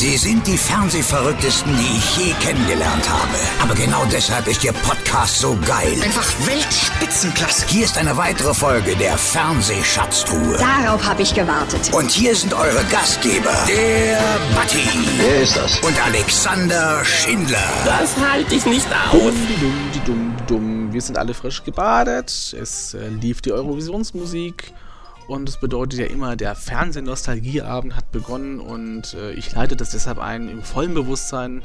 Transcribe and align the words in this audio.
Sie 0.00 0.16
sind 0.16 0.46
die 0.46 0.56
Fernsehverrücktesten, 0.56 1.76
die 1.76 1.98
ich 1.98 2.16
je 2.16 2.32
kennengelernt 2.40 3.06
habe. 3.06 3.36
Aber 3.62 3.74
genau 3.74 4.02
deshalb 4.10 4.46
ist 4.48 4.64
Ihr 4.64 4.72
Podcast 4.72 5.40
so 5.40 5.58
geil. 5.66 5.92
Einfach 6.02 6.26
Weltspitzenklasse. 6.46 7.66
Hier 7.66 7.84
ist 7.84 7.98
eine 7.98 8.16
weitere 8.16 8.54
Folge 8.54 8.96
der 8.96 9.18
Fernsehschatztruhe. 9.18 10.56
Darauf 10.56 11.04
habe 11.04 11.20
ich 11.20 11.34
gewartet. 11.34 11.92
Und 11.92 12.10
hier 12.10 12.34
sind 12.34 12.54
eure 12.54 12.82
Gastgeber, 12.90 13.52
der 13.68 14.38
Batti 14.54 14.88
Wer 15.18 15.42
ist 15.42 15.58
das? 15.58 15.78
und 15.80 16.02
Alexander 16.02 17.04
Schindler. 17.04 17.58
Das 17.84 18.16
halte 18.16 18.54
ich 18.54 18.64
nicht 18.64 18.88
aus. 19.12 19.34
Dumm, 19.60 19.90
dumm, 20.06 20.36
dumm. 20.46 20.92
Wir 20.94 21.02
sind 21.02 21.18
alle 21.18 21.34
frisch 21.34 21.62
gebadet. 21.62 22.54
Es 22.58 22.94
äh, 22.94 23.06
lief 23.08 23.42
die 23.42 23.52
Eurovisionsmusik. 23.52 24.72
Und 25.30 25.48
es 25.48 25.58
bedeutet 25.58 26.00
ja 26.00 26.06
immer, 26.06 26.34
der 26.34 26.56
Fernsehnostalgieabend 26.56 27.94
hat 27.94 28.10
begonnen. 28.10 28.58
Und 28.58 29.14
äh, 29.14 29.30
ich 29.30 29.52
leite 29.52 29.76
das 29.76 29.90
deshalb 29.90 30.18
ein 30.18 30.48
im 30.48 30.64
vollen 30.64 30.92
Bewusstsein, 30.92 31.62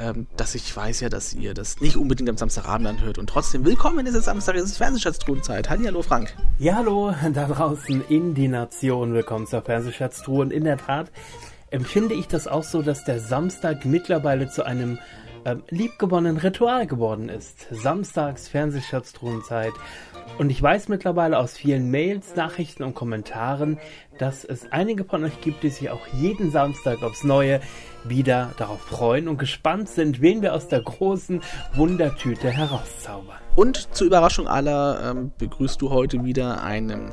ähm, 0.00 0.26
dass 0.36 0.56
ich 0.56 0.76
weiß 0.76 0.98
ja, 1.02 1.08
dass 1.08 1.32
ihr 1.32 1.54
das 1.54 1.80
nicht 1.80 1.96
unbedingt 1.96 2.28
am 2.28 2.36
Samstagabend 2.36 2.88
anhört. 2.88 3.18
Und 3.18 3.28
trotzdem 3.28 3.64
willkommen, 3.64 4.04
es 4.08 4.14
ist 4.16 4.24
Samstag, 4.24 4.56
es 4.56 4.64
ist 4.64 4.78
Fernsehschatztruhenzeit. 4.78 5.70
Hallo, 5.70 6.02
Frank. 6.02 6.34
Ja, 6.58 6.74
hallo, 6.74 7.14
da 7.32 7.46
draußen 7.46 8.02
in 8.08 8.34
die 8.34 8.48
Nation. 8.48 9.14
Willkommen 9.14 9.46
zur 9.46 9.62
Fernsehschatztruhe. 9.62 10.40
Und 10.40 10.52
in 10.52 10.64
der 10.64 10.78
Tat 10.78 11.12
empfinde 11.70 12.16
ich 12.16 12.26
das 12.26 12.48
auch 12.48 12.64
so, 12.64 12.82
dass 12.82 13.04
der 13.04 13.20
Samstag 13.20 13.84
mittlerweile 13.84 14.48
zu 14.48 14.66
einem 14.66 14.98
ähm, 15.46 15.62
liebgewonnenen 15.70 16.38
Ritual 16.38 16.88
geworden 16.88 17.28
ist. 17.28 17.68
Samstags 17.70 18.48
Fernsehschatztruhenzeit. 18.48 19.72
Und 20.38 20.50
ich 20.50 20.60
weiß 20.60 20.88
mittlerweile 20.88 21.38
aus 21.38 21.56
vielen 21.56 21.90
Mails, 21.90 22.34
Nachrichten 22.34 22.82
und 22.82 22.96
Kommentaren, 22.96 23.78
dass 24.18 24.44
es 24.44 24.70
einige 24.72 25.04
von 25.04 25.22
euch 25.22 25.40
gibt, 25.40 25.62
die 25.62 25.70
sich 25.70 25.88
auch 25.90 26.04
jeden 26.08 26.50
Samstag 26.50 27.02
aufs 27.04 27.22
Neue 27.22 27.60
wieder 28.02 28.54
darauf 28.58 28.80
freuen 28.80 29.28
und 29.28 29.38
gespannt 29.38 29.88
sind, 29.88 30.20
wen 30.20 30.42
wir 30.42 30.52
aus 30.52 30.66
der 30.66 30.82
großen 30.82 31.40
Wundertüte 31.74 32.50
herauszaubern. 32.50 33.38
Und 33.54 33.94
zur 33.94 34.08
Überraschung 34.08 34.48
aller 34.48 35.12
ähm, 35.12 35.32
begrüßt 35.38 35.80
du 35.80 35.90
heute 35.90 36.24
wieder 36.24 36.62
einen 36.64 37.12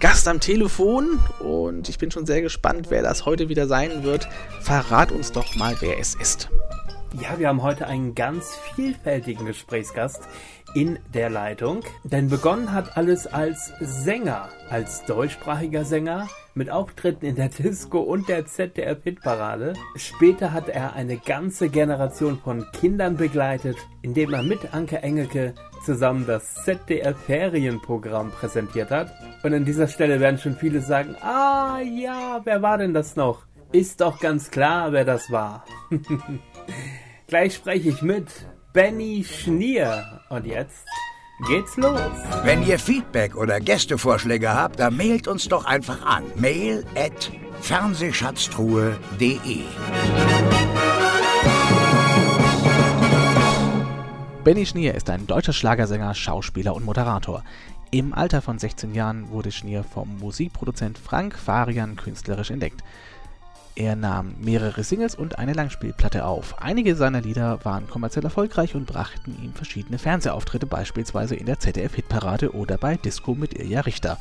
Gast 0.00 0.28
am 0.28 0.38
Telefon. 0.38 1.18
Und 1.40 1.88
ich 1.88 1.96
bin 1.96 2.10
schon 2.10 2.26
sehr 2.26 2.42
gespannt, 2.42 2.88
wer 2.90 3.02
das 3.02 3.24
heute 3.24 3.48
wieder 3.48 3.66
sein 3.66 4.02
wird. 4.02 4.28
Verrat 4.60 5.12
uns 5.12 5.32
doch 5.32 5.56
mal, 5.56 5.76
wer 5.80 5.98
es 5.98 6.14
ist. 6.14 6.50
Ja, 7.18 7.38
wir 7.38 7.48
haben 7.48 7.62
heute 7.62 7.88
einen 7.88 8.14
ganz 8.14 8.56
vielfältigen 8.76 9.44
Gesprächsgast 9.44 10.28
in 10.74 10.98
der 11.12 11.28
Leitung. 11.28 11.80
Denn 12.04 12.28
begonnen 12.28 12.72
hat 12.72 12.96
alles 12.96 13.26
als 13.26 13.72
Sänger, 13.80 14.48
als 14.68 15.04
deutschsprachiger 15.06 15.84
Sänger 15.84 16.28
mit 16.54 16.70
Auftritten 16.70 17.26
in 17.26 17.34
der 17.34 17.48
Disco 17.48 17.98
und 17.98 18.28
der 18.28 18.46
ZDF-Hitparade. 18.46 19.72
Später 19.96 20.52
hat 20.52 20.68
er 20.68 20.94
eine 20.94 21.16
ganze 21.16 21.68
Generation 21.68 22.38
von 22.38 22.64
Kindern 22.72 23.16
begleitet, 23.16 23.76
indem 24.02 24.32
er 24.32 24.44
mit 24.44 24.72
Anke 24.72 25.02
Engelke 25.02 25.54
zusammen 25.84 26.26
das 26.28 26.54
ZDF-Ferienprogramm 26.64 28.30
präsentiert 28.30 28.92
hat. 28.92 29.12
Und 29.42 29.52
an 29.52 29.64
dieser 29.64 29.88
Stelle 29.88 30.20
werden 30.20 30.38
schon 30.38 30.54
viele 30.54 30.80
sagen, 30.80 31.16
ah 31.22 31.80
ja, 31.80 32.40
wer 32.44 32.62
war 32.62 32.78
denn 32.78 32.94
das 32.94 33.16
noch? 33.16 33.46
Ist 33.72 34.00
doch 34.00 34.20
ganz 34.20 34.50
klar, 34.50 34.92
wer 34.92 35.04
das 35.04 35.30
war. 35.32 35.64
Gleich 37.26 37.54
spreche 37.54 37.90
ich 37.90 38.02
mit 38.02 38.26
Benny 38.72 39.24
Schnier. 39.24 40.20
Und 40.28 40.46
jetzt 40.46 40.86
geht's 41.48 41.76
los. 41.76 42.00
Wenn 42.44 42.66
ihr 42.66 42.78
Feedback 42.78 43.36
oder 43.36 43.60
Gästevorschläge 43.60 44.54
habt, 44.54 44.80
dann 44.80 44.96
mailt 44.96 45.28
uns 45.28 45.48
doch 45.48 45.64
einfach 45.64 46.04
an. 46.04 46.24
Mail 46.36 46.84
at 46.94 47.30
fernsehschatztruhe.de 47.60 49.64
Benny 54.42 54.64
Schnier 54.64 54.94
ist 54.94 55.10
ein 55.10 55.26
deutscher 55.26 55.52
Schlagersänger, 55.52 56.14
Schauspieler 56.14 56.74
und 56.74 56.84
Moderator. 56.84 57.44
Im 57.90 58.14
Alter 58.14 58.40
von 58.40 58.58
16 58.58 58.94
Jahren 58.94 59.30
wurde 59.30 59.52
Schnier 59.52 59.84
vom 59.84 60.18
Musikproduzent 60.18 60.96
Frank 60.96 61.36
Farian 61.36 61.96
künstlerisch 61.96 62.50
entdeckt. 62.50 62.82
Er 63.80 63.96
nahm 63.96 64.34
mehrere 64.38 64.84
Singles 64.84 65.14
und 65.14 65.38
eine 65.38 65.54
Langspielplatte 65.54 66.26
auf. 66.26 66.60
Einige 66.60 66.96
seiner 66.96 67.22
Lieder 67.22 67.64
waren 67.64 67.88
kommerziell 67.88 68.26
erfolgreich 68.26 68.74
und 68.74 68.84
brachten 68.84 69.34
ihm 69.42 69.54
verschiedene 69.54 69.96
Fernsehauftritte, 69.96 70.66
beispielsweise 70.66 71.34
in 71.34 71.46
der 71.46 71.60
ZDF-Hitparade 71.60 72.54
oder 72.54 72.76
bei 72.76 72.98
Disco 72.98 73.34
mit 73.34 73.58
Ilja 73.58 73.80
Richter. 73.80 74.18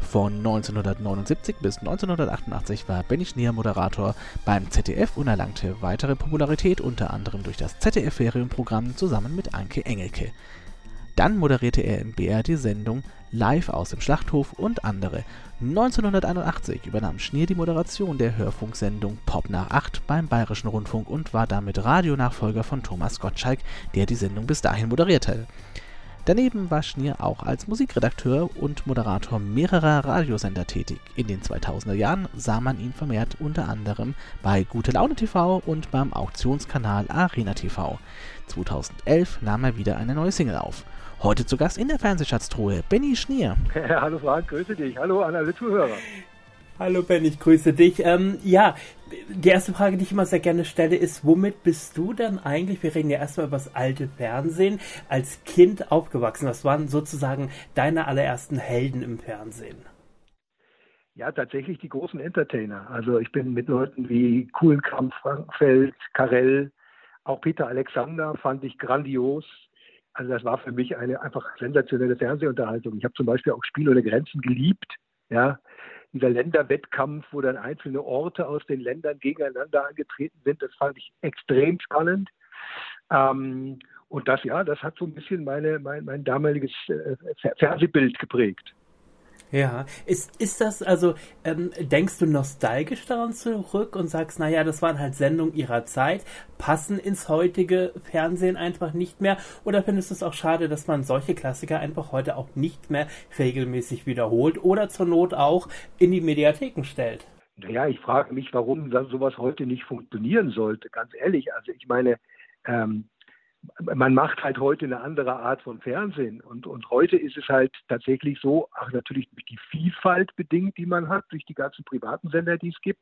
Von 0.00 0.34
1979 0.36 1.56
bis 1.56 1.78
1988 1.78 2.88
war 2.88 3.02
Benny 3.02 3.26
Schnier 3.26 3.50
Moderator 3.50 4.14
beim 4.44 4.70
ZDF 4.70 5.16
und 5.16 5.26
erlangte 5.26 5.74
weitere 5.80 6.14
Popularität 6.14 6.80
unter 6.80 7.12
anderem 7.12 7.42
durch 7.42 7.56
das 7.56 7.80
ZDF-Ferienprogramm 7.80 8.96
zusammen 8.96 9.34
mit 9.34 9.54
Anke 9.54 9.84
Engelke. 9.84 10.30
Dann 11.16 11.38
moderierte 11.38 11.80
er 11.80 12.00
im 12.00 12.12
BR 12.12 12.42
die 12.42 12.56
Sendung 12.56 13.04
Live 13.30 13.68
aus 13.68 13.90
dem 13.90 14.00
Schlachthof 14.00 14.52
und 14.52 14.84
andere. 14.84 15.24
1981 15.60 16.86
übernahm 16.86 17.18
Schnier 17.18 17.46
die 17.46 17.54
Moderation 17.54 18.18
der 18.18 18.36
Hörfunksendung 18.36 19.18
Pop 19.26 19.50
nach 19.50 19.70
8 19.70 20.06
beim 20.06 20.28
Bayerischen 20.28 20.68
Rundfunk 20.68 21.08
und 21.08 21.34
war 21.34 21.46
damit 21.46 21.84
Radionachfolger 21.84 22.64
von 22.64 22.82
Thomas 22.82 23.20
Gottschalk, 23.20 23.60
der 23.94 24.06
die 24.06 24.14
Sendung 24.14 24.46
bis 24.46 24.60
dahin 24.60 24.88
moderierte. 24.88 25.46
Daneben 26.26 26.70
war 26.70 26.82
Schnier 26.82 27.20
auch 27.20 27.42
als 27.42 27.68
Musikredakteur 27.68 28.48
und 28.56 28.86
Moderator 28.86 29.38
mehrerer 29.38 30.06
Radiosender 30.06 30.66
tätig. 30.66 31.00
In 31.16 31.26
den 31.26 31.42
2000er 31.42 31.92
Jahren 31.92 32.28
sah 32.34 32.60
man 32.60 32.80
ihn 32.80 32.94
vermehrt 32.94 33.36
unter 33.40 33.68
anderem 33.68 34.14
bei 34.42 34.64
Gute 34.64 34.92
Laune 34.92 35.16
TV 35.16 35.60
und 35.66 35.90
beim 35.90 36.14
Auktionskanal 36.14 37.06
Arena 37.08 37.52
TV. 37.52 37.98
2011 38.46 39.42
nahm 39.42 39.64
er 39.64 39.76
wieder 39.76 39.98
eine 39.98 40.14
neue 40.14 40.32
Single 40.32 40.56
auf. 40.56 40.84
Heute 41.24 41.46
zu 41.46 41.56
Gast 41.56 41.78
in 41.78 41.88
der 41.88 41.98
Fernsehschatztruhe 41.98 42.82
Benny 42.90 43.16
Schnier. 43.16 43.56
Ja, 43.74 44.00
hallo 44.02 44.18
Frank, 44.18 44.46
grüße 44.48 44.76
dich. 44.76 44.98
Hallo 44.98 45.22
an 45.22 45.34
alle 45.34 45.54
Zuhörer. 45.54 45.96
Hallo 46.78 47.02
Ben, 47.02 47.24
ich 47.24 47.40
grüße 47.40 47.72
dich. 47.72 48.04
Ähm, 48.04 48.36
ja, 48.44 48.74
die 49.30 49.48
erste 49.48 49.72
Frage, 49.72 49.96
die 49.96 50.02
ich 50.02 50.12
immer 50.12 50.26
sehr 50.26 50.40
gerne 50.40 50.66
stelle, 50.66 50.96
ist, 50.96 51.24
womit 51.24 51.62
bist 51.62 51.96
du 51.96 52.12
dann 52.12 52.38
eigentlich, 52.38 52.82
wir 52.82 52.94
reden 52.94 53.08
ja 53.08 53.20
erstmal 53.20 53.46
über 53.46 53.56
das 53.56 53.74
alte 53.74 54.06
Fernsehen, 54.06 54.80
als 55.08 55.42
Kind 55.44 55.90
aufgewachsen? 55.90 56.46
Was 56.46 56.62
waren 56.62 56.88
sozusagen 56.88 57.50
deine 57.74 58.06
allerersten 58.06 58.58
Helden 58.58 59.02
im 59.02 59.18
Fernsehen? 59.18 59.78
Ja, 61.14 61.32
tatsächlich 61.32 61.78
die 61.78 61.88
großen 61.88 62.20
Entertainer. 62.20 62.90
Also 62.90 63.18
ich 63.18 63.32
bin 63.32 63.54
mit 63.54 63.68
Leuten 63.68 64.10
wie 64.10 64.46
Kuhlenkamp, 64.48 65.14
Frankfeld, 65.22 65.94
Karell, 66.12 66.70
auch 67.24 67.40
Peter 67.40 67.66
Alexander 67.66 68.34
fand 68.42 68.62
ich 68.64 68.76
grandios. 68.76 69.46
Also 70.14 70.32
das 70.32 70.44
war 70.44 70.58
für 70.58 70.72
mich 70.72 70.96
eine 70.96 71.20
einfach 71.20 71.44
sensationelle 71.58 72.16
Fernsehunterhaltung. 72.16 72.96
Ich 72.96 73.04
habe 73.04 73.14
zum 73.14 73.26
Beispiel 73.26 73.52
auch 73.52 73.64
Spiel 73.64 73.88
ohne 73.88 74.02
Grenzen 74.02 74.40
geliebt. 74.40 74.94
Ja, 75.28 75.58
dieser 76.12 76.30
Länderwettkampf, 76.30 77.26
wo 77.32 77.40
dann 77.40 77.56
einzelne 77.56 78.02
Orte 78.02 78.46
aus 78.46 78.64
den 78.66 78.80
Ländern 78.80 79.18
gegeneinander 79.18 79.88
angetreten 79.88 80.38
sind, 80.44 80.62
das 80.62 80.72
fand 80.76 80.96
ich 80.96 81.12
extrem 81.22 81.80
spannend. 81.80 82.30
Ähm, 83.10 83.80
und 84.08 84.28
das, 84.28 84.42
ja, 84.44 84.62
das 84.62 84.80
hat 84.80 84.96
so 84.96 85.06
ein 85.06 85.14
bisschen 85.14 85.42
meine, 85.42 85.80
mein, 85.80 86.04
mein 86.04 86.22
damaliges 86.22 86.70
äh, 86.88 87.16
Fernsehbild 87.58 88.16
geprägt. 88.20 88.74
Ja, 89.54 89.86
ist, 90.04 90.40
ist 90.40 90.60
das 90.60 90.82
also, 90.82 91.14
ähm, 91.44 91.70
denkst 91.78 92.18
du 92.18 92.26
nostalgisch 92.26 93.06
daran 93.06 93.32
zurück 93.32 93.94
und 93.94 94.08
sagst, 94.08 94.40
naja, 94.40 94.64
das 94.64 94.82
waren 94.82 94.98
halt 94.98 95.14
Sendungen 95.14 95.54
ihrer 95.54 95.84
Zeit, 95.84 96.24
passen 96.58 96.98
ins 96.98 97.28
heutige 97.28 97.92
Fernsehen 98.02 98.56
einfach 98.56 98.94
nicht 98.94 99.20
mehr? 99.20 99.36
Oder 99.62 99.84
findest 99.84 100.10
du 100.10 100.14
es 100.14 100.24
auch 100.24 100.32
schade, 100.32 100.68
dass 100.68 100.88
man 100.88 101.04
solche 101.04 101.36
Klassiker 101.36 101.78
einfach 101.78 102.10
heute 102.10 102.36
auch 102.36 102.48
nicht 102.56 102.90
mehr 102.90 103.06
regelmäßig 103.38 104.06
wiederholt 104.06 104.58
oder 104.64 104.88
zur 104.88 105.06
Not 105.06 105.34
auch 105.34 105.68
in 105.98 106.10
die 106.10 106.20
Mediatheken 106.20 106.82
stellt? 106.82 107.24
Naja, 107.56 107.86
ich 107.86 108.00
frage 108.00 108.34
mich, 108.34 108.52
warum 108.52 108.90
sowas 108.90 109.38
heute 109.38 109.66
nicht 109.66 109.84
funktionieren 109.84 110.50
sollte, 110.50 110.90
ganz 110.90 111.12
ehrlich. 111.14 111.54
Also 111.54 111.70
ich 111.70 111.86
meine, 111.86 112.18
ähm, 112.66 113.04
man 113.80 114.14
macht 114.14 114.42
halt 114.42 114.58
heute 114.58 114.84
eine 114.84 115.00
andere 115.00 115.36
Art 115.36 115.62
von 115.62 115.80
Fernsehen. 115.80 116.40
Und, 116.40 116.66
und 116.66 116.88
heute 116.90 117.16
ist 117.16 117.36
es 117.36 117.48
halt 117.48 117.72
tatsächlich 117.88 118.38
so, 118.40 118.68
ach 118.74 118.92
natürlich 118.92 119.28
durch 119.30 119.44
die 119.46 119.58
Vielfalt 119.70 120.34
bedingt, 120.36 120.76
die 120.76 120.86
man 120.86 121.08
hat, 121.08 121.24
durch 121.30 121.44
die 121.44 121.54
ganzen 121.54 121.84
privaten 121.84 122.28
Sender, 122.30 122.58
die 122.58 122.68
es 122.68 122.80
gibt, 122.80 123.00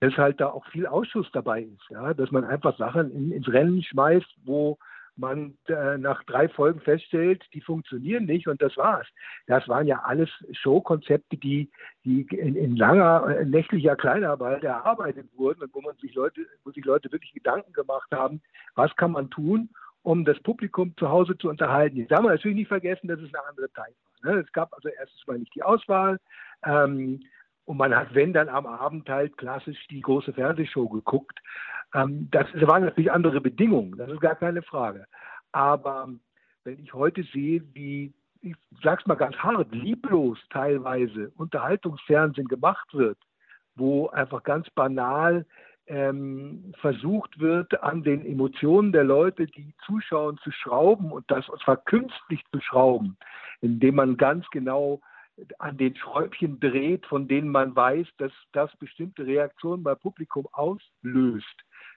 dass 0.00 0.16
halt 0.16 0.40
da 0.40 0.48
auch 0.48 0.66
viel 0.66 0.86
Ausschuss 0.86 1.28
dabei 1.32 1.62
ist. 1.62 1.90
Ja? 1.90 2.14
Dass 2.14 2.30
man 2.30 2.44
einfach 2.44 2.76
Sachen 2.78 3.10
in, 3.10 3.32
ins 3.32 3.48
Rennen 3.48 3.82
schmeißt, 3.82 4.36
wo 4.44 4.78
man 5.18 5.58
äh, 5.66 5.98
nach 5.98 6.22
drei 6.24 6.48
Folgen 6.48 6.80
feststellt, 6.80 7.44
die 7.52 7.60
funktionieren 7.60 8.24
nicht 8.24 8.46
und 8.46 8.62
das 8.62 8.76
war's. 8.76 9.06
Das 9.46 9.66
waren 9.68 9.86
ja 9.86 10.02
alles 10.04 10.30
Showkonzepte, 10.52 11.36
die, 11.36 11.70
die 12.04 12.22
in, 12.22 12.54
in 12.54 12.76
langer 12.76 13.26
äh, 13.26 13.44
nächtlicher 13.44 13.96
Kleinarbeit 13.96 14.62
erarbeitet 14.62 15.28
wurden 15.36 15.62
und 15.62 15.74
wo 15.74 15.80
man 15.80 15.96
sich 15.96 16.14
Leute, 16.14 16.46
wo 16.64 16.70
sich 16.70 16.84
Leute 16.84 17.10
wirklich 17.10 17.32
Gedanken 17.32 17.72
gemacht 17.72 18.10
haben, 18.12 18.40
was 18.76 18.94
kann 18.94 19.10
man 19.10 19.28
tun, 19.28 19.70
um 20.02 20.24
das 20.24 20.38
Publikum 20.40 20.96
zu 20.96 21.08
Hause 21.08 21.36
zu 21.38 21.48
unterhalten. 21.48 21.96
Jetzt 21.96 22.10
darf 22.10 22.22
man 22.22 22.32
natürlich 22.32 22.56
nicht 22.56 22.68
vergessen, 22.68 23.08
dass 23.08 23.20
es 23.20 23.34
eine 23.34 23.46
andere 23.48 23.70
Zeit 23.72 23.94
war. 24.22 24.32
Ne? 24.32 24.40
Es 24.40 24.52
gab 24.52 24.72
also 24.72 24.88
erstens 24.88 25.26
mal 25.26 25.38
nicht 25.38 25.54
die 25.54 25.62
Auswahl 25.62 26.18
ähm, 26.64 27.20
und 27.64 27.76
man 27.76 27.94
hat, 27.94 28.14
wenn 28.14 28.32
dann 28.32 28.48
am 28.48 28.66
Abend 28.66 29.08
halt 29.08 29.36
klassisch 29.36 29.86
die 29.88 30.00
große 30.00 30.32
Fernsehshow 30.32 30.88
geguckt. 30.88 31.38
Ähm, 31.94 32.28
das 32.30 32.46
waren 32.54 32.84
natürlich 32.84 33.12
andere 33.12 33.40
Bedingungen, 33.40 33.96
das 33.96 34.10
ist 34.10 34.20
gar 34.20 34.36
keine 34.36 34.62
Frage. 34.62 35.06
Aber 35.52 36.08
wenn 36.64 36.78
ich 36.78 36.92
heute 36.94 37.22
sehe, 37.22 37.62
wie, 37.74 38.12
ich 38.40 38.54
sag's 38.82 39.06
mal 39.06 39.14
ganz 39.14 39.36
hart, 39.36 39.74
lieblos 39.74 40.38
teilweise 40.50 41.30
Unterhaltungsfernsehen 41.36 42.48
gemacht 42.48 42.92
wird, 42.92 43.18
wo 43.74 44.08
einfach 44.08 44.42
ganz 44.42 44.68
banal 44.70 45.46
ähm, 45.88 46.72
versucht 46.80 47.40
wird, 47.40 47.82
an 47.82 48.02
den 48.02 48.24
Emotionen 48.24 48.92
der 48.92 49.04
Leute, 49.04 49.46
die 49.46 49.74
zuschauen, 49.84 50.38
zu 50.38 50.50
schrauben 50.50 51.10
und 51.10 51.30
das 51.30 51.48
und 51.48 51.60
zwar 51.62 51.78
künstlich 51.78 52.42
zu 52.52 52.60
schrauben, 52.60 53.16
indem 53.60 53.96
man 53.96 54.16
ganz 54.16 54.46
genau 54.50 55.00
an 55.58 55.76
den 55.76 55.96
Schräubchen 55.96 56.60
dreht, 56.60 57.06
von 57.06 57.28
denen 57.28 57.48
man 57.48 57.74
weiß, 57.74 58.06
dass 58.18 58.32
das 58.52 58.74
bestimmte 58.76 59.26
Reaktionen 59.26 59.82
beim 59.82 59.98
Publikum 59.98 60.46
auslöst. 60.52 61.46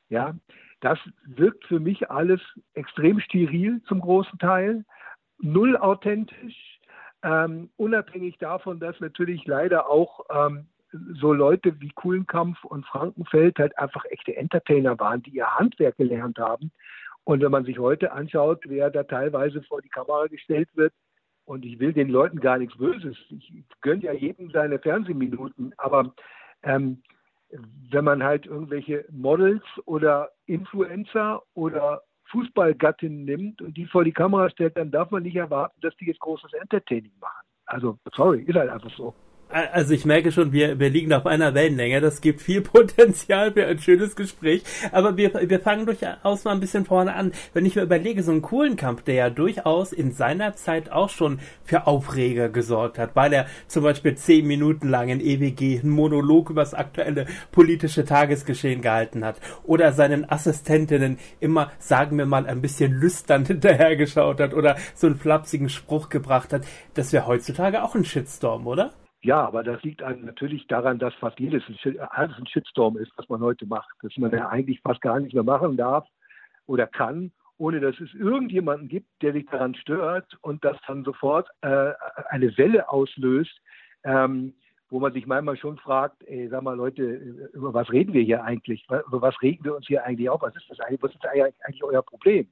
Ja, 0.10 0.36
das 0.82 1.00
wirkt 1.26 1.66
für 1.66 1.80
mich 1.80 2.12
alles 2.12 2.42
extrem 2.74 3.20
steril 3.20 3.82
zum 3.84 4.02
großen 4.02 4.38
Teil, 4.40 4.86
null 5.40 5.78
authentisch, 5.78 6.80
ähm, 7.24 7.70
unabhängig 7.78 8.38
davon, 8.38 8.80
dass 8.80 9.00
natürlich 9.00 9.46
leider 9.46 9.90
auch 9.90 10.26
ähm, 10.30 10.68
so 10.92 11.34
Leute 11.34 11.80
wie 11.80 11.90
Kuhlenkampf 11.90 12.64
und 12.64 12.86
Frankenfeld 12.86 13.60
halt 13.60 13.78
einfach 13.78 14.04
echte 14.06 14.36
Entertainer 14.36 15.00
waren, 15.00 15.24
die 15.24 15.32
ihr 15.32 15.58
Handwerk 15.58 15.98
gelernt 15.98 16.38
haben. 16.38 16.72
Und 17.24 17.42
wenn 17.42 17.52
man 17.52 17.66
sich 17.66 17.80
heute 17.80 18.12
anschaut, 18.12 18.64
wer 18.66 18.90
da 18.90 19.04
teilweise 19.04 19.62
vor 19.64 19.82
die 19.82 19.90
Kamera 19.90 20.28
gestellt 20.28 20.70
wird, 20.76 20.94
und 21.46 21.66
ich 21.66 21.80
will 21.80 21.92
den 21.92 22.10
Leuten 22.10 22.40
gar 22.40 22.58
nichts 22.58 22.78
Böses, 22.78 23.18
ich 23.30 23.66
gönne 23.82 24.04
ja 24.04 24.14
jedem 24.14 24.52
seine 24.52 24.80
Fernsehminuten, 24.80 25.74
aber 25.78 26.14
ähm, 26.64 27.02
wenn 27.90 28.06
man 28.06 28.24
halt 28.24 28.46
irgendwelche 28.46 29.06
Models 29.12 29.64
oder 29.86 30.30
Influencer 30.46 31.42
oder 31.54 32.04
Fußballgattinnen 32.32 33.26
nimmt 33.26 33.62
und 33.62 33.76
die 33.76 33.86
vor 33.86 34.06
die 34.06 34.14
Kamera 34.14 34.50
stellt, 34.50 34.78
dann 34.78 34.92
darf 34.92 35.12
man 35.12 35.24
nicht 35.24 35.36
erwarten, 35.36 35.80
dass 35.82 35.96
die 35.98 36.06
jetzt 36.06 36.22
großes 36.22 36.54
Entertaining 36.54 37.12
machen. 37.20 37.46
Also, 37.66 37.98
sorry, 38.16 38.44
ist 38.44 38.56
halt 38.56 38.70
einfach 38.70 38.92
so. 38.96 39.14
Also 39.52 39.94
ich 39.94 40.06
merke 40.06 40.32
schon, 40.32 40.52
wir, 40.52 40.80
wir 40.80 40.90
liegen 40.90 41.12
auf 41.14 41.26
einer 41.26 41.54
Wellenlänge. 41.54 42.02
Das 42.02 42.22
gibt 42.22 42.42
viel 42.42 42.62
Potenzial 42.62 43.52
für 43.52 43.66
ein 43.66 43.80
schönes 43.80 44.16
Gespräch. 44.16 44.64
Aber 44.92 45.18
wir, 45.18 45.34
wir 45.34 45.60
fangen 45.60 45.86
durchaus 45.86 46.44
mal 46.44 46.52
ein 46.52 46.60
bisschen 46.60 46.86
vorne 46.86 47.14
an. 47.14 47.32
Wenn 47.54 47.66
ich 47.66 47.76
mir 47.76 47.84
überlege, 47.84 48.24
so 48.24 48.32
einen 48.32 48.42
coolen 48.42 48.76
Kampf, 48.76 49.04
der 49.04 49.16
ja 49.16 49.30
durchaus 49.30 49.92
in 49.92 50.12
seiner 50.12 50.56
Zeit 50.56 50.92
auch 50.92 51.10
schon 51.10 51.40
für 51.64 51.88
Aufreger 51.88 52.50
gesorgt 52.50 52.98
hat, 52.98 53.16
weil 53.16 53.34
er 53.34 53.46
zum 53.68 53.84
Beispiel 53.84 54.16
zehn 54.16 54.48
Minuten 54.48 54.88
lang 54.88 55.10
in 55.10 55.20
EWG 55.20 55.80
einen 55.80 55.92
Monolog 55.92 56.50
über 56.50 56.62
das 56.62 56.74
aktuelle 56.74 57.26
politische 57.52 58.06
Tagesgeschehen 58.06 58.82
gehalten 58.82 59.26
hat 59.26 59.38
oder 59.64 59.92
seinen 59.94 60.30
Assistentinnen 60.30 61.18
immer, 61.40 61.72
sagen 61.80 62.18
wir 62.18 62.26
mal, 62.26 62.46
ein 62.46 62.62
bisschen 62.62 62.94
lüstern 62.94 63.46
hinterhergeschaut 63.52 64.40
hat 64.40 64.54
oder 64.54 64.78
so 64.96 65.08
einen 65.08 65.18
flapsigen 65.18 65.70
Spruch 65.70 66.10
gebracht 66.10 66.54
hat. 66.54 66.64
Das 66.94 67.14
wäre 67.14 67.28
heutzutage 67.28 67.84
auch 67.84 67.96
ein 67.96 68.06
Shitstorm, 68.06 68.68
oder? 68.68 68.94
Ja, 69.24 69.46
aber 69.46 69.64
das 69.64 69.82
liegt 69.84 70.02
natürlich 70.02 70.66
daran, 70.68 70.98
dass 70.98 71.14
fast 71.16 71.40
jedes 71.40 71.64
alles 72.10 72.38
ein 72.38 72.48
Shitstorm 72.48 72.98
ist, 72.98 73.12
was 73.18 73.30
man 73.30 73.42
heute 73.42 73.68
macht. 73.68 73.90
Dass 74.02 74.18
man 74.18 74.32
ja 74.32 74.50
eigentlich 74.50 74.82
fast 74.82 75.02
gar 75.02 75.20
nicht 75.20 75.34
mehr 75.34 75.44
machen 75.44 75.78
darf 75.78 76.08
oder 76.66 76.88
kann, 76.88 77.32
ohne 77.58 77.80
dass 77.80 78.00
es 78.00 78.12
irgendjemanden 78.16 78.88
gibt, 78.88 79.08
der 79.22 79.34
sich 79.34 79.46
daran 79.46 79.76
stört 79.76 80.26
und 80.42 80.66
das 80.66 80.78
dann 80.88 81.04
sofort 81.04 81.48
äh, 81.62 81.92
eine 82.30 82.58
Welle 82.58 82.90
auslöst, 82.90 83.62
ähm, 84.04 84.56
wo 84.90 85.00
man 85.00 85.14
sich 85.14 85.28
manchmal 85.28 85.56
schon 85.56 85.78
fragt, 85.78 86.24
ey, 86.26 86.50
sag 86.50 86.64
mal 86.64 86.76
Leute, 86.76 87.04
über 87.54 87.74
was 87.76 87.92
reden 87.92 88.14
wir 88.14 88.24
hier 88.24 88.44
eigentlich? 88.44 88.86
Über 88.86 89.22
was 89.22 89.40
regen 89.44 89.64
wir 89.64 89.76
uns 89.76 89.86
hier 89.86 90.04
eigentlich 90.04 90.30
auf? 90.30 90.42
Was 90.42 90.56
ist 90.56 90.70
das 90.70 90.80
eigentlich, 90.80 91.04
was 91.04 91.14
ist 91.14 91.26
eigentlich 91.26 91.84
euer 91.84 92.02
Problem? 92.02 92.48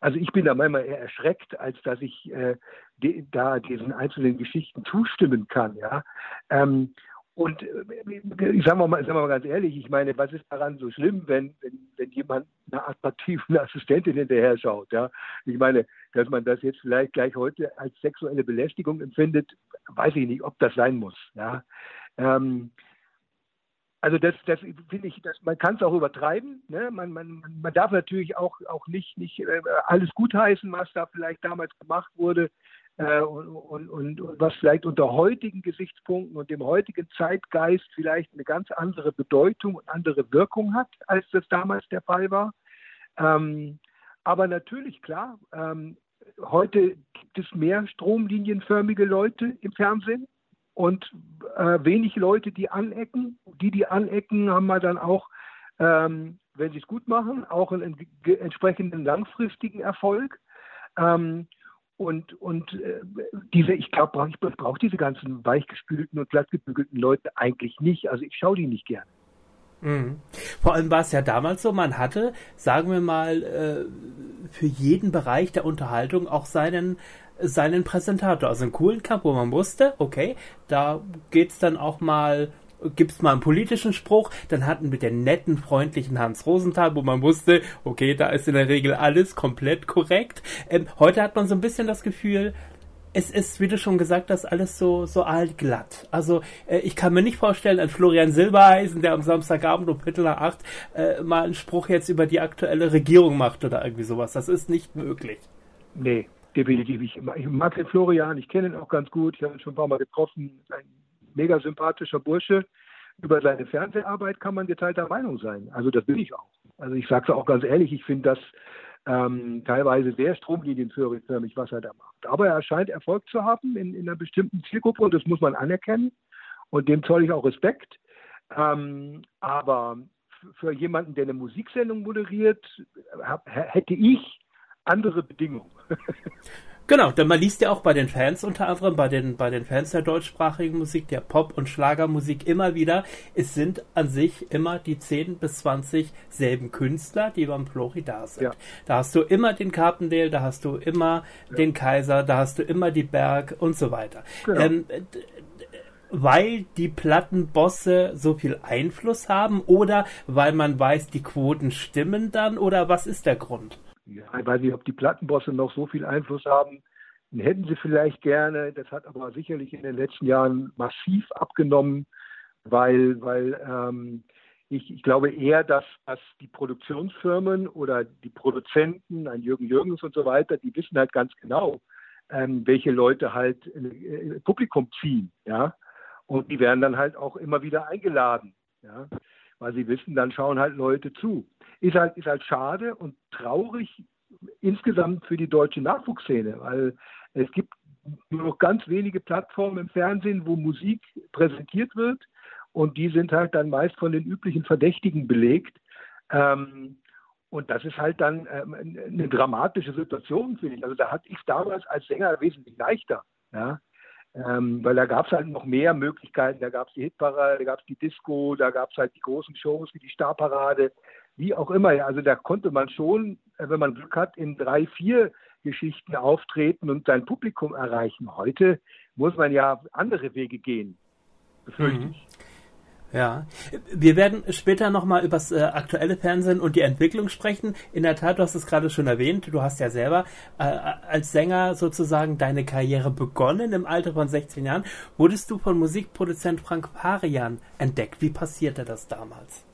Also 0.00 0.18
ich 0.18 0.30
bin 0.32 0.44
da 0.44 0.54
manchmal 0.54 0.84
eher 0.84 1.00
erschreckt, 1.00 1.58
als 1.58 1.80
dass 1.82 2.00
ich 2.00 2.30
äh, 2.32 2.56
de, 2.98 3.24
da 3.30 3.58
diesen 3.58 3.92
einzelnen 3.92 4.38
Geschichten 4.38 4.84
zustimmen 4.84 5.48
kann. 5.48 5.76
Ja. 5.76 6.02
Ähm, 6.50 6.94
und 7.36 7.62
äh, 7.62 8.50
ich 8.50 8.64
sage 8.64 8.88
mal, 8.88 9.04
sag 9.04 9.14
mal 9.14 9.28
ganz 9.28 9.44
ehrlich, 9.44 9.76
ich 9.76 9.90
meine, 9.90 10.16
was 10.16 10.32
ist 10.32 10.44
daran 10.50 10.78
so 10.78 10.90
schlimm, 10.90 11.22
wenn, 11.26 11.54
wenn, 11.60 11.78
wenn 11.98 12.10
jemand 12.12 12.46
einer 12.72 12.88
attraktiven 12.88 13.58
Assistentin 13.58 14.14
hinterher 14.14 14.56
schaut? 14.56 14.90
Ja? 14.90 15.10
Ich 15.44 15.58
meine, 15.58 15.86
dass 16.14 16.28
man 16.30 16.44
das 16.44 16.62
jetzt 16.62 16.80
vielleicht 16.80 17.12
gleich 17.12 17.36
heute 17.36 17.76
als 17.78 17.94
sexuelle 18.00 18.42
Belästigung 18.42 19.02
empfindet, 19.02 19.52
weiß 19.88 20.16
ich 20.16 20.26
nicht, 20.26 20.42
ob 20.42 20.58
das 20.60 20.74
sein 20.74 20.96
muss. 20.96 21.14
Ja? 21.34 21.62
Ähm, 22.16 22.70
also 24.00 24.18
das, 24.18 24.34
das 24.46 24.60
finde 24.60 25.08
ich, 25.08 25.20
das, 25.22 25.36
man 25.42 25.58
kann 25.58 25.76
es 25.76 25.82
auch 25.82 25.94
übertreiben. 25.94 26.62
Ne? 26.68 26.90
Man, 26.90 27.12
man, 27.12 27.42
man 27.60 27.72
darf 27.72 27.90
natürlich 27.90 28.36
auch, 28.36 28.60
auch 28.68 28.86
nicht, 28.86 29.16
nicht 29.16 29.38
äh, 29.40 29.62
alles 29.86 30.10
gutheißen, 30.14 30.70
was 30.70 30.92
da 30.92 31.06
vielleicht 31.06 31.44
damals 31.44 31.76
gemacht 31.78 32.12
wurde 32.16 32.50
äh, 32.98 33.20
und, 33.20 33.48
und, 33.48 33.88
und, 33.88 34.20
und, 34.20 34.40
was 34.40 34.54
vielleicht 34.54 34.86
unter 34.86 35.12
heutigen 35.12 35.62
Gesichtspunkten 35.62 36.36
und 36.36 36.50
dem 36.50 36.62
heutigen 36.62 37.08
Zeitgeist 37.16 37.86
vielleicht 37.94 38.32
eine 38.32 38.44
ganz 38.44 38.70
andere 38.70 39.12
Bedeutung 39.12 39.76
und 39.76 39.88
andere 39.88 40.30
Wirkung 40.30 40.74
hat, 40.74 40.88
als 41.06 41.26
das 41.32 41.46
damals 41.48 41.86
der 41.88 42.02
Fall 42.02 42.30
war. 42.30 42.52
Ähm, 43.18 43.78
aber 44.24 44.46
natürlich, 44.46 45.00
klar, 45.02 45.38
ähm, 45.52 45.96
heute 46.42 46.96
gibt 47.12 47.38
es 47.38 47.54
mehr 47.54 47.86
stromlinienförmige 47.86 49.04
Leute 49.04 49.56
im 49.60 49.72
Fernsehen 49.72 50.26
und 50.76 51.10
äh, 51.56 51.78
wenig 51.84 52.16
Leute, 52.16 52.52
die 52.52 52.68
anecken. 52.70 53.38
Die, 53.62 53.70
die 53.70 53.86
anecken, 53.86 54.50
haben 54.50 54.66
wir 54.66 54.78
dann 54.78 54.98
auch, 54.98 55.30
ähm, 55.78 56.38
wenn 56.54 56.72
sie 56.72 56.78
es 56.78 56.86
gut 56.86 57.08
machen, 57.08 57.46
auch 57.46 57.72
einen 57.72 57.96
entsprechenden 58.24 59.02
langfristigen 59.02 59.80
Erfolg. 59.80 60.38
Ähm, 60.98 61.48
und 61.96 62.34
und 62.34 62.74
äh, 62.74 63.00
diese, 63.54 63.72
ich 63.72 63.90
glaube, 63.90 64.28
ich 64.30 64.38
brauche 64.38 64.78
diese 64.78 64.98
ganzen 64.98 65.42
weichgespülten 65.46 66.18
und 66.18 66.28
glattgebügelten 66.28 66.98
Leute 66.98 67.30
eigentlich 67.36 67.80
nicht. 67.80 68.10
Also 68.10 68.24
ich 68.24 68.36
schaue 68.36 68.56
die 68.56 68.66
nicht 68.66 68.84
gerne. 68.84 69.06
Mhm. 69.80 70.20
Vor 70.62 70.74
allem 70.74 70.90
war 70.90 71.00
es 71.00 71.12
ja 71.12 71.22
damals 71.22 71.62
so, 71.62 71.72
man 71.72 71.96
hatte, 71.96 72.34
sagen 72.56 72.90
wir 72.90 73.00
mal, 73.00 73.42
äh, 73.42 74.50
für 74.50 74.66
jeden 74.66 75.10
Bereich 75.10 75.52
der 75.52 75.64
Unterhaltung 75.64 76.28
auch 76.28 76.44
seinen 76.44 76.98
seinen 77.40 77.84
Präsentator, 77.84 78.48
also 78.48 78.64
einen 78.64 78.72
coolen 78.72 79.02
Cup, 79.02 79.24
wo 79.24 79.32
man 79.32 79.50
wusste, 79.52 79.94
okay, 79.98 80.36
da 80.68 81.00
geht's 81.30 81.58
dann 81.58 81.76
auch 81.76 82.00
mal 82.00 82.52
gibt's 82.94 83.22
mal 83.22 83.32
einen 83.32 83.40
politischen 83.40 83.94
Spruch, 83.94 84.30
dann 84.48 84.66
hatten 84.66 84.92
wir 84.92 84.98
den 84.98 85.24
netten, 85.24 85.56
freundlichen 85.56 86.18
Hans 86.18 86.46
Rosenthal, 86.46 86.94
wo 86.94 87.02
man 87.02 87.22
wusste, 87.22 87.62
okay, 87.84 88.14
da 88.14 88.28
ist 88.28 88.48
in 88.48 88.54
der 88.54 88.68
Regel 88.68 88.94
alles 88.94 89.34
komplett 89.34 89.86
korrekt. 89.86 90.42
Ähm, 90.68 90.86
heute 90.98 91.22
hat 91.22 91.34
man 91.36 91.48
so 91.48 91.54
ein 91.54 91.62
bisschen 91.62 91.86
das 91.86 92.02
Gefühl, 92.02 92.54
es 93.12 93.30
ist, 93.30 93.60
wie 93.60 93.68
du 93.68 93.78
schon 93.78 93.96
gesagt 93.96 94.30
hast, 94.30 94.44
alles 94.44 94.78
so, 94.78 95.06
so 95.06 95.22
altglatt. 95.22 96.06
Also 96.10 96.42
äh, 96.66 96.80
ich 96.80 96.96
kann 96.96 97.14
mir 97.14 97.22
nicht 97.22 97.38
vorstellen, 97.38 97.80
ein 97.80 97.88
Florian 97.88 98.30
Silbereisen, 98.30 99.00
der 99.00 99.14
am 99.14 99.22
Samstagabend 99.22 99.88
um 99.88 99.98
Viertel 99.98 100.24
nach 100.24 100.36
acht 100.36 100.58
äh, 100.94 101.22
mal 101.22 101.44
einen 101.44 101.54
Spruch 101.54 101.88
jetzt 101.88 102.10
über 102.10 102.26
die 102.26 102.40
aktuelle 102.40 102.92
Regierung 102.92 103.38
macht 103.38 103.64
oder 103.64 103.82
irgendwie 103.82 104.04
sowas. 104.04 104.32
Das 104.34 104.50
ist 104.50 104.68
nicht 104.68 104.96
möglich. 104.96 105.38
Nee, 105.94 106.28
definitiv. 106.56 107.02
Ich, 107.02 107.20
mag 107.20 107.74
den 107.74 107.86
Florian, 107.86 108.38
ich 108.38 108.48
kenne 108.48 108.68
ihn 108.68 108.74
auch 108.74 108.88
ganz 108.88 109.10
gut, 109.10 109.36
ich 109.36 109.42
habe 109.42 109.54
ihn 109.54 109.60
schon 109.60 109.74
ein 109.74 109.76
paar 109.76 109.88
Mal 109.88 109.98
getroffen. 109.98 110.60
Ein 110.70 110.84
mega 111.34 111.60
sympathischer 111.60 112.18
Bursche. 112.18 112.66
Über 113.22 113.40
seine 113.40 113.66
Fernseharbeit 113.66 114.40
kann 114.40 114.54
man 114.54 114.66
geteilter 114.66 115.08
Meinung 115.08 115.38
sein. 115.38 115.70
Also 115.72 115.90
das 115.90 116.04
bin 116.04 116.18
ich 116.18 116.34
auch. 116.34 116.48
Also 116.78 116.94
ich 116.94 117.06
sage 117.08 117.26
es 117.28 117.34
auch 117.34 117.46
ganz 117.46 117.64
ehrlich, 117.64 117.92
ich 117.92 118.04
finde 118.04 118.30
das 118.30 118.38
ähm, 119.06 119.62
teilweise 119.64 120.12
sehr 120.12 120.34
stromlinienförmig, 120.34 121.56
was 121.56 121.72
er 121.72 121.80
da 121.80 121.92
macht. 121.94 122.26
Aber 122.26 122.48
er 122.48 122.62
scheint 122.62 122.90
Erfolg 122.90 123.26
zu 123.28 123.42
haben 123.42 123.76
in, 123.76 123.94
in 123.94 124.08
einer 124.08 124.16
bestimmten 124.16 124.62
Zielgruppe 124.68 125.02
und 125.02 125.14
das 125.14 125.24
muss 125.26 125.40
man 125.40 125.54
anerkennen. 125.54 126.12
Und 126.70 126.88
dem 126.88 127.02
zoll 127.04 127.24
ich 127.24 127.32
auch 127.32 127.44
Respekt. 127.44 127.96
Ähm, 128.54 129.22
aber 129.40 129.98
für 130.54 130.72
jemanden, 130.72 131.14
der 131.14 131.24
eine 131.24 131.32
Musiksendung 131.32 132.02
moderiert, 132.02 132.64
hätte 133.46 133.94
ich 133.94 134.40
andere 134.86 135.22
Bedingungen. 135.22 135.70
Genau, 136.88 137.10
denn 137.10 137.26
man 137.26 137.40
liest 137.40 137.62
ja 137.62 137.70
auch 137.70 137.80
bei 137.80 137.92
den 137.92 138.08
Fans 138.08 138.44
unter 138.44 138.68
anderem, 138.68 138.94
bei 138.94 139.08
den, 139.08 139.36
bei 139.36 139.50
den 139.50 139.64
Fans 139.64 139.90
der 139.90 140.02
deutschsprachigen 140.02 140.78
Musik, 140.78 141.08
der 141.08 141.20
Pop- 141.20 141.58
und 141.58 141.68
Schlagermusik 141.68 142.46
immer 142.46 142.76
wieder, 142.76 143.02
es 143.34 143.54
sind 143.54 143.84
an 143.94 144.08
sich 144.08 144.52
immer 144.52 144.78
die 144.78 144.96
10 144.96 145.38
bis 145.38 145.58
20 145.58 146.12
selben 146.28 146.70
Künstler, 146.70 147.32
die 147.34 147.46
beim 147.46 147.66
Flori 147.66 148.02
da 148.02 148.26
sind. 148.28 148.44
Ja. 148.44 148.50
Da 148.84 148.98
hast 148.98 149.16
du 149.16 149.22
immer 149.22 149.52
den 149.52 149.72
Carpendale, 149.72 150.30
da 150.30 150.42
hast 150.42 150.64
du 150.64 150.76
immer 150.76 151.24
ja. 151.50 151.56
den 151.56 151.74
Kaiser, 151.74 152.22
da 152.22 152.36
hast 152.36 152.60
du 152.60 152.62
immer 152.62 152.92
die 152.92 153.02
Berg 153.02 153.56
und 153.58 153.76
so 153.76 153.90
weiter. 153.90 154.22
Genau. 154.44 154.60
Ähm, 154.60 154.84
weil 156.10 156.66
die 156.76 156.88
Plattenbosse 156.88 158.12
so 158.14 158.34
viel 158.34 158.60
Einfluss 158.62 159.28
haben 159.28 159.60
oder 159.62 160.06
weil 160.28 160.52
man 160.52 160.78
weiß, 160.78 161.08
die 161.08 161.22
Quoten 161.22 161.72
stimmen 161.72 162.30
dann 162.30 162.58
oder 162.58 162.88
was 162.88 163.08
ist 163.08 163.26
der 163.26 163.34
Grund? 163.34 163.76
Ja, 164.06 164.38
ich 164.38 164.46
weiß 164.46 164.60
nicht, 164.60 164.72
ob 164.72 164.84
die 164.84 164.92
Plattenbosse 164.92 165.52
noch 165.52 165.74
so 165.74 165.86
viel 165.86 166.04
Einfluss 166.04 166.44
haben. 166.44 166.82
Den 167.30 167.40
hätten 167.40 167.64
sie 167.64 167.76
vielleicht 167.76 168.22
gerne. 168.22 168.72
Das 168.72 168.90
hat 168.90 169.06
aber 169.06 169.32
sicherlich 169.32 169.72
in 169.72 169.82
den 169.82 169.96
letzten 169.96 170.26
Jahren 170.26 170.72
massiv 170.76 171.30
abgenommen, 171.32 172.06
weil, 172.64 173.20
weil 173.20 173.60
ähm, 173.68 174.22
ich, 174.68 174.90
ich, 174.92 175.02
glaube 175.02 175.30
eher, 175.30 175.64
dass, 175.64 175.84
dass 176.06 176.20
die 176.40 176.46
Produktionsfirmen 176.46 177.66
oder 177.68 178.04
die 178.04 178.30
Produzenten, 178.30 179.26
ein 179.28 179.42
Jürgen 179.42 179.66
Jürgens 179.66 180.02
und 180.02 180.14
so 180.14 180.24
weiter, 180.24 180.56
die 180.56 180.74
wissen 180.74 180.98
halt 180.98 181.12
ganz 181.12 181.32
genau, 181.40 181.80
ähm, 182.30 182.66
welche 182.66 182.90
Leute 182.90 183.34
halt 183.34 183.66
äh, 183.74 184.40
Publikum 184.40 184.88
ziehen, 185.00 185.32
ja. 185.44 185.74
Und 186.26 186.50
die 186.50 186.58
werden 186.58 186.80
dann 186.80 186.96
halt 186.96 187.16
auch 187.16 187.36
immer 187.36 187.62
wieder 187.62 187.86
eingeladen, 187.88 188.54
ja. 188.82 189.08
Weil 189.58 189.74
sie 189.74 189.86
wissen, 189.86 190.14
dann 190.14 190.32
schauen 190.32 190.58
halt 190.58 190.76
Leute 190.76 191.12
zu. 191.14 191.48
Ist 191.80 191.94
halt, 191.94 192.16
ist 192.16 192.26
halt 192.26 192.44
schade 192.44 192.94
und 192.94 193.16
traurig 193.30 194.02
insgesamt 194.60 195.24
für 195.26 195.36
die 195.36 195.48
deutsche 195.48 195.80
Nachwuchsszene, 195.80 196.60
weil 196.60 196.96
es 197.34 197.50
gibt 197.52 197.72
nur 198.30 198.44
noch 198.44 198.58
ganz 198.58 198.86
wenige 198.88 199.20
Plattformen 199.20 199.78
im 199.78 199.88
Fernsehen, 199.88 200.46
wo 200.46 200.56
Musik 200.56 201.02
präsentiert 201.32 201.94
wird 201.96 202.22
und 202.72 202.96
die 202.96 203.08
sind 203.08 203.32
halt 203.32 203.54
dann 203.54 203.70
meist 203.70 203.96
von 203.98 204.12
den 204.12 204.24
üblichen 204.24 204.64
Verdächtigen 204.64 205.26
belegt. 205.26 205.78
Ähm, 206.30 206.98
und 207.48 207.70
das 207.70 207.84
ist 207.84 207.96
halt 207.96 208.20
dann 208.20 208.46
ähm, 208.50 208.74
eine 208.74 209.28
dramatische 209.28 209.94
Situation, 209.94 210.56
finde 210.58 210.76
ich. 210.76 210.84
Also 210.84 210.94
da 210.94 211.10
hatte 211.10 211.28
ich 211.28 211.38
damals 211.46 211.86
als 211.86 212.06
Sänger 212.06 212.40
wesentlich 212.40 212.76
leichter. 212.76 213.22
Ja? 213.52 213.80
Ähm, 214.36 214.84
weil 214.84 214.94
da 214.94 215.06
gab 215.06 215.26
es 215.26 215.32
halt 215.32 215.46
noch 215.46 215.64
mehr 215.64 215.94
Möglichkeiten. 215.94 216.60
Da 216.60 216.68
gab 216.68 216.88
es 216.88 216.94
die 216.94 217.04
Hitparade, 217.04 217.58
da 217.58 217.64
gab 217.64 217.80
es 217.80 217.86
die 217.86 217.96
Disco, 217.96 218.54
da 218.54 218.70
gab 218.70 218.90
es 218.90 218.96
halt 218.98 219.14
die 219.14 219.20
großen 219.20 219.56
Shows 219.56 219.88
wie 219.94 219.98
die 219.98 220.10
Starparade, 220.10 220.92
wie 221.36 221.54
auch 221.54 221.70
immer. 221.70 222.04
Also 222.04 222.20
da 222.20 222.34
konnte 222.34 222.70
man 222.70 222.88
schon, 222.90 223.38
äh, 223.58 223.68
wenn 223.68 223.80
man 223.80 223.94
Glück 223.94 224.14
hat, 224.14 224.36
in 224.36 224.56
drei, 224.56 224.86
vier 224.86 225.32
Geschichten 225.64 226.14
auftreten 226.14 226.90
und 226.90 227.06
sein 227.06 227.24
Publikum 227.24 227.74
erreichen. 227.74 228.36
Heute 228.36 228.78
muss 229.16 229.36
man 229.36 229.52
ja 229.52 229.80
andere 229.92 230.34
Wege 230.34 230.58
gehen, 230.58 230.98
befürchte 231.64 232.06
mhm. 232.06 232.14
Ja, 233.12 233.46
wir 233.92 234.16
werden 234.16 234.42
später 234.50 234.90
nochmal 234.90 235.24
über 235.24 235.36
das 235.36 235.52
äh, 235.52 235.60
aktuelle 235.60 236.16
Fernsehen 236.16 236.60
und 236.60 236.76
die 236.76 236.80
Entwicklung 236.80 237.28
sprechen. 237.28 237.74
In 237.92 238.02
der 238.02 238.16
Tat, 238.16 238.38
du 238.38 238.42
hast 238.42 238.54
es 238.54 238.66
gerade 238.66 238.90
schon 238.90 239.06
erwähnt, 239.06 239.48
du 239.50 239.62
hast 239.62 239.78
ja 239.80 239.90
selber 239.90 240.24
äh, 240.58 240.64
als 240.64 241.32
Sänger 241.32 241.74
sozusagen 241.76 242.36
deine 242.36 242.64
Karriere 242.64 243.10
begonnen 243.10 243.72
im 243.72 243.86
Alter 243.86 244.12
von 244.12 244.28
16 244.28 244.64
Jahren. 244.64 244.84
Wurdest 245.16 245.50
du 245.50 245.58
von 245.58 245.78
Musikproduzent 245.78 246.60
Frank 246.60 246.92
Parian 246.94 247.58
entdeckt? 247.78 248.20
Wie 248.22 248.30
passierte 248.30 248.84
das 248.84 249.06
damals? 249.06 249.65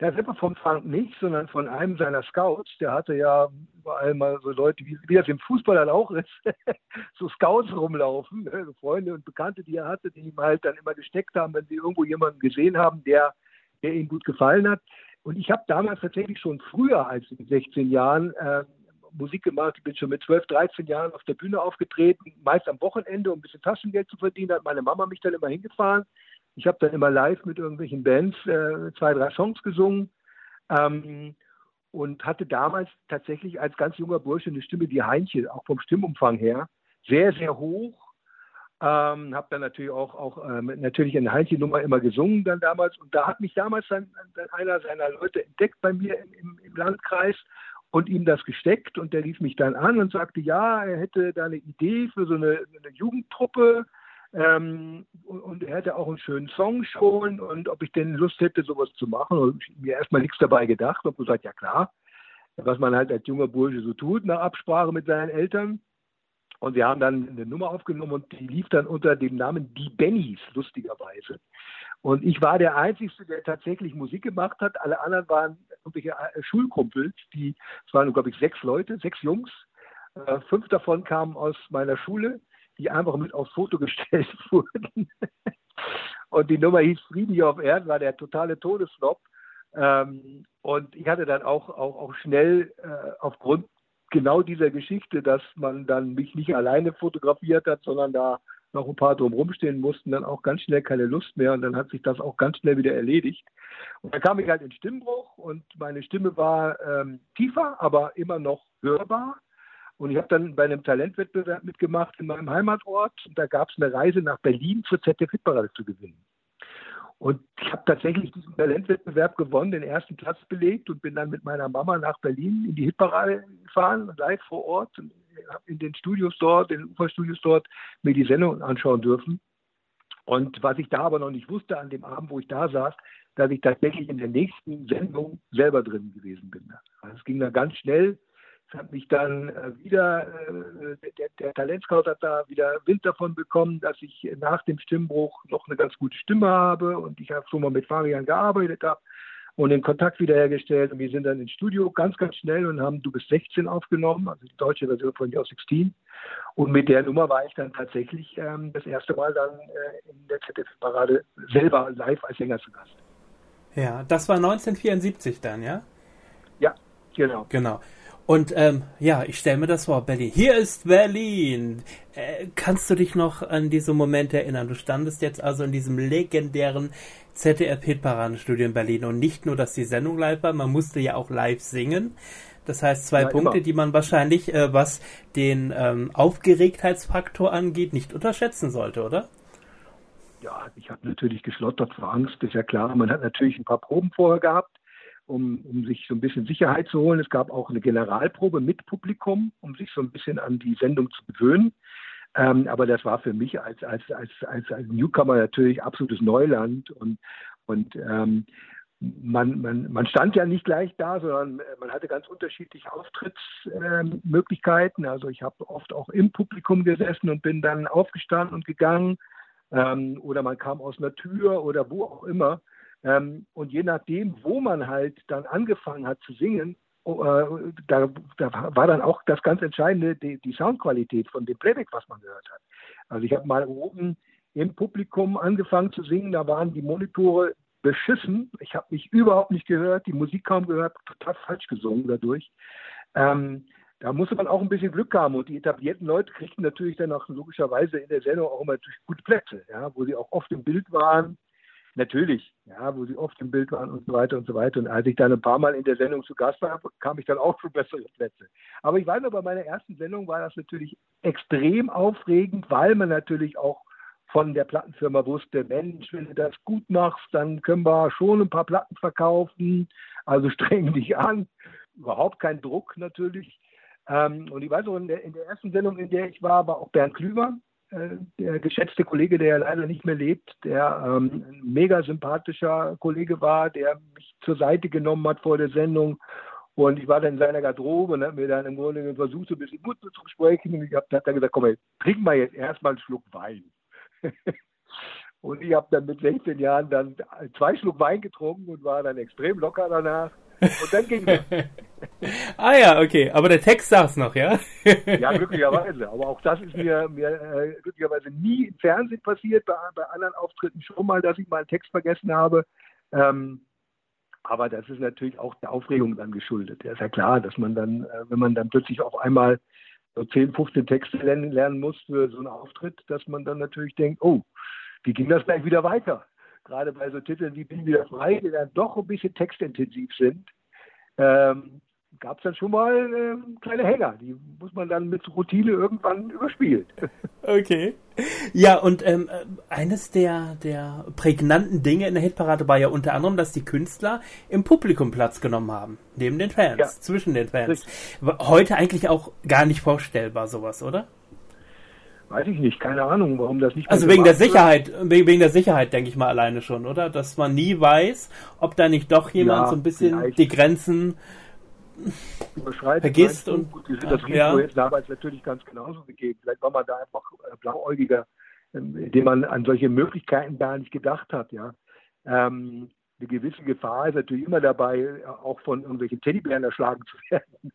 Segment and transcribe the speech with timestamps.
[0.00, 2.70] Der Rapper von Frank nicht, sondern von einem seiner Scouts.
[2.80, 3.48] Der hatte ja
[3.78, 6.28] überall mal so Leute, wie, wie das im Fußball dann auch ist,
[7.18, 8.66] so Scouts rumlaufen, ne?
[8.80, 11.76] Freunde und Bekannte, die er hatte, die ihm halt dann immer gesteckt haben, wenn sie
[11.76, 13.34] irgendwo jemanden gesehen haben, der,
[13.82, 14.80] der ihnen gut gefallen hat.
[15.22, 18.64] Und ich habe damals tatsächlich schon früher als in 16 Jahren äh,
[19.16, 19.74] Musik gemacht.
[19.76, 23.38] Ich bin schon mit 12, 13 Jahren auf der Bühne aufgetreten, meist am Wochenende, um
[23.38, 24.48] ein bisschen Taschengeld zu verdienen.
[24.48, 26.04] Da hat meine Mama mich dann immer hingefahren.
[26.56, 30.10] Ich habe dann immer live mit irgendwelchen Bands äh, zwei, drei Songs gesungen
[30.70, 31.34] ähm,
[31.90, 36.36] und hatte damals tatsächlich als ganz junger Bursche eine Stimme wie Heinche, auch vom Stimmumfang
[36.36, 36.68] her,
[37.06, 38.00] sehr, sehr hoch.
[38.80, 42.96] Ähm, habe dann natürlich auch, auch ähm, natürlich eine Heinche-Nummer immer gesungen dann damals.
[42.98, 46.60] Und da hat mich damals dann, dann einer seiner Leute entdeckt bei mir im, im,
[46.64, 47.36] im Landkreis
[47.90, 48.98] und ihm das gesteckt.
[48.98, 52.26] Und der rief mich dann an und sagte, ja, er hätte da eine Idee für
[52.26, 53.86] so eine, eine Jugendtruppe
[54.34, 58.64] ähm, und, er hätte auch einen schönen Song schon und ob ich denn Lust hätte,
[58.64, 59.38] sowas zu machen.
[59.38, 61.92] Und ich mir erstmal nichts dabei gedacht und gesagt, ja klar,
[62.56, 65.80] was man halt als junger Bursche so tut, nach Absprache mit seinen Eltern.
[66.58, 69.90] Und wir haben dann eine Nummer aufgenommen und die lief dann unter dem Namen Die
[69.90, 71.38] Bennys, lustigerweise.
[72.00, 74.80] Und ich war der Einzige, der tatsächlich Musik gemacht hat.
[74.80, 77.54] Alle anderen waren irgendwelche äh, Schulkumpels, die,
[77.86, 79.50] es waren, glaube ich, sechs Leute, sechs Jungs.
[80.14, 82.40] Äh, fünf davon kamen aus meiner Schule
[82.78, 85.08] die einfach mit aufs Foto gestellt wurden.
[86.30, 89.20] und die Nummer hieß Frieden hier auf Erden, war der totale Todesflop.
[89.74, 93.66] Ähm, und ich hatte dann auch, auch, auch schnell äh, aufgrund
[94.10, 98.40] genau dieser Geschichte, dass man dann mich nicht alleine fotografiert hat, sondern da
[98.72, 101.76] noch ein paar drumherum stehen mussten, dann auch ganz schnell keine Lust mehr und dann
[101.76, 103.44] hat sich das auch ganz schnell wieder erledigt.
[104.02, 108.38] Und dann kam ich halt in Stimmbruch und meine Stimme war ähm, tiefer, aber immer
[108.38, 109.36] noch hörbar.
[109.96, 113.12] Und ich habe dann bei einem Talentwettbewerb mitgemacht in meinem Heimatort.
[113.26, 116.24] Und da gab es eine Reise nach Berlin zur ZDF-Hitparade zu gewinnen.
[117.18, 121.44] Und ich habe tatsächlich diesen Talentwettbewerb gewonnen, den ersten Platz belegt und bin dann mit
[121.44, 125.12] meiner Mama nach Berlin in die Hitparade gefahren, live vor Ort und
[125.48, 127.66] habe in den Studios dort, in den Uferstudios dort,
[128.02, 129.40] mir die Sendung anschauen dürfen.
[130.24, 132.94] Und was ich da aber noch nicht wusste an dem Abend, wo ich da saß,
[133.36, 136.72] dass ich tatsächlich in der nächsten Sendung selber drin gewesen bin.
[137.02, 138.18] Also es ging da ganz schnell
[138.74, 143.80] hat mich dann äh, wieder, äh, der, der Talentscout hat da wieder Wind davon bekommen,
[143.80, 147.62] dass ich nach dem Stimmbruch noch eine ganz gute Stimme habe und ich habe schon
[147.62, 149.00] mal mit Fabian gearbeitet habe
[149.56, 153.02] und den Kontakt wiederhergestellt und wir sind dann ins Studio ganz, ganz schnell und haben
[153.02, 155.94] Du bist 16 aufgenommen, also die deutsche Version von Your 16
[156.54, 160.26] und mit der Nummer war ich dann tatsächlich ähm, das erste Mal dann äh, in
[160.28, 162.96] der ZDF-Parade selber live als Sänger zu Gast.
[163.74, 165.82] Ja, das war 1974 dann, ja?
[166.60, 166.74] Ja,
[167.16, 167.46] genau.
[167.48, 167.80] Genau.
[168.26, 170.30] Und ähm, ja, ich stelle mir das vor, Berlin.
[170.34, 171.82] Hier ist Berlin.
[172.14, 174.68] Äh, kannst du dich noch an diese Momente erinnern?
[174.68, 176.90] Du standest jetzt also in diesem legendären
[177.34, 179.04] ZDF-Hitparadenstudio in Berlin.
[179.04, 182.16] Und nicht nur, dass die Sendung live war, man musste ja auch live singen.
[182.64, 183.64] Das heißt, zwei ja, Punkte, immer.
[183.64, 185.02] die man wahrscheinlich, äh, was
[185.36, 189.28] den ähm, Aufgeregtheitsfaktor angeht, nicht unterschätzen sollte, oder?
[190.40, 192.94] Ja, ich habe natürlich geschlottert vor Angst, ist ja klar.
[192.96, 194.78] Man hat natürlich ein paar Proben vorher gehabt
[195.26, 197.20] um, um sich so ein bisschen Sicherheit zu holen.
[197.20, 201.10] Es gab auch eine Generalprobe mit Publikum, um sich so ein bisschen an die Sendung
[201.10, 201.72] zu gewöhnen.
[202.36, 206.90] Ähm, aber das war für mich als, als, als, als, als Newcomer natürlich absolutes Neuland
[206.90, 207.18] und,
[207.66, 208.44] und ähm,
[209.00, 215.04] man, man, man stand ja nicht gleich da, sondern man hatte ganz unterschiedliche Auftrittsmöglichkeiten.
[215.04, 219.18] Ähm, also ich habe oft auch im Publikum gesessen und bin dann aufgestanden und gegangen.
[219.72, 222.60] ähm, oder man kam aus einer Tür oder wo auch immer.
[223.04, 228.08] Ähm, und je nachdem, wo man halt dann angefangen hat zu singen, oh, äh, da,
[228.38, 232.20] da, war dann auch das ganz Entscheidende die, die, Soundqualität von dem Playback, was man
[232.20, 232.60] gehört hat.
[233.08, 234.16] Also ich habe mal oben
[234.54, 238.50] im Publikum angefangen zu singen, da waren die Monitore beschissen.
[238.60, 242.50] Ich habe mich überhaupt nicht gehört, die Musik kaum gehört, total falsch gesungen dadurch.
[243.14, 243.66] Ähm,
[244.00, 247.12] da musste man auch ein bisschen Glück haben und die etablierten Leute kriegten natürlich dann
[247.12, 250.64] auch logischerweise in der Sendung auch immer gute Plätze, ja, wo sie auch oft im
[250.64, 251.36] Bild waren.
[251.96, 254.80] Natürlich, ja, wo sie oft im Bild waren und so weiter und so weiter.
[254.80, 257.24] Und als ich dann ein paar Mal in der Sendung zu Gast war, kam ich
[257.24, 258.48] dann auch für bessere Plätze.
[258.82, 263.10] Aber ich weiß noch, bei meiner ersten Sendung war das natürlich extrem aufregend, weil man
[263.10, 263.80] natürlich auch
[264.34, 268.50] von der Plattenfirma wusste, Mensch, wenn du das gut machst, dann können wir schon ein
[268.50, 269.88] paar Platten verkaufen.
[270.26, 271.46] Also streng dich an.
[271.94, 273.60] Überhaupt kein Druck natürlich.
[274.08, 276.88] Ähm, und ich weiß auch, in der, ersten Sendung, in der ich war, war auch
[276.90, 277.73] Bernd Klüver, äh,
[278.38, 283.40] der geschätzte Kollege, der ja leider nicht mehr lebt, der ähm, ein mega sympathischer Kollege
[283.40, 286.18] war, der mich zur Seite genommen hat vor der Sendung.
[286.76, 289.54] Und ich war dann in seiner Garderobe und habe mir dann im Grunde versucht, so
[289.54, 290.74] ein bisschen Mut zu sprechen.
[290.74, 293.64] Und ich habe dann gesagt, komm, trinken wir jetzt erstmal einen Schluck Wein.
[295.40, 297.16] und ich habe dann mit 16 Jahren dann
[297.56, 300.32] zwei Schluck Wein getrunken und war dann extrem locker danach.
[300.82, 301.40] Und dann ging es.
[302.56, 303.30] ah ja, okay.
[303.30, 304.58] Aber der Text saß noch, ja?
[305.06, 306.08] ja, glücklicherweise.
[306.08, 310.34] Aber auch das ist mir, mir äh, glücklicherweise nie im Fernsehen passiert, bei, bei anderen
[310.34, 312.64] Auftritten schon mal, dass ich mal einen Text vergessen habe.
[313.12, 313.60] Ähm,
[314.42, 316.84] aber das ist natürlich auch der Aufregung dann geschuldet.
[316.84, 319.58] Ja, ist ja klar, dass man dann, äh, wenn man dann plötzlich auf einmal
[320.14, 323.94] so 10, 15 Texte lernen, lernen muss für so einen Auftritt, dass man dann natürlich
[323.94, 324.42] denkt, oh,
[325.02, 326.26] wie ging das gleich wieder weiter?
[326.64, 330.48] Gerade bei so Titeln wie Bin wieder frei, die dann doch ein bisschen textintensiv sind,
[331.18, 331.80] ähm,
[332.20, 334.14] gab es dann schon mal äh, kleine Hänger.
[334.20, 336.86] Die muss man dann mit Routine irgendwann überspielen.
[337.46, 337.94] Okay.
[338.54, 339.28] Ja, und ähm,
[339.68, 344.22] eines der, der prägnanten Dinge in der Hitparade war ja unter anderem, dass die Künstler
[344.48, 345.98] im Publikum Platz genommen haben.
[346.16, 346.86] Neben den Fans, ja.
[346.86, 347.68] zwischen den Fans.
[347.68, 348.38] Richtig.
[348.40, 351.06] Heute eigentlich auch gar nicht vorstellbar, sowas, oder?
[352.34, 353.88] Weiß ich nicht, keine Ahnung, warum das nicht.
[353.88, 355.08] Also wegen der Sicherheit, wird.
[355.08, 357.08] wegen der Sicherheit denke ich mal alleine schon, oder?
[357.08, 360.38] Dass man nie weiß, ob da nicht doch jemand ja, so ein bisschen vielleicht.
[360.38, 361.16] die Grenzen
[363.00, 364.58] vergisst und gut, das Risiko ja.
[364.58, 366.36] jetzt damals natürlich ganz genauso gegeben.
[366.42, 368.26] Vielleicht war man da einfach äh, blauäugiger,
[368.74, 371.72] ähm, indem man an solche Möglichkeiten gar nicht gedacht hat, ja.
[372.26, 377.16] Ähm, eine gewisse Gefahr ist natürlich immer dabei, äh, auch von irgendwelchen Teddybären erschlagen zu
[377.30, 377.72] werden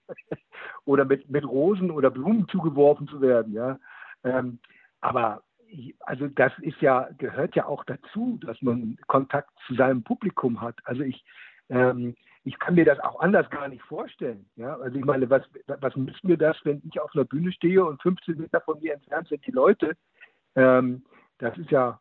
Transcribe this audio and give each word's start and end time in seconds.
oder 0.83 1.05
mit, 1.05 1.29
mit 1.29 1.45
Rosen 1.45 1.91
oder 1.91 2.11
Blumen 2.11 2.45
zugeworfen 2.49 3.07
zu 3.07 3.21
werden, 3.21 3.53
ja. 3.53 3.79
Ähm, 4.23 4.59
aber 5.01 5.41
also 6.01 6.27
das 6.27 6.51
ist 6.61 6.81
ja, 6.81 7.09
gehört 7.17 7.55
ja 7.55 7.65
auch 7.65 7.83
dazu, 7.83 8.39
dass 8.41 8.61
man 8.61 8.97
Kontakt 9.07 9.51
zu 9.67 9.75
seinem 9.75 10.03
Publikum 10.03 10.61
hat. 10.61 10.75
Also 10.83 11.01
ich, 11.01 11.23
ähm, 11.69 12.15
ich 12.43 12.57
kann 12.57 12.75
mir 12.75 12.85
das 12.85 12.99
auch 12.99 13.19
anders 13.19 13.49
gar 13.49 13.67
nicht 13.67 13.83
vorstellen. 13.83 14.49
Ja? 14.55 14.77
Also 14.77 14.97
ich 14.97 15.05
meine, 15.05 15.29
was, 15.29 15.43
was 15.67 15.95
nützt 15.95 16.23
mir 16.23 16.37
das, 16.37 16.57
wenn 16.63 16.81
ich 16.89 16.99
auf 16.99 17.11
einer 17.13 17.25
Bühne 17.25 17.51
stehe 17.51 17.85
und 17.85 18.01
15 18.01 18.37
Meter 18.37 18.61
von 18.61 18.79
mir 18.79 18.93
entfernt 18.93 19.27
sind 19.27 19.45
die 19.45 19.51
Leute? 19.51 19.95
Ähm, 20.55 21.03
das 21.37 21.57
ist 21.57 21.71
ja 21.71 21.99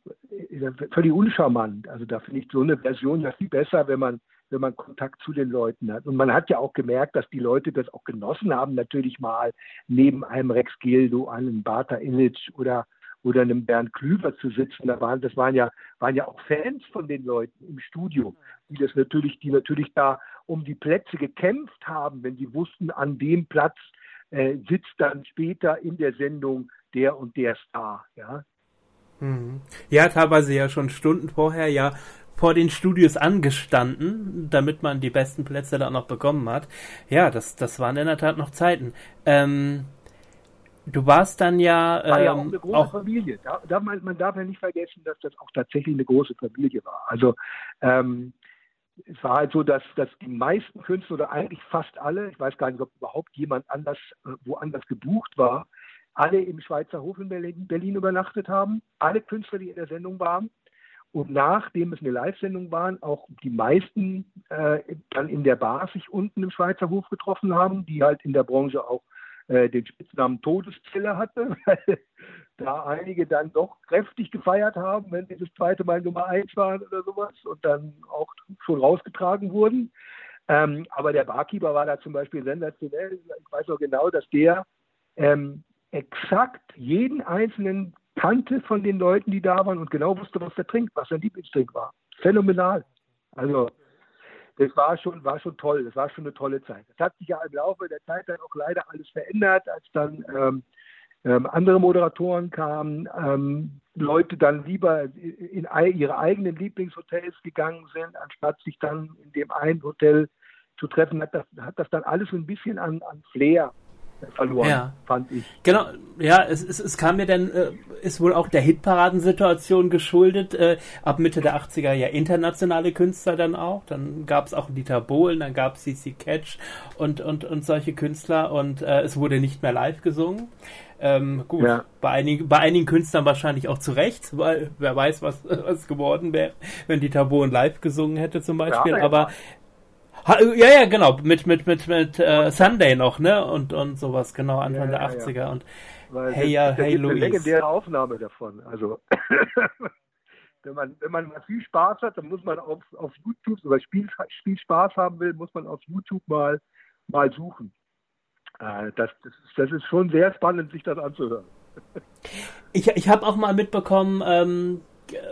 völlig 0.93 1.13
uncharmant. 1.13 1.89
Also 1.89 2.05
da 2.05 2.21
finde 2.21 2.41
ich 2.41 2.49
so 2.51 2.63
eine 2.63 2.77
Version 2.77 3.21
ja 3.21 3.33
viel 3.33 3.49
besser, 3.49 3.87
wenn 3.87 4.01
man 4.01 4.21
wenn 4.51 4.61
man 4.61 4.77
Kontakt 4.77 5.21
zu 5.23 5.33
den 5.33 5.51
Leuten 5.51 5.93
hat. 5.93 6.07
Und 6.07 6.17
man 6.17 6.33
hat 6.33 6.51
ja 6.51 6.59
auch 6.59 6.73
gemerkt, 6.73 7.17
dass 7.17 7.29
die 7.31 7.39
Leute 7.39 7.73
das 7.73 7.93
auch 7.93 8.05
genossen 8.05 8.55
haben, 8.55 8.75
natürlich 8.75 9.19
mal 9.19 9.53
neben 9.87 10.25
einem 10.25 10.51
Rex 10.51 10.73
Gildo, 10.81 11.29
einem 11.29 11.63
Bata 11.63 11.99
Illich 11.99 12.51
oder 12.55 12.87
oder 13.25 13.43
einem 13.43 13.67
Bernd 13.67 13.93
Klüver 13.93 14.37
zu 14.37 14.51
sitzen. 14.51 14.87
Da 14.87 15.01
waren, 15.01 15.21
das 15.21 15.37
waren 15.37 15.55
ja, 15.55 15.71
waren 15.99 16.15
ja 16.15 16.29
auch 16.29 16.41
Fans 16.43 16.85
von 16.93 17.09
den 17.09 17.25
Leuten 17.25 17.65
im 17.67 17.79
Studio, 17.81 18.37
die 18.69 18.77
das 18.77 18.95
natürlich, 18.95 19.39
die 19.41 19.51
natürlich 19.51 19.93
da 19.95 20.21
um 20.47 20.65
die 20.65 20.75
Plätze 20.75 21.17
gekämpft 21.17 21.87
haben, 21.87 22.23
wenn 22.23 22.37
sie 22.37 22.53
wussten, 22.55 22.91
an 22.91 23.19
dem 23.19 23.47
Platz 23.47 23.77
äh, 24.31 24.57
sitzt 24.69 24.95
dann 24.99 25.25
später 25.25 25.79
in 25.79 25.97
der 25.97 26.13
Sendung 26.15 26.71
der 26.95 27.19
und 27.19 27.37
der 27.37 27.57
Star, 27.57 28.05
ja. 28.17 28.45
Mhm. 29.21 29.61
Ja, 29.91 30.09
teilweise 30.09 30.55
ja 30.55 30.69
schon 30.69 30.91
Stunden 30.91 31.29
vorher, 31.29 31.69
ja, 31.69 31.93
vor 32.39 32.55
den 32.55 32.71
Studios 32.71 33.17
angestanden, 33.17 34.49
damit 34.49 34.85
man 34.85 35.01
die 35.01 35.11
besten 35.11 35.45
Plätze 35.45 35.77
da 35.77 35.91
noch 35.91 36.07
bekommen 36.07 36.49
hat. 36.49 36.69
Ja, 37.09 37.31
das, 37.31 37.57
das 37.57 37.81
waren 37.81 37.97
in 37.97 38.07
der 38.07 38.17
Tat 38.17 38.39
noch 38.39 38.51
Zeiten. 38.51 38.95
Ähm, 39.27 39.87
du 40.87 41.05
warst 41.05 41.41
dann 41.41 41.59
ja. 41.59 42.01
Ähm, 42.05 42.11
war 42.11 42.23
ja 42.23 42.33
auch 42.33 42.43
ähm, 42.43 42.49
eine 42.49 42.59
große 42.61 42.77
auch, 42.77 42.91
Familie. 42.93 43.41
Da, 43.43 43.61
da, 43.67 43.81
man, 43.81 44.05
man, 44.05 44.17
darf 44.17 44.37
ja 44.37 44.45
nicht 44.45 44.61
vergessen, 44.61 45.03
dass 45.05 45.19
das 45.19 45.37
auch 45.41 45.51
tatsächlich 45.53 45.97
eine 45.97 46.05
große 46.05 46.35
Familie 46.37 46.81
war. 46.85 47.03
Also 47.09 47.35
ähm, 47.81 48.33
es 49.05 49.23
war 49.25 49.39
halt 49.39 49.51
so, 49.51 49.65
dass, 49.65 49.83
dass 49.97 50.09
die 50.21 50.29
meisten 50.29 50.81
Künstler 50.83 51.15
oder 51.15 51.33
eigentlich 51.33 51.63
fast 51.71 51.99
alle, 51.99 52.31
ich 52.31 52.39
weiß 52.39 52.57
gar 52.57 52.71
nicht, 52.71 52.81
ob 52.81 52.95
überhaupt 52.99 53.37
jemand 53.37 53.69
anders 53.69 53.99
äh, 54.25 54.31
woanders 54.45 54.87
gebucht 54.87 55.37
war, 55.37 55.67
alle 56.15 56.41
im 56.41 56.61
Schweizer 56.61 57.03
Hof 57.03 57.19
in 57.19 57.29
Berlin, 57.29 57.67
Berlin 57.67 57.97
übernachtet 57.97 58.47
haben. 58.49 58.81
Alle 59.01 59.21
Künstler, 59.21 59.59
die 59.59 59.71
in 59.71 59.77
der 59.77 59.89
Sendung 59.89 60.21
waren. 60.21 60.51
Und 61.13 61.31
nachdem 61.31 61.93
es 61.93 62.01
eine 62.01 62.11
Live-Sendung 62.11 62.71
war, 62.71 62.97
auch 63.01 63.27
die 63.43 63.51
meisten 63.51 64.31
äh, 64.51 64.81
dann 65.11 65.29
in 65.29 65.43
der 65.43 65.57
Bar 65.57 65.89
sich 65.93 66.09
unten 66.11 66.43
im 66.43 66.51
Schweizer 66.51 66.91
Hof 66.91 67.09
getroffen 67.09 67.55
haben, 67.55 67.87
die 67.87 68.03
halt 68.03 68.25
in 68.25 68.33
der 68.33 68.45
Branche 68.45 68.87
auch 68.87 69.03
äh, 69.49 69.71
den 69.71 69.87
Spitznamen 69.87 70.41
Todeszelle 70.43 71.17
hatte, 71.17 71.57
weil 71.65 71.99
da 72.59 72.85
einige 72.85 73.27
dann 73.27 73.53
doch 73.53 73.81
kräftig 73.83 74.31
gefeiert 74.31 74.77
haben, 74.77 75.11
wenn 75.11 75.27
sie 75.27 75.37
das 75.37 75.49
zweite 75.57 75.85
Mal 75.85 76.03
Nummer 76.03 76.27
eins 76.27 76.55
waren 76.57 76.83
oder 76.83 77.03
sowas 77.03 77.35
und 77.45 77.65
dann 77.65 77.95
auch 78.11 78.33
schon 78.61 78.81
rausgetragen 78.81 79.51
wurden. 79.53 79.91
Ähm, 80.49 80.87
aber 80.91 81.13
der 81.13 81.25
Barkeeper 81.25 81.73
war 81.75 81.87
da 81.87 82.01
zum 82.01 82.13
Beispiel 82.13 82.43
sensationell. 82.43 83.13
Ich 83.13 83.53
weiß 83.53 83.67
noch 83.69 83.79
genau, 83.79 84.11
dass 84.11 84.29
der 84.31 84.67
ähm, 85.17 85.63
exakt 85.91 86.73
jeden 86.77 87.21
einzelnen 87.23 87.95
kannte 88.19 88.61
von 88.63 88.83
den 88.83 88.99
Leuten, 88.99 89.31
die 89.31 89.41
da 89.41 89.65
waren 89.65 89.79
und 89.79 89.91
genau 89.91 90.19
wusste, 90.19 90.41
was 90.41 90.53
er 90.57 90.67
trinkt, 90.67 90.95
was 90.97 91.09
sein 91.09 91.21
Lieblingstrink 91.21 91.73
war. 91.75 91.93
Phänomenal. 92.21 92.85
Also 93.37 93.71
das 94.57 94.77
war 94.77 94.99
schon, 94.99 95.23
war 95.23 95.39
schon 95.39 95.57
toll, 95.57 95.85
das 95.85 95.95
war 95.95 96.11
schon 96.11 96.25
eine 96.25 96.35
tolle 96.35 96.61
Zeit. 96.65 96.85
Das 96.89 96.99
hat 96.99 97.17
sich 97.19 97.29
ja 97.29 97.39
im 97.47 97.53
Laufe 97.53 97.89
der 97.89 98.03
Zeit 98.07 98.29
dann 98.29 98.39
auch 98.41 98.55
leider 98.55 98.83
alles 98.91 99.09
verändert, 99.11 99.69
als 99.69 99.85
dann 99.93 100.25
ähm, 100.37 100.63
ähm, 101.25 101.47
andere 101.47 101.81
Moderatoren 101.81 102.51
kamen, 102.51 103.09
ähm, 103.17 103.81
Leute 103.95 104.37
dann 104.37 104.65
lieber 104.65 105.05
in 105.05 105.67
ihre 105.95 106.19
eigenen 106.19 106.57
Lieblingshotels 106.57 107.35
gegangen 107.43 107.87
sind, 107.93 108.17
anstatt 108.17 108.61
sich 108.63 108.79
dann 108.81 109.11
in 109.23 109.33
dem 109.33 109.51
einen 109.53 109.83
Hotel 109.83 110.29
zu 110.79 110.87
treffen, 110.87 111.23
hat 111.23 111.35
das, 111.35 111.45
hat 111.61 111.79
das 111.79 111.91
dann 111.91 112.05
alles 112.05 112.29
so 112.31 112.37
ein 112.37 112.47
bisschen 112.47 112.79
an, 112.79 113.03
an 113.03 113.23
Flair 113.33 113.73
verloren, 114.35 114.69
ja. 114.69 114.93
fand 115.07 115.31
ich. 115.31 115.45
Genau, 115.63 115.87
ja, 116.19 116.43
es, 116.43 116.63
es, 116.65 116.81
es 116.81 116.97
kam 116.97 117.17
mir 117.17 117.27
dann, 117.27 117.51
äh, 117.51 117.71
ist 118.03 118.21
wohl 118.21 118.35
auch 118.35 118.49
der 118.49 118.61
Hitparadensituation 118.61 119.91
geschuldet, 119.91 120.55
äh, 120.55 120.79
ab 121.03 121.19
Mitte 121.19 121.41
der 121.41 121.57
80er 121.57 121.93
ja 121.93 122.09
internationale 122.09 122.93
Künstler 122.93 123.37
dann 123.37 123.55
auch, 123.55 123.83
dann 123.87 124.27
gab 124.27 124.47
es 124.47 124.55
auch 124.55 124.69
Dieter 124.71 125.01
Bohlen, 125.01 125.41
dann 125.41 125.55
gab 125.55 125.77
es 125.77 125.83
CC 125.85 126.13
Catch 126.13 126.59
und, 126.97 127.21
und, 127.21 127.45
und 127.45 127.65
solche 127.65 127.93
Künstler 127.93 128.53
und 128.53 128.83
äh, 128.83 129.03
es 129.03 129.17
wurde 129.17 129.41
nicht 129.41 129.63
mehr 129.63 129.73
live 129.73 130.03
gesungen. 130.03 130.49
Ähm, 131.01 131.45
gut, 131.47 131.63
ja. 131.63 131.85
bei, 132.01 132.11
einigen, 132.11 132.49
bei 132.49 132.59
einigen 132.59 132.85
Künstlern 132.85 133.25
wahrscheinlich 133.25 133.69
auch 133.69 133.79
zu 133.79 133.93
Recht, 133.93 134.37
weil 134.37 134.71
wer 134.79 134.97
weiß, 134.97 135.23
was, 135.23 135.45
was 135.45 135.87
geworden 135.87 136.33
wäre, 136.33 136.53
wenn 136.89 136.99
Dieter 136.99 137.25
Bohlen 137.25 137.53
live 137.53 137.81
gesungen 137.81 138.17
hätte 138.17 138.43
zum 138.43 138.59
Beispiel, 138.59 138.93
ja, 138.97 139.05
aber 139.05 139.29
ja, 140.27 140.81
ja, 140.81 140.85
genau, 140.87 141.19
mit, 141.23 141.47
mit, 141.47 141.67
mit, 141.67 141.87
mit 141.87 142.19
äh, 142.19 142.51
Sunday 142.51 142.97
noch, 142.97 143.19
ne? 143.19 143.45
Und, 143.45 143.73
und 143.73 143.99
sowas, 143.99 144.35
genau, 144.35 144.59
Anfang 144.59 144.91
ja, 144.91 144.99
der 144.99 145.19
80er. 145.19 145.33
Ja. 145.33 145.51
Und 145.51 145.65
Weil 146.11 146.33
hey, 146.33 146.49
ja, 146.49 146.71
hey, 146.73 146.97
Louis. 146.97 147.17
Eine 147.17 147.21
legendäre 147.27 147.65
Aufnahme 147.65 148.19
davon. 148.19 148.61
Also, 148.67 149.01
wenn 150.63 150.75
man, 150.75 150.97
wenn 151.01 151.13
man 151.13 151.33
viel 151.47 151.63
Spaß 151.63 152.03
hat, 152.03 152.19
dann 152.19 152.29
muss 152.29 152.45
man 152.45 152.59
auf, 152.59 152.83
auf 152.97 153.13
YouTube, 153.25 153.65
oder 153.65 153.81
Spiel, 153.81 154.09
Spiel 154.29 154.59
Spaß 154.59 154.97
haben 154.97 155.19
will, 155.21 155.33
muss 155.33 155.53
man 155.55 155.67
auf 155.67 155.81
YouTube 155.87 156.23
mal, 156.27 156.61
mal 157.09 157.33
suchen. 157.33 157.73
Äh, 158.61 158.93
das, 158.97 159.11
das, 159.23 159.33
ist, 159.33 159.53
das 159.57 159.71
ist 159.73 159.85
schon 159.85 160.11
sehr 160.11 160.35
spannend, 160.35 160.73
sich 160.73 160.83
das 160.83 160.99
anzuhören. 160.99 161.45
Ich, 162.75 162.87
ich 162.87 163.09
habe 163.09 163.27
auch 163.27 163.37
mal 163.37 163.55
mitbekommen, 163.55 164.23
ähm, 164.25 164.83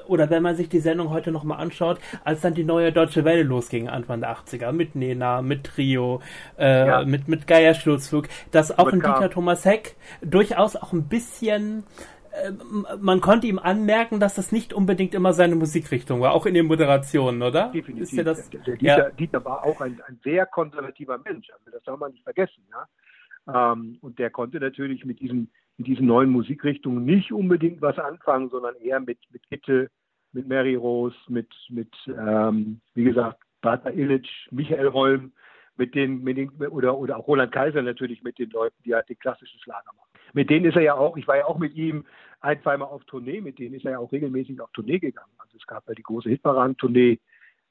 oder 0.07 0.31
wenn 0.31 0.43
man 0.43 0.57
sich 0.57 0.69
die 0.69 0.81
Sendung 0.81 1.11
heute 1.11 1.33
nochmal 1.33 1.61
anschaut, 1.61 1.99
als 2.25 2.41
dann 2.41 2.55
die 2.55 2.65
neue 2.65 2.93
Deutsche 2.93 3.25
Welle 3.25 3.43
losging, 3.43 3.89
Anfang 3.89 4.21
der 4.21 4.37
80er, 4.37 4.73
mit 4.73 4.95
Nena, 4.95 5.43
mit 5.43 5.65
Trio, 5.65 6.21
äh, 6.59 6.87
ja. 6.87 7.05
mit, 7.05 7.29
mit 7.29 7.47
Geiersturzflug, 7.47 8.29
dass 8.51 8.77
auch 8.79 8.93
ein 8.93 9.01
Dieter 9.01 9.31
Thomas 9.31 9.65
Heck 9.65 9.97
durchaus 10.21 10.77
auch 10.77 10.93
ein 10.93 11.09
bisschen 11.09 11.85
äh, 12.33 12.53
man 13.01 13.21
konnte 13.21 13.47
ihm 13.47 13.59
anmerken, 13.59 14.21
dass 14.21 14.35
das 14.35 14.53
nicht 14.53 14.73
unbedingt 14.73 15.15
immer 15.15 15.33
seine 15.33 15.55
Musikrichtung 15.55 16.21
war, 16.21 16.33
auch 16.33 16.47
in 16.47 16.55
den 16.55 16.67
Moderationen, 16.67 17.43
oder? 17.43 17.71
Definitiv. 17.73 18.13
Ja 18.13 18.25
das, 18.25 18.49
der, 18.51 18.61
der 18.61 18.77
Dieter, 18.77 18.99
ja. 18.99 19.11
Dieter, 19.11 19.45
war 19.45 19.65
auch 19.65 19.81
ein, 19.81 20.01
ein, 20.07 20.19
sehr 20.23 20.47
konservativer 20.47 21.19
Mensch, 21.19 21.49
also 21.51 21.71
das 21.71 21.83
darf 21.85 21.99
man 21.99 22.13
nicht 22.13 22.25
vergessen. 22.25 22.63
Ja? 22.71 23.73
Ähm, 23.73 23.99
und 24.01 24.19
der 24.19 24.31
konnte 24.31 24.61
natürlich 24.61 25.05
mit 25.05 25.21
diesen 25.21 25.51
mit 25.79 25.87
diesen 25.87 26.07
neuen 26.07 26.31
Musikrichtungen 26.31 27.05
nicht 27.05 27.33
unbedingt 27.33 27.83
was 27.83 27.99
anfangen, 27.99 28.49
sondern 28.49 28.75
eher 28.77 29.01
mit, 29.01 29.19
mit 29.31 29.49
Gitte, 29.49 29.91
mit 30.33 30.49
Mary 30.49 30.75
Rose, 30.75 31.17
mit, 31.29 31.53
mit 31.69 31.95
ähm, 32.07 32.81
wie 32.95 33.05
gesagt, 33.05 33.43
Bata 33.61 33.91
Illich, 33.91 34.49
Michael 34.51 34.93
Holm, 34.93 35.33
mit 35.77 35.95
den, 35.95 36.23
mit 36.23 36.37
den, 36.37 36.51
oder, 36.51 36.97
oder 36.97 37.19
auch 37.19 37.27
Roland 37.27 37.53
Kaiser 37.53 37.83
natürlich 37.83 38.23
mit 38.23 38.39
den 38.39 38.51
Leuten, 38.51 38.77
die 38.85 38.95
halt 38.95 39.09
den 39.09 39.19
klassischen 39.19 39.61
Schlager 39.61 39.93
machen. 39.97 40.11
Mit 40.33 40.51
denen 40.51 40.65
ist 40.65 40.77
er 40.77 40.83
ja 40.83 40.95
auch, 40.95 41.17
ich 41.17 41.29
war 41.29 41.37
ja 41.37 41.47
auch 41.47 41.59
mit 41.59 41.75
ihm 41.75 42.05
ein, 42.41 42.61
zweimal 42.63 42.89
auf 42.89 43.05
Tournee, 43.05 43.41
mit 43.41 43.59
denen 43.59 43.75
ist 43.75 43.85
er 43.85 43.93
ja 43.93 43.99
auch 43.99 44.13
regelmäßig 44.13 44.61
auf 44.61 44.71
Tournee 44.73 44.99
gegangen. 44.99 45.33
Also 45.39 45.57
es 45.57 45.67
gab 45.67 45.87
ja 45.89 45.95
die 45.95 46.03
große 46.03 46.29
Hitparaden-Tournee 46.29 47.19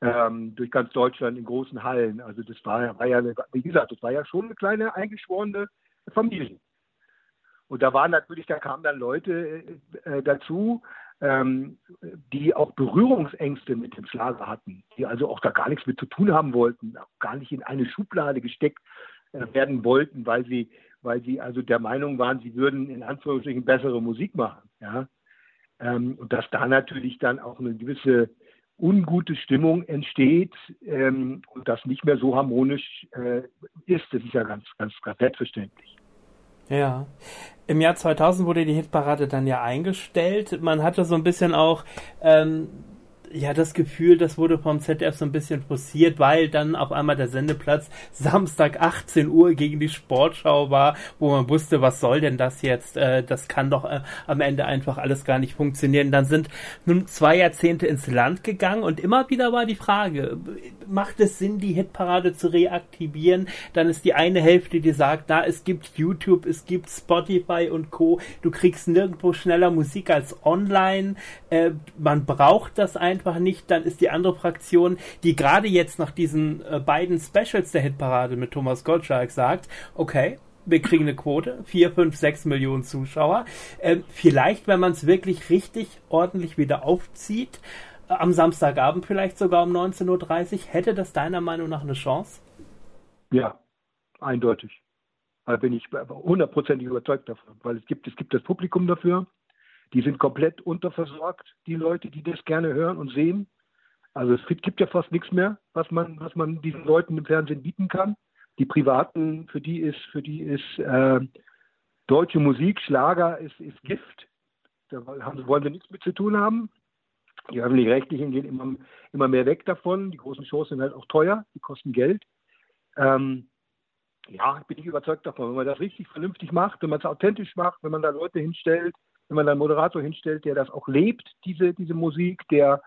ähm, 0.01 0.55
durch 0.55 0.71
ganz 0.71 0.91
Deutschland 0.93 1.37
in 1.37 1.45
großen 1.45 1.83
Hallen. 1.83 2.21
Also 2.21 2.43
das 2.43 2.57
war, 2.63 2.97
war 2.97 3.07
ja, 3.07 3.23
wie 3.53 3.61
gesagt, 3.61 3.91
das 3.91 4.01
war 4.03 4.11
ja 4.11 4.25
schon 4.25 4.45
eine 4.45 4.55
kleine 4.55 4.95
eingeschworene 4.95 5.67
Familie. 6.13 6.59
Und 7.67 7.82
da 7.82 7.93
waren 7.93 8.12
natürlich, 8.12 8.45
da 8.45 8.60
kamen 8.60 8.84
dann 8.84 8.99
Leute 8.99 9.63
äh, 10.06 10.17
äh, 10.17 10.23
dazu, 10.23 10.82
ähm, 11.21 11.78
die 12.34 12.54
auch 12.54 12.71
Berührungsängste 12.73 13.75
mit 13.75 13.95
dem 13.97 14.06
Schlager 14.06 14.47
hatten, 14.47 14.84
die 14.97 15.06
also 15.06 15.30
auch 15.30 15.39
da 15.39 15.51
gar 15.51 15.69
nichts 15.69 15.86
mit 15.88 15.99
zu 15.99 16.06
tun 16.06 16.34
haben 16.34 16.54
wollten, 16.54 16.95
gar 17.19 17.36
nicht 17.36 17.51
in 17.51 17.63
eine 17.63 17.86
Schublade 17.86 18.41
gesteckt 18.41 18.80
äh, 19.32 19.45
werden 19.54 19.84
wollten, 19.84 20.25
weil 20.25 20.45
sie, 20.45 20.69
weil 21.01 21.21
sie 21.21 21.39
also 21.41 21.62
der 21.62 21.80
Meinung 21.80 22.19
waren, 22.19 22.39
sie 22.39 22.56
würden 22.56 22.89
in 22.89 23.01
Anführungsstrichen 23.01 23.65
bessere 23.65 24.01
Musik 24.01 24.36
machen. 24.36 24.69
Ja? 24.80 25.08
Ähm, 25.80 26.15
und 26.19 26.34
dass 26.34 26.45
da 26.51 26.67
natürlich 26.67 27.17
dann 27.17 27.39
auch 27.39 27.60
eine 27.60 27.75
gewisse 27.75 28.30
ungute 28.78 29.36
Stimmung 29.38 29.84
entsteht 29.84 30.54
ähm, 30.86 31.41
und 31.54 31.67
das 31.67 31.84
nicht 31.86 32.04
mehr 32.04 32.17
so 32.17 32.36
harmonisch 32.36 33.08
äh, 33.12 33.43
ist, 33.86 34.06
das 34.12 34.21
ist 34.21 34.34
ja 34.34 34.43
ganz, 34.43 34.65
ganz, 34.78 34.93
ganz 35.01 35.17
selbstverständlich. 35.17 35.95
Ja. 36.69 37.06
Im 37.67 37.82
Jahr 37.82 37.95
2000 37.95 38.47
wurde 38.47 38.65
die 38.65 38.73
Hitparade 38.73 39.28
dann 39.28 39.47
ja 39.47 39.62
eingestellt. 39.63 40.62
Man 40.62 40.84
hatte 40.84 41.04
so 41.04 41.15
ein 41.15 41.23
bisschen 41.23 41.56
auch 41.56 41.84
ähm, 42.21 42.69
ja 43.33 43.53
das 43.53 43.73
Gefühl, 43.73 44.17
das 44.17 44.38
wurde 44.38 44.57
vom 44.57 44.79
ZDF 44.79 45.15
so 45.15 45.25
ein 45.25 45.31
bisschen 45.31 45.61
forciert, 45.61 46.19
weil 46.19 46.49
dann 46.49 46.75
auf 46.75 46.91
einmal 46.91 47.15
der 47.15 47.27
Sendeplatz 47.27 47.89
Samstag 48.11 48.81
18 48.81 49.27
Uhr 49.27 49.53
gegen 49.53 49.79
die 49.79 49.89
Sportschau 49.89 50.69
war, 50.69 50.95
wo 51.19 51.31
man 51.31 51.49
wusste, 51.49 51.81
was 51.81 51.99
soll 51.99 52.21
denn 52.21 52.38
das 52.38 52.61
jetzt? 52.61 52.97
Äh, 52.97 53.23
das 53.23 53.47
kann 53.47 53.69
doch 53.69 53.85
äh, 53.85 54.01
am 54.27 54.41
Ende 54.41 54.65
einfach 54.65 54.97
alles 54.97 55.25
gar 55.25 55.39
nicht 55.39 55.55
funktionieren. 55.55 56.11
Dann 56.11 56.25
sind 56.25 56.49
nun 56.85 57.07
zwei 57.07 57.38
Jahrzehnte 57.38 57.88
ins 57.88 58.07
Land 58.07 58.43
gegangen 58.43 58.83
und 58.83 58.99
immer 58.99 59.29
wieder 59.29 59.51
war 59.51 59.65
die 59.65 59.75
Frage, 59.75 60.38
macht 60.88 61.19
es 61.19 61.39
Sinn, 61.39 61.59
die 61.59 61.73
Hitparade 61.73 62.33
zu 62.33 62.47
reaktivieren? 62.47 63.47
Dann 63.73 63.88
ist 63.89 64.05
die 64.05 64.13
eine 64.13 64.41
Hälfte, 64.41 64.79
die 64.79 64.91
sagt, 64.91 65.25
na, 65.27 65.45
es 65.45 65.63
gibt 65.63 65.97
YouTube, 65.97 66.45
es 66.45 66.65
gibt 66.65 66.89
Spotify 66.89 67.69
und 67.71 67.91
Co. 67.91 68.19
Du 68.41 68.51
kriegst 68.51 68.88
nirgendwo 68.88 69.33
schneller 69.33 69.71
Musik 69.71 70.09
als 70.09 70.35
online. 70.45 71.15
Äh, 71.49 71.71
man 71.97 72.25
braucht 72.25 72.77
das 72.77 72.97
einfach 72.97 73.14
einfach 73.15 73.39
nicht, 73.39 73.71
dann 73.71 73.84
ist 73.84 74.01
die 74.01 74.10
andere 74.10 74.36
Fraktion, 74.36 74.97
die 75.23 75.36
gerade 75.36 75.67
jetzt 75.67 75.99
nach 75.99 76.12
diesen 76.12 76.62
äh, 76.65 76.80
beiden 76.80 77.19
Specials 77.19 77.71
der 77.71 77.82
Hitparade 77.82 78.36
mit 78.36 78.51
Thomas 78.51 78.84
Gottschalk 78.84 79.32
sagt, 79.32 79.69
okay, 79.95 80.38
wir 80.65 80.82
kriegen 80.82 81.06
eine 81.06 81.15
Quote, 81.15 81.63
4, 81.65 81.91
5, 81.91 82.15
6 82.15 82.45
Millionen 82.45 82.84
Zuschauer. 82.84 83.45
Ähm, 83.80 84.04
vielleicht, 84.10 84.67
wenn 84.67 84.80
man 84.80 84.91
es 84.91 85.08
wirklich 85.08 85.49
richtig 85.49 85.88
ordentlich 86.10 86.58
wieder 86.58 86.84
aufzieht, 86.84 87.62
äh, 88.10 88.13
am 88.13 88.34
Samstagabend 88.34 89.06
vielleicht 89.06 89.38
sogar 89.38 89.63
um 89.63 89.71
19.30 89.75 90.54
Uhr, 90.54 90.60
hätte 90.73 90.93
das 90.93 91.13
deiner 91.13 91.39
Meinung 91.39 91.69
nach 91.69 91.84
eine 91.84 91.93
Chance? 91.93 92.41
Ja, 93.32 93.60
eindeutig. 94.19 94.82
Da 95.45 95.56
bin 95.56 95.73
ich 95.73 95.88
hundertprozentig 96.10 96.88
überzeugt 96.88 97.30
davon, 97.30 97.56
weil 97.63 97.78
es 97.78 97.86
gibt, 97.86 98.08
es 98.08 98.15
gibt 98.15 98.34
das 98.34 98.41
Publikum 98.41 98.88
dafür, 98.88 99.28
die 99.93 100.02
sind 100.02 100.19
komplett 100.19 100.62
unterversorgt, 100.62 101.56
die 101.67 101.76
Leute, 101.76 102.10
die 102.10 102.24
das 102.24 102.43
gerne 102.45 102.74
hören 102.74 102.98
und 102.98 103.12
sehen. 103.12 103.48
Also 104.13 104.34
es 104.34 104.45
gibt 104.48 104.80
ja 104.80 104.88
fast 104.88 105.12
nichts 105.12 105.32
mehr, 105.32 105.58
was 105.74 105.89
man, 105.91 106.19
was 106.19 106.36
man 106.36 106.62
diesen 106.62 106.86
Leuten 106.86 107.17
im 107.17 107.26
Fernsehen 107.26 107.62
bieten 107.62 107.88
kann. 107.88 108.15
Die 108.60 108.65
Privaten, 108.65 109.48
für 109.48 109.60
die 109.60 109.80
ist, 109.80 110.00
für 110.12 110.21
die 110.21 110.41
ist 110.41 110.80
äh, 110.80 111.19
deutsche 112.08 112.39
Musik, 112.39 112.80
Schlager 112.82 113.38
ist, 113.39 113.60
ist 113.60 113.82
Gift. 113.84 114.28
Da 114.89 115.04
haben, 115.21 115.45
wollen 115.48 115.63
sie 115.63 115.69
nichts 115.69 115.89
mit 115.89 116.02
zu 116.04 116.13
tun 116.13 116.38
haben. 116.38 116.69
Die 117.52 117.62
öffentlich-rechtlichen 117.62 118.32
gehen 118.32 118.45
immer, 118.45 118.76
immer 119.12 119.28
mehr 119.28 119.45
weg 119.45 119.65
davon. 119.65 120.12
Die 120.12 120.17
großen 120.17 120.45
Shows 120.45 120.69
sind 120.69 120.82
halt 120.82 120.93
auch 120.93 121.06
teuer, 121.08 121.45
die 121.54 121.60
kosten 121.60 121.91
Geld. 121.91 122.24
Ähm, 122.98 123.50
ja, 124.30 124.63
bin 124.67 124.78
ich 124.78 124.86
überzeugt 124.86 125.26
davon. 125.26 125.50
Wenn 125.50 125.56
man 125.56 125.67
das 125.67 125.80
richtig 125.80 126.08
vernünftig 126.08 126.52
macht, 126.52 126.82
wenn 126.82 126.89
man 126.89 127.00
es 127.00 127.06
authentisch 127.06 127.56
macht, 127.56 127.84
wenn 127.84 127.91
man 127.91 128.02
da 128.02 128.10
Leute 128.10 128.39
hinstellt, 128.39 128.95
wenn 129.27 129.35
man 129.35 129.49
einen 129.49 129.59
Moderator 129.59 130.01
hinstellt, 130.01 130.45
der 130.45 130.55
das 130.55 130.69
auch 130.69 130.88
lebt, 130.88 131.29
diese, 131.45 131.73
diese 131.73 131.93
Musik, 131.93 132.47
der, 132.49 132.81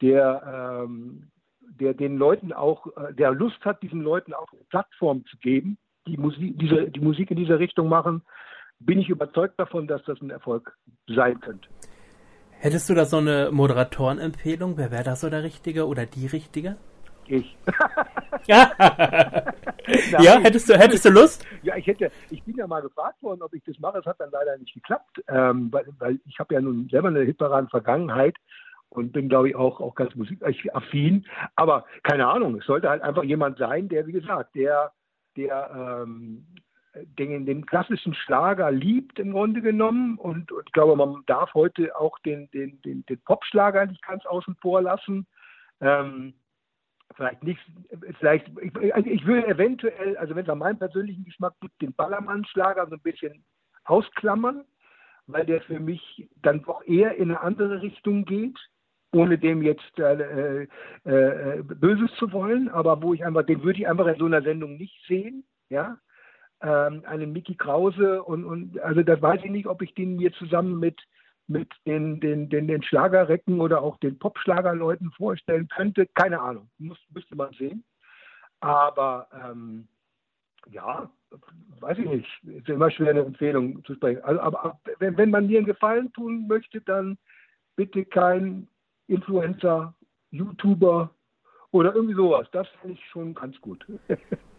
der, 0.00 0.84
ähm, 0.84 1.30
der 1.60 1.94
den 1.94 2.16
Leuten 2.16 2.52
auch, 2.52 2.86
äh, 2.96 3.14
der 3.14 3.32
Lust 3.32 3.64
hat, 3.64 3.82
diesen 3.82 4.00
Leuten 4.00 4.34
auch 4.34 4.52
eine 4.52 4.62
Plattform 4.70 5.24
zu 5.26 5.36
geben, 5.38 5.78
die 6.06 6.16
Musik, 6.16 6.58
diese, 6.58 6.90
die 6.90 7.00
Musik 7.00 7.30
in 7.30 7.36
dieser 7.36 7.58
Richtung 7.58 7.88
machen, 7.88 8.22
bin 8.80 8.98
ich 8.98 9.08
überzeugt 9.08 9.58
davon, 9.58 9.86
dass 9.86 10.02
das 10.04 10.20
ein 10.20 10.30
Erfolg 10.30 10.76
sein 11.06 11.40
könnte. 11.40 11.68
Hättest 12.50 12.88
du 12.88 12.94
da 12.94 13.04
so 13.04 13.18
eine 13.18 13.50
Moderatorenempfehlung? 13.52 14.76
Wer 14.76 14.90
wäre 14.90 15.04
da 15.04 15.16
so 15.16 15.28
der 15.30 15.42
Richtige 15.42 15.86
oder 15.86 16.06
die 16.06 16.26
Richtige? 16.26 16.76
Ich. 17.26 17.56
ja, 18.46 18.70
hättest, 20.42 20.68
du, 20.68 20.78
hättest 20.78 21.04
du 21.04 21.10
Lust? 21.10 21.46
Ja, 21.62 21.76
ich 21.76 21.86
hätte, 21.86 22.10
ich 22.30 22.42
bin 22.42 22.56
ja 22.56 22.66
mal 22.66 22.82
gefragt 22.82 23.22
worden, 23.22 23.42
ob 23.42 23.54
ich 23.54 23.62
das 23.64 23.78
mache. 23.78 23.98
Es 23.98 24.06
hat 24.06 24.20
dann 24.20 24.30
leider 24.30 24.56
nicht 24.58 24.74
geklappt, 24.74 25.22
ähm, 25.28 25.72
weil, 25.72 25.86
weil 25.98 26.20
ich 26.26 26.38
habe 26.38 26.54
ja 26.54 26.60
nun 26.60 26.88
selber 26.90 27.08
eine 27.08 27.22
Hitparaden-Vergangenheit 27.22 28.36
und 28.90 29.12
bin, 29.12 29.28
glaube 29.28 29.48
ich, 29.48 29.56
auch, 29.56 29.80
auch 29.80 29.94
ganz 29.94 30.14
musikaffin. 30.14 31.26
Aber 31.56 31.84
keine 32.02 32.26
Ahnung, 32.26 32.58
es 32.58 32.66
sollte 32.66 32.88
halt 32.88 33.02
einfach 33.02 33.24
jemand 33.24 33.58
sein, 33.58 33.88
der, 33.88 34.06
wie 34.06 34.12
gesagt, 34.12 34.54
der, 34.54 34.92
der 35.36 35.98
ähm, 36.06 36.46
den, 37.18 37.44
den 37.44 37.66
klassischen 37.66 38.14
Schlager 38.14 38.70
liebt 38.70 39.18
im 39.18 39.32
Grunde 39.32 39.60
genommen. 39.62 40.16
Und, 40.18 40.52
und 40.52 40.62
ich 40.66 40.72
glaube, 40.72 40.96
man 40.96 41.22
darf 41.26 41.52
heute 41.54 41.96
auch 41.98 42.18
den, 42.20 42.48
den, 42.52 42.80
den, 42.82 43.04
den 43.06 43.20
Popschlager 43.22 43.86
nicht 43.86 44.02
ganz 44.02 44.24
außen 44.26 44.56
vor 44.60 44.82
lassen. 44.82 45.26
Ähm, 45.80 46.34
vielleicht 47.14 47.42
nicht, 47.42 47.60
vielleicht, 48.18 48.50
ich, 48.60 49.06
ich 49.06 49.26
würde 49.26 49.46
eventuell, 49.46 50.16
also 50.16 50.34
wenn 50.34 50.44
es 50.44 50.50
an 50.50 50.58
meinem 50.58 50.78
persönlichen 50.78 51.24
Geschmack 51.24 51.54
gibt, 51.60 51.80
den 51.80 51.94
Ballermann-Schlager 51.94 52.86
so 52.86 52.94
ein 52.94 53.02
bisschen 53.02 53.44
ausklammern, 53.84 54.64
weil 55.26 55.46
der 55.46 55.60
für 55.62 55.80
mich 55.80 56.28
dann 56.42 56.62
doch 56.62 56.84
eher 56.86 57.16
in 57.16 57.30
eine 57.30 57.40
andere 57.40 57.82
Richtung 57.82 58.24
geht, 58.24 58.58
ohne 59.12 59.38
dem 59.38 59.62
jetzt 59.62 59.98
äh, 59.98 60.62
äh, 60.62 60.68
äh, 61.04 61.62
Böses 61.62 62.10
zu 62.18 62.32
wollen, 62.32 62.68
aber 62.68 63.00
wo 63.02 63.14
ich 63.14 63.24
einfach, 63.24 63.46
den 63.46 63.62
würde 63.62 63.78
ich 63.78 63.88
einfach 63.88 64.06
in 64.06 64.18
so 64.18 64.26
einer 64.26 64.42
Sendung 64.42 64.76
nicht 64.76 65.00
sehen, 65.06 65.44
ja. 65.68 65.98
ähm, 66.60 67.04
einen 67.06 67.32
Mickey 67.32 67.54
Krause 67.54 68.22
und, 68.24 68.44
und 68.44 68.80
also 68.80 69.02
das 69.02 69.22
weiß 69.22 69.40
ich 69.44 69.50
nicht, 69.50 69.66
ob 69.66 69.82
ich 69.82 69.94
den 69.94 70.16
mir 70.16 70.32
zusammen 70.32 70.80
mit 70.80 71.00
mit 71.46 71.68
den, 71.86 72.20
den, 72.20 72.48
den, 72.48 72.68
den 72.68 72.82
Schlagerrecken 72.82 73.60
oder 73.60 73.82
auch 73.82 73.98
den 73.98 74.18
Popschlagerleuten 74.18 75.10
vorstellen 75.12 75.68
könnte. 75.68 76.06
Keine 76.14 76.40
Ahnung, 76.40 76.70
Muss, 76.78 76.98
müsste 77.10 77.36
man 77.36 77.52
sehen. 77.52 77.84
Aber 78.60 79.28
ähm, 79.32 79.86
ja, 80.70 81.10
weiß 81.80 81.98
ich 81.98 82.06
nicht. 82.06 82.44
Ist 82.44 82.68
immer 82.68 82.90
schwer, 82.90 83.10
eine 83.10 83.20
Empfehlung 83.20 83.84
zu 83.84 83.94
sprechen. 83.94 84.22
Also, 84.22 84.40
aber 84.40 84.80
wenn, 84.98 85.16
wenn 85.18 85.30
man 85.30 85.46
mir 85.46 85.58
einen 85.58 85.66
Gefallen 85.66 86.12
tun 86.12 86.46
möchte, 86.46 86.80
dann 86.80 87.18
bitte 87.76 88.04
kein 88.04 88.68
Influencer, 89.06 89.94
YouTuber 90.30 91.10
oder 91.72 91.94
irgendwie 91.94 92.14
sowas. 92.14 92.48
Das 92.52 92.68
finde 92.80 92.94
ich 92.94 93.04
schon 93.10 93.34
ganz 93.34 93.60
gut. 93.60 93.84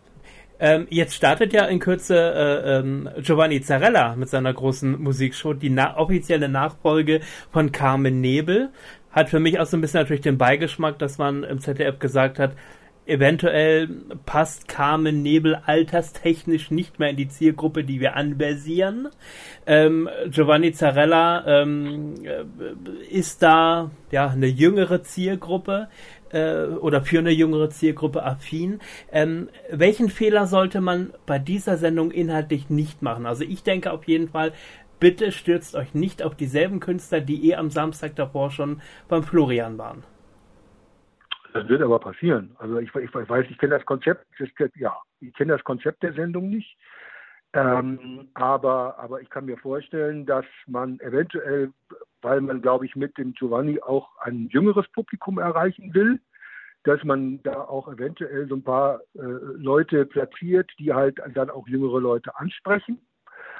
Ähm, 0.59 0.87
jetzt 0.89 1.15
startet 1.15 1.53
ja 1.53 1.65
in 1.65 1.79
Kürze 1.79 2.15
äh, 2.15 2.79
ähm, 2.79 3.09
Giovanni 3.19 3.61
Zarella 3.61 4.15
mit 4.15 4.29
seiner 4.29 4.53
großen 4.53 5.01
Musikshow, 5.01 5.53
die 5.53 5.69
na 5.69 5.97
offizielle 5.97 6.49
Nachfolge 6.49 7.21
von 7.51 7.71
Carmen 7.71 8.21
Nebel. 8.21 8.69
Hat 9.11 9.29
für 9.29 9.39
mich 9.39 9.59
auch 9.59 9.65
so 9.65 9.77
ein 9.77 9.81
bisschen 9.81 10.01
natürlich 10.01 10.21
den 10.21 10.37
Beigeschmack, 10.37 10.99
dass 10.99 11.17
man 11.17 11.43
im 11.43 11.59
ZDF 11.59 11.99
gesagt 11.99 12.39
hat, 12.39 12.53
eventuell 13.05 13.87
passt 14.25 14.67
Carmen 14.67 15.21
Nebel 15.21 15.55
alterstechnisch 15.65 16.71
nicht 16.71 16.99
mehr 16.99 17.09
in 17.09 17.17
die 17.17 17.27
Zielgruppe, 17.27 17.83
die 17.83 17.99
wir 17.99 18.15
anversieren. 18.15 19.09
Ähm, 19.65 20.09
Giovanni 20.27 20.71
Zarella 20.73 21.45
ähm, 21.45 22.15
äh, 22.23 22.45
ist 23.09 23.43
da 23.43 23.91
ja 24.11 24.29
eine 24.29 24.47
jüngere 24.47 25.03
Zielgruppe 25.03 25.87
äh, 26.31 26.65
oder 26.65 27.01
für 27.01 27.19
eine 27.19 27.31
jüngere 27.31 27.69
Zielgruppe 27.69 28.23
affin. 28.23 28.79
Ähm, 29.11 29.49
welchen 29.69 30.09
Fehler 30.09 30.47
sollte 30.47 30.81
man 30.81 31.13
bei 31.25 31.39
dieser 31.39 31.77
Sendung 31.77 32.11
inhaltlich 32.11 32.69
nicht 32.69 33.01
machen? 33.01 33.25
Also 33.25 33.43
ich 33.43 33.63
denke 33.63 33.91
auf 33.91 34.05
jeden 34.05 34.29
Fall, 34.29 34.51
bitte 34.99 35.31
stürzt 35.31 35.75
euch 35.75 35.93
nicht 35.93 36.23
auf 36.23 36.35
dieselben 36.35 36.79
Künstler, 36.79 37.21
die 37.21 37.49
eh 37.49 37.55
am 37.55 37.69
Samstag 37.69 38.15
davor 38.15 38.51
schon 38.51 38.81
beim 39.07 39.23
Florian 39.23 39.77
waren. 39.77 40.03
Das 41.53 41.69
wird 41.69 41.81
aber 41.81 41.99
passieren. 41.99 42.53
Also 42.59 42.79
ich, 42.79 42.93
ich 42.93 43.13
weiß, 43.13 43.45
ich 43.49 43.57
kenne 43.57 43.75
das 43.75 43.85
Konzept, 43.85 44.25
das, 44.39 44.49
ja, 44.75 44.93
ich 45.21 45.33
kenne 45.35 45.53
das 45.53 45.63
Konzept 45.63 46.03
der 46.03 46.13
Sendung 46.13 46.49
nicht. 46.49 46.77
Ähm, 47.53 48.27
aber, 48.33 48.99
aber 48.99 49.21
ich 49.21 49.29
kann 49.29 49.45
mir 49.45 49.57
vorstellen, 49.57 50.25
dass 50.25 50.43
man 50.67 50.99
eventuell, 50.99 51.71
weil 52.25 52.41
man, 52.41 52.61
glaube 52.61 52.87
ich, 52.87 52.95
mit 52.95 53.17
dem 53.19 53.33
Giovanni 53.33 53.79
auch 53.79 54.09
ein 54.19 54.49
jüngeres 54.49 54.87
Publikum 54.89 55.37
erreichen 55.37 55.93
will, 55.93 56.19
dass 56.83 57.03
man 57.03 57.41
da 57.43 57.53
auch 57.53 57.87
eventuell 57.87 58.47
so 58.47 58.55
ein 58.55 58.63
paar 58.63 58.99
äh, 59.13 59.19
Leute 59.21 60.05
platziert, 60.07 60.71
die 60.79 60.91
halt 60.91 61.19
dann 61.35 61.51
auch 61.51 61.67
jüngere 61.67 61.99
Leute 61.99 62.35
ansprechen. 62.37 62.99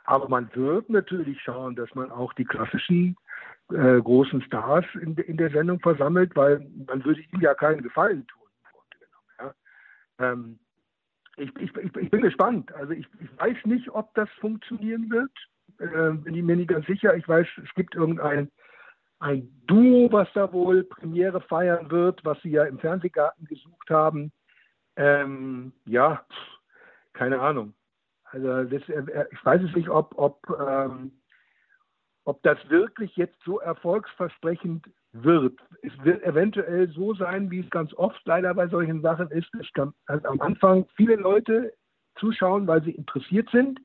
Aber 0.04 0.28
man 0.30 0.50
wird 0.56 0.90
natürlich 0.90 1.40
schauen, 1.42 1.76
dass 1.76 1.94
man 1.94 2.12
auch 2.12 2.34
die 2.34 2.46
klassischen 2.46 3.16
äh, 3.72 4.02
großen 4.02 4.42
Stars 4.42 4.86
in, 4.96 5.16
in, 5.16 5.38
der 5.38 5.52
Sendung 5.52 5.80
versammelt, 5.80 6.36
weil 6.36 6.68
man 6.88 7.06
würde 7.06 7.22
ihm 7.22 7.42
ja 7.42 7.54
keinen 7.54 7.84
Gefallen 7.84 8.26
tun. 8.28 8.48
Ja. 9.40 9.54
Ähm, 10.20 10.60
ich, 11.38 11.56
ich, 11.58 11.76
ich, 11.76 12.12
bin 12.12 12.22
gespannt. 12.22 12.74
Also 12.74 12.94
ich, 12.94 13.08
weiß 13.38 13.58
nicht, 13.66 13.90
ob 13.90 14.14
das 14.16 14.30
funktionieren 14.40 15.10
wird. 15.12 15.32
Äh, 15.80 16.12
bin 16.12 16.36
ich 16.36 16.44
mir 16.44 16.56
nicht 16.56 16.70
ganz 16.70 16.86
sicher. 16.86 17.16
Ich 17.16 17.28
weiß, 17.28 17.48
es 17.64 17.74
gibt 17.76 17.96
irgendein 17.96 18.52
ein 19.20 19.50
Duo, 19.66 20.12
was 20.12 20.28
da 20.34 20.52
wohl 20.52 20.84
Premiere 20.84 21.42
feiern 21.42 21.90
wird, 21.90 22.24
was 22.26 22.40
sie 22.42 22.52
ja 22.52 22.66
im 22.66 22.80
Fernsehgarten 22.80 23.46
gesucht 23.46 23.90
haben. 23.90 24.32
Ähm, 24.98 25.72
ja, 25.86 26.26
keine 27.14 27.40
Ahnung. 27.40 27.74
Also 28.26 28.66
das, 28.66 28.88
äh, 28.90 29.26
ich 29.32 29.46
weiß 29.46 29.62
es 29.62 29.76
nicht, 29.76 29.90
ob, 29.90 30.18
ob 30.18 30.42
ähm, 30.60 31.12
ob 32.26 32.42
das 32.42 32.58
wirklich 32.70 33.16
jetzt 33.16 33.38
so 33.46 33.60
erfolgsversprechend 33.60 34.90
wird. 35.14 35.60
Es 35.84 35.94
wird 36.04 36.24
eventuell 36.24 36.90
so 36.90 37.14
sein, 37.14 37.50
wie 37.52 37.60
es 37.60 37.70
ganz 37.70 37.94
oft 37.94 38.20
leider 38.26 38.54
bei 38.54 38.68
solchen 38.68 39.02
Sachen 39.02 39.30
ist, 39.30 39.50
dass 39.54 40.26
am 40.26 40.42
Anfang 40.42 40.88
viele 40.96 41.16
Leute 41.16 41.72
zuschauen, 42.16 42.68
weil 42.68 42.84
sie 42.84 42.92
interessiert 42.92 43.50
sind 43.52 43.80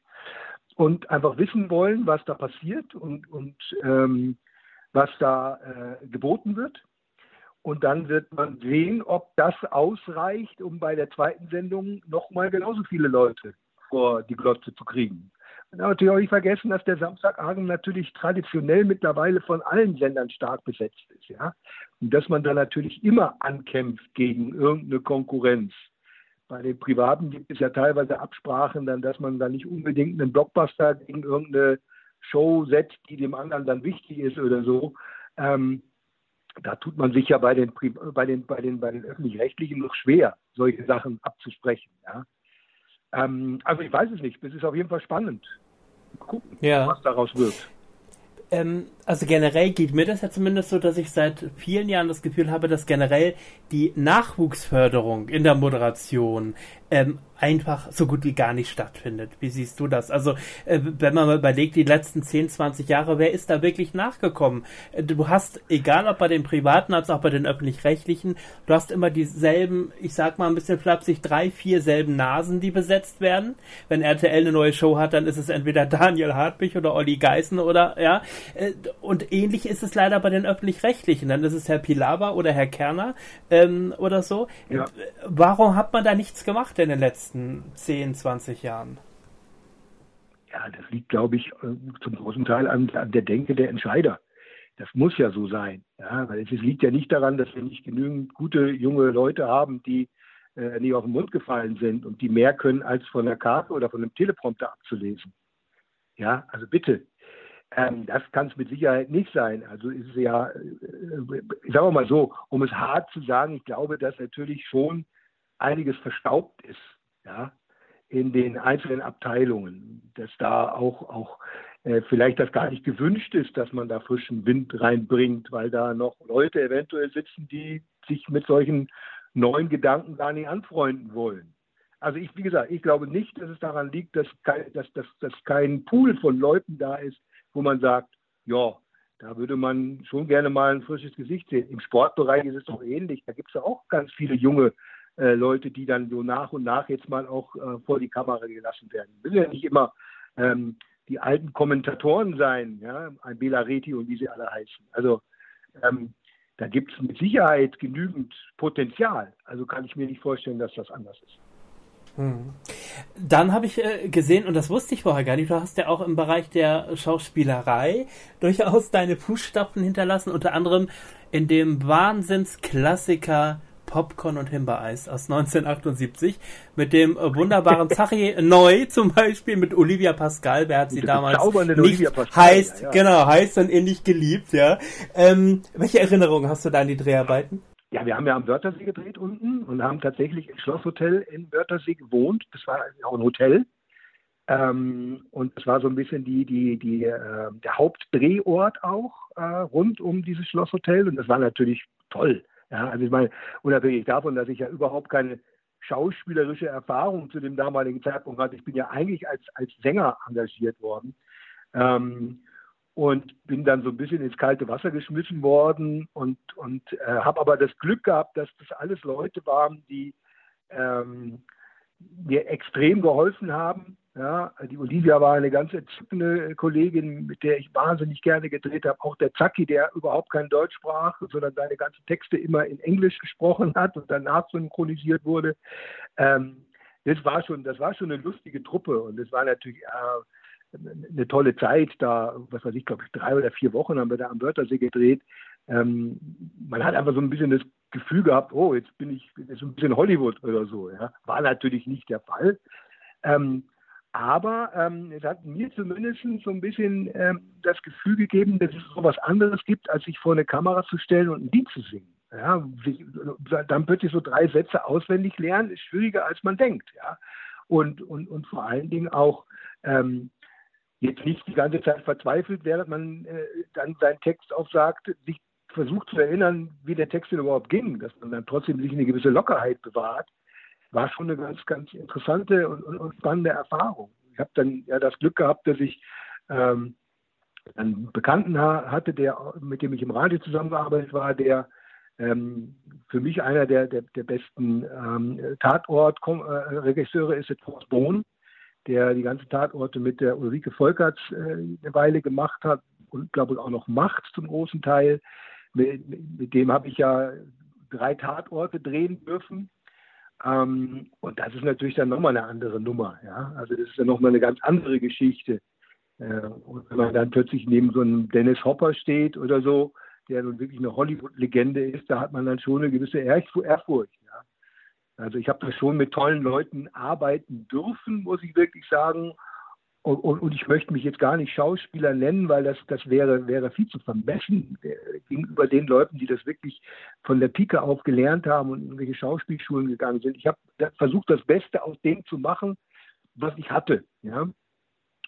und 0.81 1.11
einfach 1.11 1.37
wissen 1.37 1.69
wollen, 1.69 2.07
was 2.07 2.25
da 2.25 2.33
passiert 2.33 2.95
und, 2.95 3.31
und 3.31 3.55
ähm, 3.83 4.39
was 4.95 5.11
da 5.19 5.59
äh, 5.59 6.07
geboten 6.07 6.57
wird. 6.57 6.83
Und 7.61 7.85
dann 7.85 8.09
wird 8.09 8.33
man 8.33 8.59
sehen, 8.61 9.03
ob 9.03 9.37
das 9.37 9.55
ausreicht, 9.71 10.63
um 10.63 10.79
bei 10.79 10.95
der 10.95 11.11
zweiten 11.11 11.49
Sendung 11.49 12.01
nochmal 12.07 12.51
genauso 12.51 12.83
viele 12.85 13.09
Leute 13.09 13.53
vor 13.91 14.23
die 14.23 14.35
Glotze 14.35 14.75
zu 14.75 14.85
kriegen 14.87 15.31
natürlich 15.73 16.13
auch 16.13 16.19
nicht 16.19 16.29
vergessen, 16.31 16.71
dass 16.71 16.85
der 16.85 16.97
Samstagabend 16.97 17.67
natürlich 17.67 18.13
traditionell 18.13 18.85
mittlerweile 18.85 19.41
von 19.41 19.63
allen 19.63 19.97
Sendern 19.97 20.31
stark 20.31 20.65
besetzt 20.65 21.05
ist, 21.11 21.29
ja. 21.29 21.55
Und 22.01 22.13
dass 22.13 22.29
man 22.29 22.43
da 22.43 22.55
natürlich 22.55 23.05
immer 23.05 23.37
ankämpft 23.41 24.15
gegen 24.15 24.55
irgendeine 24.55 25.01
Konkurrenz. 25.01 25.73
Bei 26.51 26.63
den 26.63 26.81
Privaten 26.81 27.31
gibt 27.31 27.49
es 27.53 27.61
ja 27.61 27.71
teilweise 27.71 28.19
Absprachen, 28.19 28.85
dann, 28.85 29.03
dass 29.03 29.21
man 29.21 29.39
da 29.39 29.49
nicht 29.49 29.67
unbedingt 29.67 30.21
einen 30.21 30.33
Blockbuster 30.33 30.97
gegen 30.97 31.23
irgendeine 31.23 31.79
Show 32.19 32.65
setzt, 32.65 32.99
die 33.09 33.17
dem 33.17 33.35
anderen 33.35 33.67
dann 33.67 33.85
wichtig 33.85 34.19
ist 34.19 34.37
oder 34.37 34.65
so. 34.65 34.95
Ähm, 35.37 35.85
da 36.61 36.75
tut 36.75 36.99
man 36.99 37.13
sich 37.13 37.29
ja 37.29 37.39
bei 37.39 37.55
den, 37.55 37.73
bei 38.13 38.27
den, 38.27 38.47
bei 38.47 38.61
den, 38.61 38.81
bei 38.81 38.91
den 38.91 39.05
öffentlich-rechtlichen 39.05 39.79
noch 39.79 39.95
schwer, 39.95 40.37
solche 40.55 40.85
Sachen 40.87 41.21
abzusprechen. 41.23 41.93
Ja. 42.05 42.25
Ähm, 43.13 43.61
also 43.63 43.83
ich 43.83 43.93
weiß 43.93 44.11
es 44.11 44.21
nicht. 44.21 44.43
Das 44.43 44.53
ist 44.53 44.65
auf 44.65 44.75
jeden 44.75 44.89
Fall 44.89 45.01
spannend. 45.03 45.47
Gucken, 46.19 46.59
ja. 46.61 46.89
was 46.89 47.01
daraus 47.03 47.33
wird. 47.37 47.55
Ähm, 48.51 48.87
also 49.11 49.27
generell 49.27 49.71
geht 49.71 49.93
mir 49.93 50.07
das 50.07 50.21
ja 50.21 50.31
zumindest 50.31 50.71
so, 50.71 50.79
dass 50.79 50.97
ich 50.97 51.11
seit 51.11 51.51
vielen 51.57 51.89
Jahren 51.89 52.07
das 52.07 52.23
Gefühl 52.23 52.49
habe, 52.49 52.69
dass 52.69 52.87
generell 52.87 53.35
die 53.73 53.93
Nachwuchsförderung 53.97 55.29
in 55.29 55.43
der 55.43 55.57
Moderation 55.57 56.55
ähm, 56.93 57.19
einfach 57.39 57.91
so 57.91 58.07
gut 58.07 58.25
wie 58.25 58.35
gar 58.35 58.53
nicht 58.53 58.71
stattfindet. 58.71 59.31
Wie 59.41 59.49
siehst 59.49 59.81
du 59.81 59.87
das? 59.87 60.11
Also, 60.11 60.35
äh, 60.67 60.81
wenn 60.83 61.15
man 61.15 61.27
mal 61.27 61.39
überlegt, 61.39 61.77
die 61.77 61.85
letzten 61.85 62.23
10, 62.23 62.51
20 62.51 62.89
Jahre, 62.89 63.19
wer 63.19 63.33
ist 63.33 63.49
da 63.49 63.63
wirklich 63.63 63.95
nachgekommen? 63.95 64.65
Äh, 64.93 65.05
du 65.05 65.29
hast, 65.29 65.61
egal 65.69 66.07
ob 66.07 66.19
bei 66.19 66.29
den 66.29 66.43
privaten 66.43 66.93
als 66.93 67.09
auch 67.09 67.21
bei 67.21 67.31
den 67.31 67.47
öffentlich-rechtlichen, 67.47 68.37
du 68.67 68.75
hast 68.75 68.91
immer 68.91 69.11
dieselben, 69.11 69.93
ich 70.01 70.15
sag 70.15 70.39
mal 70.39 70.49
ein 70.49 70.55
bisschen 70.55 70.79
flapsig, 70.79 71.23
drei, 71.23 71.51
vier 71.51 71.81
selben 71.81 72.17
Nasen, 72.17 72.61
die 72.61 72.71
besetzt 72.71 73.21
werden. 73.21 73.55
Wenn 73.89 74.03
RTL 74.03 74.41
eine 74.41 74.53
neue 74.53 74.73
Show 74.73 74.99
hat, 74.99 75.15
dann 75.15 75.27
ist 75.27 75.39
es 75.39 75.49
entweder 75.49 75.87
Daniel 76.01 76.35
Hartwig 76.35 76.77
oder 76.77 76.95
Olli 76.95 77.17
Geißen 77.17 77.59
oder, 77.59 78.01
ja. 78.01 78.23
Äh, 78.55 78.73
und 79.01 79.33
ähnlich 79.33 79.69
ist 79.69 79.83
es 79.83 79.95
leider 79.95 80.21
bei 80.21 80.31
den 80.31 80.47
öffentlich-rechtlichen. 80.47 81.29
Dann 81.29 81.45
ist 81.45 81.53
es 81.53 81.69
Herr 81.69 81.79
Pilawa 81.79 82.31
oder 82.31 82.53
Herr 82.53 82.67
Kerner 82.67 83.15
ähm, 83.51 83.95
oder 83.99 84.23
so. 84.23 84.49
Ja. 84.69 84.85
Warum 85.27 85.77
hat 85.77 85.93
man 85.93 86.05
da 86.05 86.15
nichts 86.15 86.45
gemacht 86.45 86.79
in 86.79 86.89
den 86.89 86.99
letzten 86.99 87.11
letzten 87.11 87.63
10, 87.75 88.15
20 88.15 88.63
Jahren? 88.63 88.99
Ja, 90.53 90.69
das 90.69 90.91
liegt, 90.91 91.09
glaube 91.09 91.37
ich, 91.37 91.47
äh, 91.63 91.77
zum 92.03 92.15
großen 92.15 92.45
Teil 92.45 92.67
an, 92.67 92.91
an, 92.91 93.11
der 93.13 93.23
Denke 93.23 93.55
der 93.55 93.69
Entscheider. 93.69 94.21
Das 94.77 94.89
muss 94.95 95.17
ja 95.19 95.31
so 95.31 95.47
sein. 95.47 95.85
Ja, 95.99 96.29
weil 96.29 96.41
es 96.41 96.51
liegt 96.51 96.83
ja 96.83 96.91
nicht 96.91 97.13
daran, 97.13 97.37
dass 97.37 97.55
wir 97.55 97.63
nicht 97.63 97.85
genügend 97.85 98.35
gute 98.35 98.71
junge 98.71 99.11
Leute 99.11 99.47
haben, 99.47 99.83
die 99.83 100.09
äh, 100.57 100.81
nicht 100.81 100.95
auf 100.95 101.05
den 101.05 101.13
Mund 101.13 101.31
gefallen 101.31 101.77
sind 101.77 102.05
und 102.05 102.21
die 102.21 102.29
mehr 102.29 102.55
können, 102.55 102.83
als 102.83 103.07
von 103.09 103.27
der 103.27 103.37
Karte 103.37 103.73
oder 103.73 103.91
von 103.91 104.03
einem 104.03 104.15
Teleprompter 104.15 104.73
abzulesen. 104.73 105.33
Ja, 106.17 106.45
also 106.49 106.67
bitte. 106.67 107.03
Ähm, 107.77 108.07
das 108.07 108.23
kann 108.33 108.49
es 108.49 108.57
mit 108.57 108.69
Sicherheit 108.69 109.11
nicht 109.11 109.33
sein. 109.33 109.65
Also 109.65 109.91
ist 109.91 110.09
es 110.09 110.17
ja, 110.17 110.49
äh, 110.49 110.61
sagen 111.73 111.87
wir 111.87 111.91
mal 111.93 112.09
so, 112.09 112.35
um 112.49 112.63
es 112.63 112.73
hart 112.73 113.11
zu 113.13 113.21
sagen, 113.23 113.55
ich 113.55 113.65
glaube, 113.65 113.97
dass 113.97 114.19
natürlich 114.19 114.67
schon 114.67 115.07
einiges 115.59 115.97
verstaubt 115.99 116.63
ist 116.63 116.81
ja, 117.25 117.53
in 118.09 118.33
den 118.33 118.59
einzelnen 118.59 119.01
Abteilungen, 119.01 120.11
dass 120.15 120.31
da 120.39 120.73
auch, 120.73 121.09
auch 121.09 121.39
äh, 121.85 122.03
vielleicht 122.09 122.39
das 122.41 122.51
gar 122.53 122.71
nicht 122.71 122.85
gewünscht 122.85 123.35
ist, 123.35 123.57
dass 123.57 123.73
man 123.73 123.89
da 123.89 124.01
frischen 124.01 124.45
Wind 124.47 124.79
reinbringt, 124.81 125.53
weil 125.53 125.71
da 125.71 125.95
noch 125.95 126.17
Leute 126.27 126.61
eventuell 126.61 127.11
sitzen, 127.13 127.47
die 127.49 127.83
sich 128.09 128.29
mit 128.29 128.47
solchen 128.47 128.89
neuen 129.33 129.69
Gedanken 129.69 130.17
gar 130.17 130.33
nicht 130.33 130.49
anfreunden 130.49 131.15
wollen. 131.15 131.55
Also 132.01 132.19
ich, 132.19 132.35
wie 132.35 132.43
gesagt, 132.43 132.71
ich 132.71 132.83
glaube 132.83 133.07
nicht, 133.07 133.39
dass 133.41 133.51
es 133.51 133.59
daran 133.61 133.93
liegt, 133.93 134.17
dass 134.17 134.27
kein, 134.43 134.73
dass, 134.73 134.91
dass, 134.93 135.07
dass 135.21 135.33
kein 135.45 135.85
Pool 135.85 136.17
von 136.19 136.39
Leuten 136.39 136.79
da 136.79 136.97
ist, 136.97 137.21
wo 137.53 137.63
man 137.63 137.81
sagt, 137.81 138.15
ja, 138.47 138.77
da 139.19 139.37
würde 139.37 139.57
man 139.57 140.03
schon 140.05 140.27
gerne 140.27 140.49
mal 140.49 140.75
ein 140.75 140.83
frisches 140.83 141.15
Gesicht 141.15 141.49
sehen. 141.51 141.69
Im 141.69 141.81
Sportbereich 141.81 142.45
ist 142.45 142.57
es 142.57 142.65
doch 142.65 142.83
ähnlich. 142.83 143.23
Da 143.27 143.33
gibt 143.33 143.51
es 143.51 143.55
ja 143.55 143.63
auch 143.63 143.87
ganz 143.89 144.11
viele 144.13 144.35
junge 144.35 144.73
äh, 145.19 145.35
Leute, 145.35 145.71
die 145.71 145.85
dann 145.85 146.09
so 146.09 146.23
nach 146.23 146.53
und 146.53 146.65
nach 146.65 146.89
jetzt 146.89 147.09
mal 147.09 147.27
auch 147.27 147.55
äh, 147.57 147.79
vor 147.85 148.01
die 148.01 148.09
Kamera 148.09 148.47
gelassen 148.47 148.91
werden. 148.93 149.11
Will 149.23 149.35
ja 149.35 149.49
nicht 149.49 149.65
immer 149.65 149.93
ähm, 150.37 150.77
die 151.09 151.19
alten 151.19 151.53
Kommentatoren 151.53 152.39
sein, 152.39 152.79
ja, 152.81 153.11
ein 153.23 153.39
Bela 153.39 153.61
Reti 153.61 153.93
und 153.93 154.09
wie 154.09 154.17
sie 154.17 154.29
alle 154.29 154.51
heißen. 154.51 154.87
Also 154.93 155.21
ähm, 155.83 156.15
da 156.57 156.69
gibt 156.69 156.93
es 156.93 157.01
mit 157.01 157.19
Sicherheit 157.19 157.79
genügend 157.79 158.35
Potenzial. 158.57 159.33
Also 159.45 159.67
kann 159.67 159.85
ich 159.85 159.97
mir 159.97 160.07
nicht 160.07 160.23
vorstellen, 160.23 160.59
dass 160.59 160.73
das 160.75 160.91
anders 160.91 161.19
ist. 161.23 161.39
Hm. 162.17 162.51
dann 163.17 163.53
habe 163.53 163.67
ich 163.67 163.83
äh, 163.83 164.09
gesehen, 164.09 164.47
und 164.47 164.55
das 164.55 164.69
wusste 164.69 164.95
ich 164.95 165.05
vorher 165.05 165.25
gar 165.25 165.37
nicht, 165.37 165.51
du 165.51 165.55
hast 165.55 165.79
ja 165.79 165.89
auch 165.89 166.01
im 166.01 166.17
Bereich 166.17 166.51
der 166.51 166.97
Schauspielerei 166.97 168.07
durchaus 168.41 168.91
deine 168.91 169.17
Fußstapfen 169.17 169.83
hinterlassen, 169.83 170.31
unter 170.31 170.53
anderem 170.53 170.89
in 171.31 171.47
dem 171.47 171.87
Wahnsinnsklassiker 171.87 173.61
Popcorn 173.91 174.39
und 174.39 174.49
Himbeereis 174.49 175.09
aus 175.09 175.25
1978 175.31 176.39
mit 176.77 176.93
dem 176.93 177.17
äh, 177.17 177.35
wunderbaren 177.35 177.91
Zachi 177.91 178.37
Neu 178.41 178.87
zum 178.87 179.13
Beispiel 179.13 179.57
mit 179.57 179.75
Olivia 179.75 180.13
Pascal, 180.13 180.69
wer 180.69 180.79
hat 180.81 180.93
sie 180.93 181.01
damals 181.01 181.39
nicht 181.77 182.01
heißt, 182.35 182.81
ja, 182.81 182.85
ja. 182.85 182.91
genau, 182.91 183.27
heißt 183.27 183.59
und 183.59 183.71
ähnlich 183.71 184.05
geliebt, 184.05 184.53
ja. 184.53 184.79
Ähm, 185.15 185.63
welche 185.75 186.01
Erinnerungen 186.01 186.49
hast 186.49 186.65
du 186.65 186.71
da 186.71 186.81
an 186.81 186.89
die 186.89 186.97
Dreharbeiten? 186.97 187.63
Ja, 187.93 188.07
wir 188.07 188.17
haben 188.17 188.27
ja 188.27 188.37
am 188.37 188.47
Wörthersee 188.47 188.85
gedreht 188.85 189.19
unten 189.19 189.65
und 189.65 189.83
haben 189.83 190.01
tatsächlich 190.01 190.49
im 190.49 190.59
Schlosshotel 190.59 191.27
in 191.31 191.51
Wörthersee 191.53 191.95
gewohnt. 191.95 192.45
Das 192.53 192.65
war 192.67 192.85
auch 193.05 193.15
ein 193.15 193.23
Hotel. 193.23 193.67
Ähm, 194.47 195.27
und 195.31 195.57
das 195.57 195.67
war 195.67 195.81
so 195.81 195.89
ein 195.89 195.97
bisschen 195.97 196.25
die, 196.25 196.45
die, 196.45 196.77
die, 196.77 197.05
äh, 197.05 197.51
der 197.65 197.79
Hauptdrehort 197.79 198.83
auch 198.85 199.13
äh, 199.37 199.43
rund 199.43 200.01
um 200.01 200.23
dieses 200.23 200.47
Schlosshotel. 200.47 201.09
Und 201.09 201.17
das 201.17 201.29
war 201.29 201.39
natürlich 201.39 201.85
toll. 202.11 202.45
Ja, 202.71 202.89
also 202.89 203.05
ich 203.05 203.11
meine, 203.11 203.31
unabhängig 203.63 204.05
davon, 204.05 204.37
dass 204.37 204.49
ich 204.49 204.61
ja 204.61 204.69
überhaupt 204.69 205.09
keine 205.09 205.41
schauspielerische 205.81 206.69
Erfahrung 206.69 207.31
zu 207.31 207.41
dem 207.41 207.57
damaligen 207.57 208.03
Zeitpunkt 208.03 208.41
hatte. 208.41 208.55
Ich 208.55 208.65
bin 208.65 208.77
ja 208.77 208.89
eigentlich 208.91 209.29
als, 209.29 209.43
als 209.55 209.73
Sänger 209.83 210.17
engagiert 210.29 210.81
worden. 210.81 211.15
Ähm, 211.75 212.41
und 213.01 213.35
bin 213.47 213.65
dann 213.65 213.83
so 213.83 213.89
ein 213.89 213.97
bisschen 213.97 214.21
ins 214.21 214.37
kalte 214.37 214.69
Wasser 214.69 214.91
geschmissen 214.91 215.41
worden 215.41 216.07
und, 216.13 216.37
und 216.57 216.83
äh, 216.93 217.07
habe 217.07 217.41
aber 217.41 217.57
das 217.57 217.75
Glück 217.79 218.05
gehabt, 218.05 218.37
dass 218.37 218.51
das 218.59 218.71
alles 218.79 219.03
Leute 219.05 219.41
waren, 219.47 219.83
die 219.89 220.13
ähm, 220.69 221.41
mir 221.99 222.47
extrem 222.51 223.01
geholfen 223.01 223.55
haben. 223.55 223.97
Ja, 224.15 224.53
die 224.71 224.77
Olivia 224.77 225.19
war 225.19 225.33
eine 225.33 225.51
ganz 225.51 225.73
entzückende 225.73 226.55
Kollegin, 226.57 227.25
mit 227.25 227.43
der 227.43 227.57
ich 227.57 227.75
wahnsinnig 227.75 228.21
gerne 228.21 228.51
gedreht 228.51 228.85
habe. 228.85 229.01
Auch 229.01 229.17
der 229.17 229.33
Zacki, 229.33 229.65
der 229.65 229.91
überhaupt 229.95 230.31
kein 230.31 230.51
Deutsch 230.51 230.75
sprach, 230.75 231.19
sondern 231.31 231.55
seine 231.55 231.79
ganzen 231.79 232.05
Texte 232.05 232.37
immer 232.37 232.67
in 232.67 232.81
Englisch 232.81 233.19
gesprochen 233.19 233.73
hat 233.77 233.97
und 233.97 234.11
danach 234.11 234.47
synchronisiert 234.51 235.25
wurde. 235.25 235.57
Ähm, 236.19 236.67
das 237.07 237.25
war 237.25 237.43
schon, 237.45 237.65
das 237.65 237.79
war 237.79 237.95
schon 237.95 238.13
eine 238.13 238.21
lustige 238.21 238.63
Truppe 238.63 239.01
und 239.01 239.19
es 239.19 239.33
war 239.33 239.47
natürlich 239.47 239.81
äh, 239.85 240.23
eine 240.73 241.27
tolle 241.29 241.57
Zeit 241.57 241.91
da, 241.99 242.35
was 242.51 242.65
weiß 242.65 242.75
ich, 242.75 242.85
glaube 242.85 243.05
ich, 243.05 243.13
drei 243.13 243.35
oder 243.35 243.51
vier 243.51 243.73
Wochen 243.73 243.99
haben 243.99 244.11
wir 244.11 244.17
da 244.17 244.29
am 244.29 244.41
Wörthersee 244.41 244.79
gedreht. 244.79 245.23
Ähm, 245.69 246.21
man 246.69 246.85
hat 246.85 246.95
einfach 246.95 247.15
so 247.15 247.21
ein 247.21 247.31
bisschen 247.31 247.51
das 247.51 247.63
Gefühl 247.91 248.23
gehabt, 248.23 248.53
oh, 248.53 248.75
jetzt 248.75 248.97
bin 248.99 249.11
ich 249.11 249.31
jetzt 249.37 249.63
ein 249.63 249.75
bisschen 249.75 249.97
Hollywood 249.97 250.43
oder 250.45 250.67
so. 250.67 250.91
Ja. 250.91 251.13
War 251.25 251.41
natürlich 251.41 251.87
nicht 251.87 252.09
der 252.09 252.21
Fall. 252.21 252.59
Ähm, 253.23 253.65
aber 254.13 254.71
ähm, 254.75 255.13
es 255.13 255.23
hat 255.23 255.45
mir 255.45 255.71
zumindest 255.73 256.21
so 256.45 256.51
ein 256.51 256.61
bisschen 256.61 257.11
ähm, 257.15 257.53
das 257.63 257.81
Gefühl 257.83 258.17
gegeben, 258.17 258.59
dass 258.59 258.71
es 258.71 258.83
so 258.95 259.05
was 259.05 259.19
anderes 259.19 259.63
gibt, 259.65 259.89
als 259.91 260.05
sich 260.05 260.19
vor 260.19 260.33
eine 260.33 260.45
Kamera 260.45 260.83
zu 260.85 260.99
stellen 260.99 261.29
und 261.29 261.45
ein 261.45 261.51
Lied 261.53 261.69
zu 261.69 261.81
singen. 261.83 262.13
Ja, 262.33 262.65
dann 263.67 263.87
plötzlich 263.87 264.13
so 264.13 264.21
drei 264.21 264.47
Sätze 264.47 264.85
auswendig 264.85 265.37
lernen, 265.39 265.71
ist 265.71 265.81
schwieriger, 265.81 266.27
als 266.27 266.43
man 266.45 266.57
denkt. 266.57 266.89
Ja. 266.97 267.19
Und, 267.67 268.03
und, 268.03 268.29
und 268.29 268.47
vor 268.47 268.65
allen 268.65 268.89
Dingen 268.89 269.09
auch 269.09 269.47
ähm, 269.83 270.31
jetzt 271.01 271.25
nicht 271.25 271.47
die 271.47 271.55
ganze 271.55 271.81
Zeit 271.83 272.03
verzweifelt, 272.03 272.65
während 272.65 272.89
man 272.89 273.25
äh, 273.25 273.45
dann 273.75 273.97
seinen 274.01 274.21
Text 274.21 274.53
aufsagt, 274.53 275.11
sich 275.27 275.39
versucht 275.69 276.09
zu 276.11 276.19
erinnern, 276.19 276.71
wie 276.85 276.95
der 276.95 277.09
Text 277.09 277.33
denn 277.33 277.39
überhaupt 277.39 277.71
ging, 277.71 277.99
dass 277.99 278.13
man 278.21 278.31
dann 278.31 278.47
trotzdem 278.47 278.81
sich 278.81 278.93
eine 278.93 279.07
gewisse 279.07 279.31
Lockerheit 279.31 279.81
bewahrt, 279.83 280.29
war 280.91 281.09
schon 281.11 281.31
eine 281.31 281.41
ganz, 281.41 281.65
ganz 281.67 281.93
interessante 281.95 282.69
und, 282.69 282.83
und, 282.83 282.99
und 282.99 283.15
spannende 283.15 283.51
Erfahrung. 283.51 284.11
Ich 284.33 284.39
habe 284.39 284.51
dann 284.55 284.83
ja 284.87 284.99
das 284.99 285.19
Glück 285.19 285.37
gehabt, 285.37 285.67
dass 285.67 285.79
ich 285.79 286.03
ähm, 286.49 286.97
einen 287.77 288.11
Bekannten 288.13 288.59
hatte, 288.59 289.15
der, 289.15 289.37
mit 289.61 289.83
dem 289.83 289.93
ich 289.93 290.03
im 290.03 290.11
Radio 290.11 290.39
zusammengearbeitet 290.39 291.13
war, 291.13 291.35
der 291.35 291.69
ähm, 292.19 292.77
für 293.09 293.21
mich 293.21 293.43
einer 293.43 293.67
der, 293.67 293.87
der, 293.87 294.03
der 294.03 294.25
besten 294.25 294.85
ähm, 294.85 295.57
Tatort-Regisseure 295.61 297.37
ist, 297.37 297.49
der 297.49 297.57
Thomas 297.59 297.87
Bohn 297.87 298.25
der 298.87 299.15
die 299.15 299.23
ganzen 299.23 299.49
Tatorte 299.49 300.01
mit 300.01 300.21
der 300.21 300.39
Ulrike 300.39 300.71
Volkerts 300.71 301.21
äh, 301.31 301.35
eine 301.35 301.95
Weile 301.95 302.23
gemacht 302.23 302.63
hat 302.65 302.83
und 303.11 303.33
glaube 303.33 303.55
ich 303.55 303.59
auch 303.59 303.71
noch 303.71 303.89
macht 303.89 304.25
zum 304.35 304.47
großen 304.47 304.83
Teil. 304.83 305.21
Mit, 305.75 306.39
mit 306.39 306.55
dem 306.55 306.73
habe 306.73 306.89
ich 306.89 306.97
ja 306.97 307.33
drei 307.91 308.15
Tatorte 308.15 308.81
drehen 308.81 309.25
dürfen. 309.25 309.71
Ähm, 310.45 311.11
und 311.21 311.39
das 311.39 311.55
ist 311.55 311.65
natürlich 311.65 311.97
dann 311.97 312.09
nochmal 312.09 312.37
eine 312.37 312.47
andere 312.47 312.81
Nummer. 312.81 313.19
Ja? 313.25 313.53
Also 313.57 313.75
das 313.75 313.89
ist 313.89 313.99
dann 313.99 314.07
nochmal 314.07 314.31
eine 314.31 314.41
ganz 314.41 314.59
andere 314.63 314.99
Geschichte. 314.99 315.61
Äh, 316.19 316.47
und 316.65 316.89
wenn 316.91 316.97
man 316.97 317.15
dann 317.15 317.31
plötzlich 317.31 317.67
neben 317.67 317.93
so 317.93 318.01
einem 318.01 318.29
Dennis 318.31 318.65
Hopper 318.65 318.95
steht 318.95 319.37
oder 319.37 319.61
so, 319.61 319.93
der 320.29 320.43
nun 320.43 320.59
wirklich 320.59 320.79
eine 320.79 320.95
Hollywood-Legende 320.95 321.85
ist, 321.85 322.09
da 322.09 322.21
hat 322.21 322.33
man 322.33 322.47
dann 322.47 322.59
schon 322.59 322.83
eine 322.83 322.91
gewisse 322.91 323.19
Ehrfurcht. 323.19 324.13
Also 325.21 325.39
ich 325.39 325.49
habe 325.49 325.65
da 325.65 325.73
schon 325.73 325.97
mit 325.97 326.13
tollen 326.13 326.43
Leuten 326.43 326.89
arbeiten 326.93 327.69
dürfen, 327.69 328.23
muss 328.23 328.43
ich 328.43 328.57
wirklich 328.57 328.87
sagen. 328.89 329.35
Und, 330.03 330.17
und, 330.17 330.41
und, 330.41 330.55
ich 330.55 330.67
möchte 330.67 330.95
mich 330.95 331.05
jetzt 331.05 331.19
gar 331.19 331.37
nicht 331.37 331.53
Schauspieler 331.53 332.15
nennen, 332.15 332.49
weil 332.49 332.65
das, 332.65 332.79
das 332.87 333.07
wäre, 333.07 333.47
wäre 333.47 333.71
viel 333.71 333.87
zu 333.89 333.99
vermessen 333.99 334.79
äh, 334.81 334.95
gegenüber 335.29 335.67
den 335.67 335.87
Leuten, 335.87 336.17
die 336.17 336.25
das 336.25 336.45
wirklich 336.47 336.81
von 337.23 337.39
der 337.39 337.49
Pike 337.49 337.83
auf 337.83 338.03
gelernt 338.03 338.47
haben 338.47 338.71
und 338.71 338.79
in 338.79 338.85
irgendwelche 338.87 339.15
Schauspielschulen 339.15 339.89
gegangen 339.89 340.21
sind. 340.21 340.39
Ich 340.39 340.47
habe 340.47 340.57
versucht, 340.97 341.29
das 341.29 341.45
Beste 341.45 341.83
aus 341.83 342.01
dem 342.01 342.25
zu 342.25 342.39
machen, 342.39 342.79
was 343.35 343.53
ich 343.59 343.71
hatte. 343.71 344.05
Ja? 344.23 344.49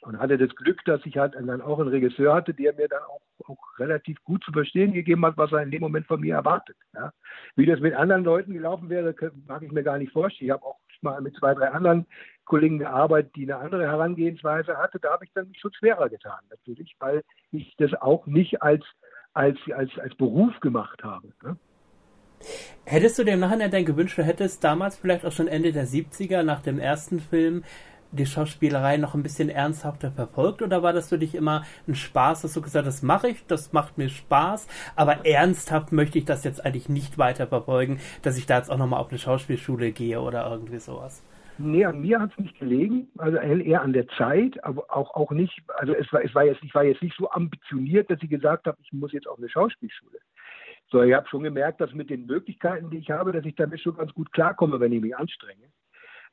Und 0.02 0.18
hatte 0.18 0.36
das 0.36 0.54
Glück, 0.56 0.84
dass 0.84 1.00
ich 1.04 1.16
halt 1.16 1.34
dann 1.34 1.62
auch 1.62 1.78
einen 1.78 1.88
Regisseur 1.88 2.34
hatte, 2.34 2.52
der 2.52 2.74
mir 2.74 2.88
dann 2.88 3.02
auch, 3.04 3.20
auch 3.48 3.78
relativ 3.78 4.22
gut 4.24 4.42
zu 4.44 4.50
verstehen 4.50 4.92
gegeben 4.92 5.24
hat, 5.24 5.36
was 5.36 5.52
er 5.52 5.62
in 5.62 5.70
dem 5.70 5.80
Moment 5.80 6.06
von 6.06 6.20
mir 6.20 6.34
erwartet. 6.34 6.76
Ja. 6.92 7.12
Wie 7.54 7.66
das 7.66 7.78
mit 7.80 7.94
anderen 7.94 8.24
Leuten 8.24 8.52
gelaufen 8.52 8.90
wäre, 8.90 9.14
mag 9.46 9.62
ich 9.62 9.70
mir 9.70 9.84
gar 9.84 9.98
nicht 9.98 10.12
vorstellen. 10.12 10.48
Ich 10.48 10.52
habe 10.52 10.64
auch 10.64 10.78
mal 11.02 11.20
mit 11.20 11.36
zwei, 11.36 11.54
drei 11.54 11.68
anderen 11.68 12.06
Kollegen 12.44 12.78
gearbeitet, 12.78 13.32
die 13.36 13.44
eine 13.44 13.56
andere 13.56 13.84
Herangehensweise 13.84 14.76
hatte. 14.76 14.98
Da 14.98 15.12
habe 15.12 15.24
ich 15.24 15.32
dann 15.32 15.52
schon 15.54 15.72
schwerer 15.72 16.08
getan, 16.08 16.40
natürlich, 16.50 16.94
weil 16.98 17.22
ich 17.50 17.74
das 17.76 17.92
auch 17.94 18.26
nicht 18.26 18.62
als, 18.62 18.84
als, 19.32 19.58
als, 19.74 19.90
als 19.98 20.14
Beruf 20.16 20.58
gemacht 20.60 21.02
habe. 21.02 21.28
Ne. 21.42 21.56
Hättest 22.84 23.18
du 23.18 23.24
dir 23.24 23.34
im 23.34 23.40
Nachhinein 23.40 23.70
denn 23.70 23.84
gewünscht, 23.84 24.18
du 24.18 24.24
hättest 24.24 24.64
damals 24.64 24.96
vielleicht 24.96 25.24
auch 25.24 25.32
schon 25.32 25.46
Ende 25.46 25.72
der 25.72 25.86
70er 25.86 26.42
nach 26.42 26.60
dem 26.60 26.78
ersten 26.78 27.20
Film 27.20 27.62
die 28.12 28.26
Schauspielerei 28.26 28.96
noch 28.98 29.14
ein 29.14 29.22
bisschen 29.22 29.48
ernsthafter 29.48 30.10
verfolgt 30.10 30.62
oder 30.62 30.82
war 30.82 30.92
das 30.92 31.08
für 31.08 31.18
dich 31.18 31.34
immer 31.34 31.64
ein 31.88 31.94
Spaß, 31.94 32.42
dass 32.42 32.52
du 32.52 32.60
gesagt 32.60 32.86
hast, 32.86 32.96
das 32.96 33.02
mache 33.02 33.28
ich, 33.28 33.46
das 33.46 33.72
macht 33.72 33.98
mir 33.98 34.08
Spaß, 34.08 34.68
aber 34.96 35.26
ernsthaft 35.26 35.92
möchte 35.92 36.18
ich 36.18 36.24
das 36.24 36.44
jetzt 36.44 36.64
eigentlich 36.64 36.88
nicht 36.88 37.18
weiter 37.18 37.46
verfolgen, 37.46 37.98
dass 38.22 38.38
ich 38.38 38.46
da 38.46 38.58
jetzt 38.58 38.70
auch 38.70 38.78
nochmal 38.78 39.00
auf 39.00 39.08
eine 39.08 39.18
Schauspielschule 39.18 39.92
gehe 39.92 40.20
oder 40.20 40.48
irgendwie 40.50 40.78
sowas? 40.78 41.24
Nee, 41.58 41.84
an 41.84 42.00
mir 42.00 42.20
hat 42.20 42.32
es 42.32 42.38
nicht 42.38 42.58
gelegen, 42.58 43.08
also 43.18 43.36
eher 43.36 43.82
an 43.82 43.92
der 43.92 44.08
Zeit, 44.08 44.62
aber 44.64 44.84
auch, 44.88 45.14
auch 45.14 45.30
nicht, 45.30 45.62
also 45.76 45.94
es 45.94 46.10
war, 46.12 46.24
es 46.24 46.34
war 46.34 46.44
jetzt, 46.44 46.62
ich 46.62 46.74
war 46.74 46.84
jetzt 46.84 47.02
nicht 47.02 47.16
so 47.16 47.30
ambitioniert, 47.30 48.10
dass 48.10 48.22
ich 48.22 48.30
gesagt 48.30 48.66
habe, 48.66 48.78
ich 48.82 48.92
muss 48.92 49.12
jetzt 49.12 49.28
auf 49.28 49.38
eine 49.38 49.48
Schauspielschule. 49.48 50.18
So, 50.90 51.02
ich 51.02 51.14
habe 51.14 51.28
schon 51.28 51.42
gemerkt, 51.42 51.80
dass 51.80 51.92
mit 51.92 52.10
den 52.10 52.26
Möglichkeiten, 52.26 52.90
die 52.90 52.98
ich 52.98 53.10
habe, 53.10 53.32
dass 53.32 53.44
ich 53.44 53.54
damit 53.54 53.80
schon 53.80 53.96
ganz 53.96 54.12
gut 54.12 54.32
klarkomme, 54.32 54.80
wenn 54.80 54.92
ich 54.92 55.00
mich 55.00 55.16
anstrenge. 55.16 55.68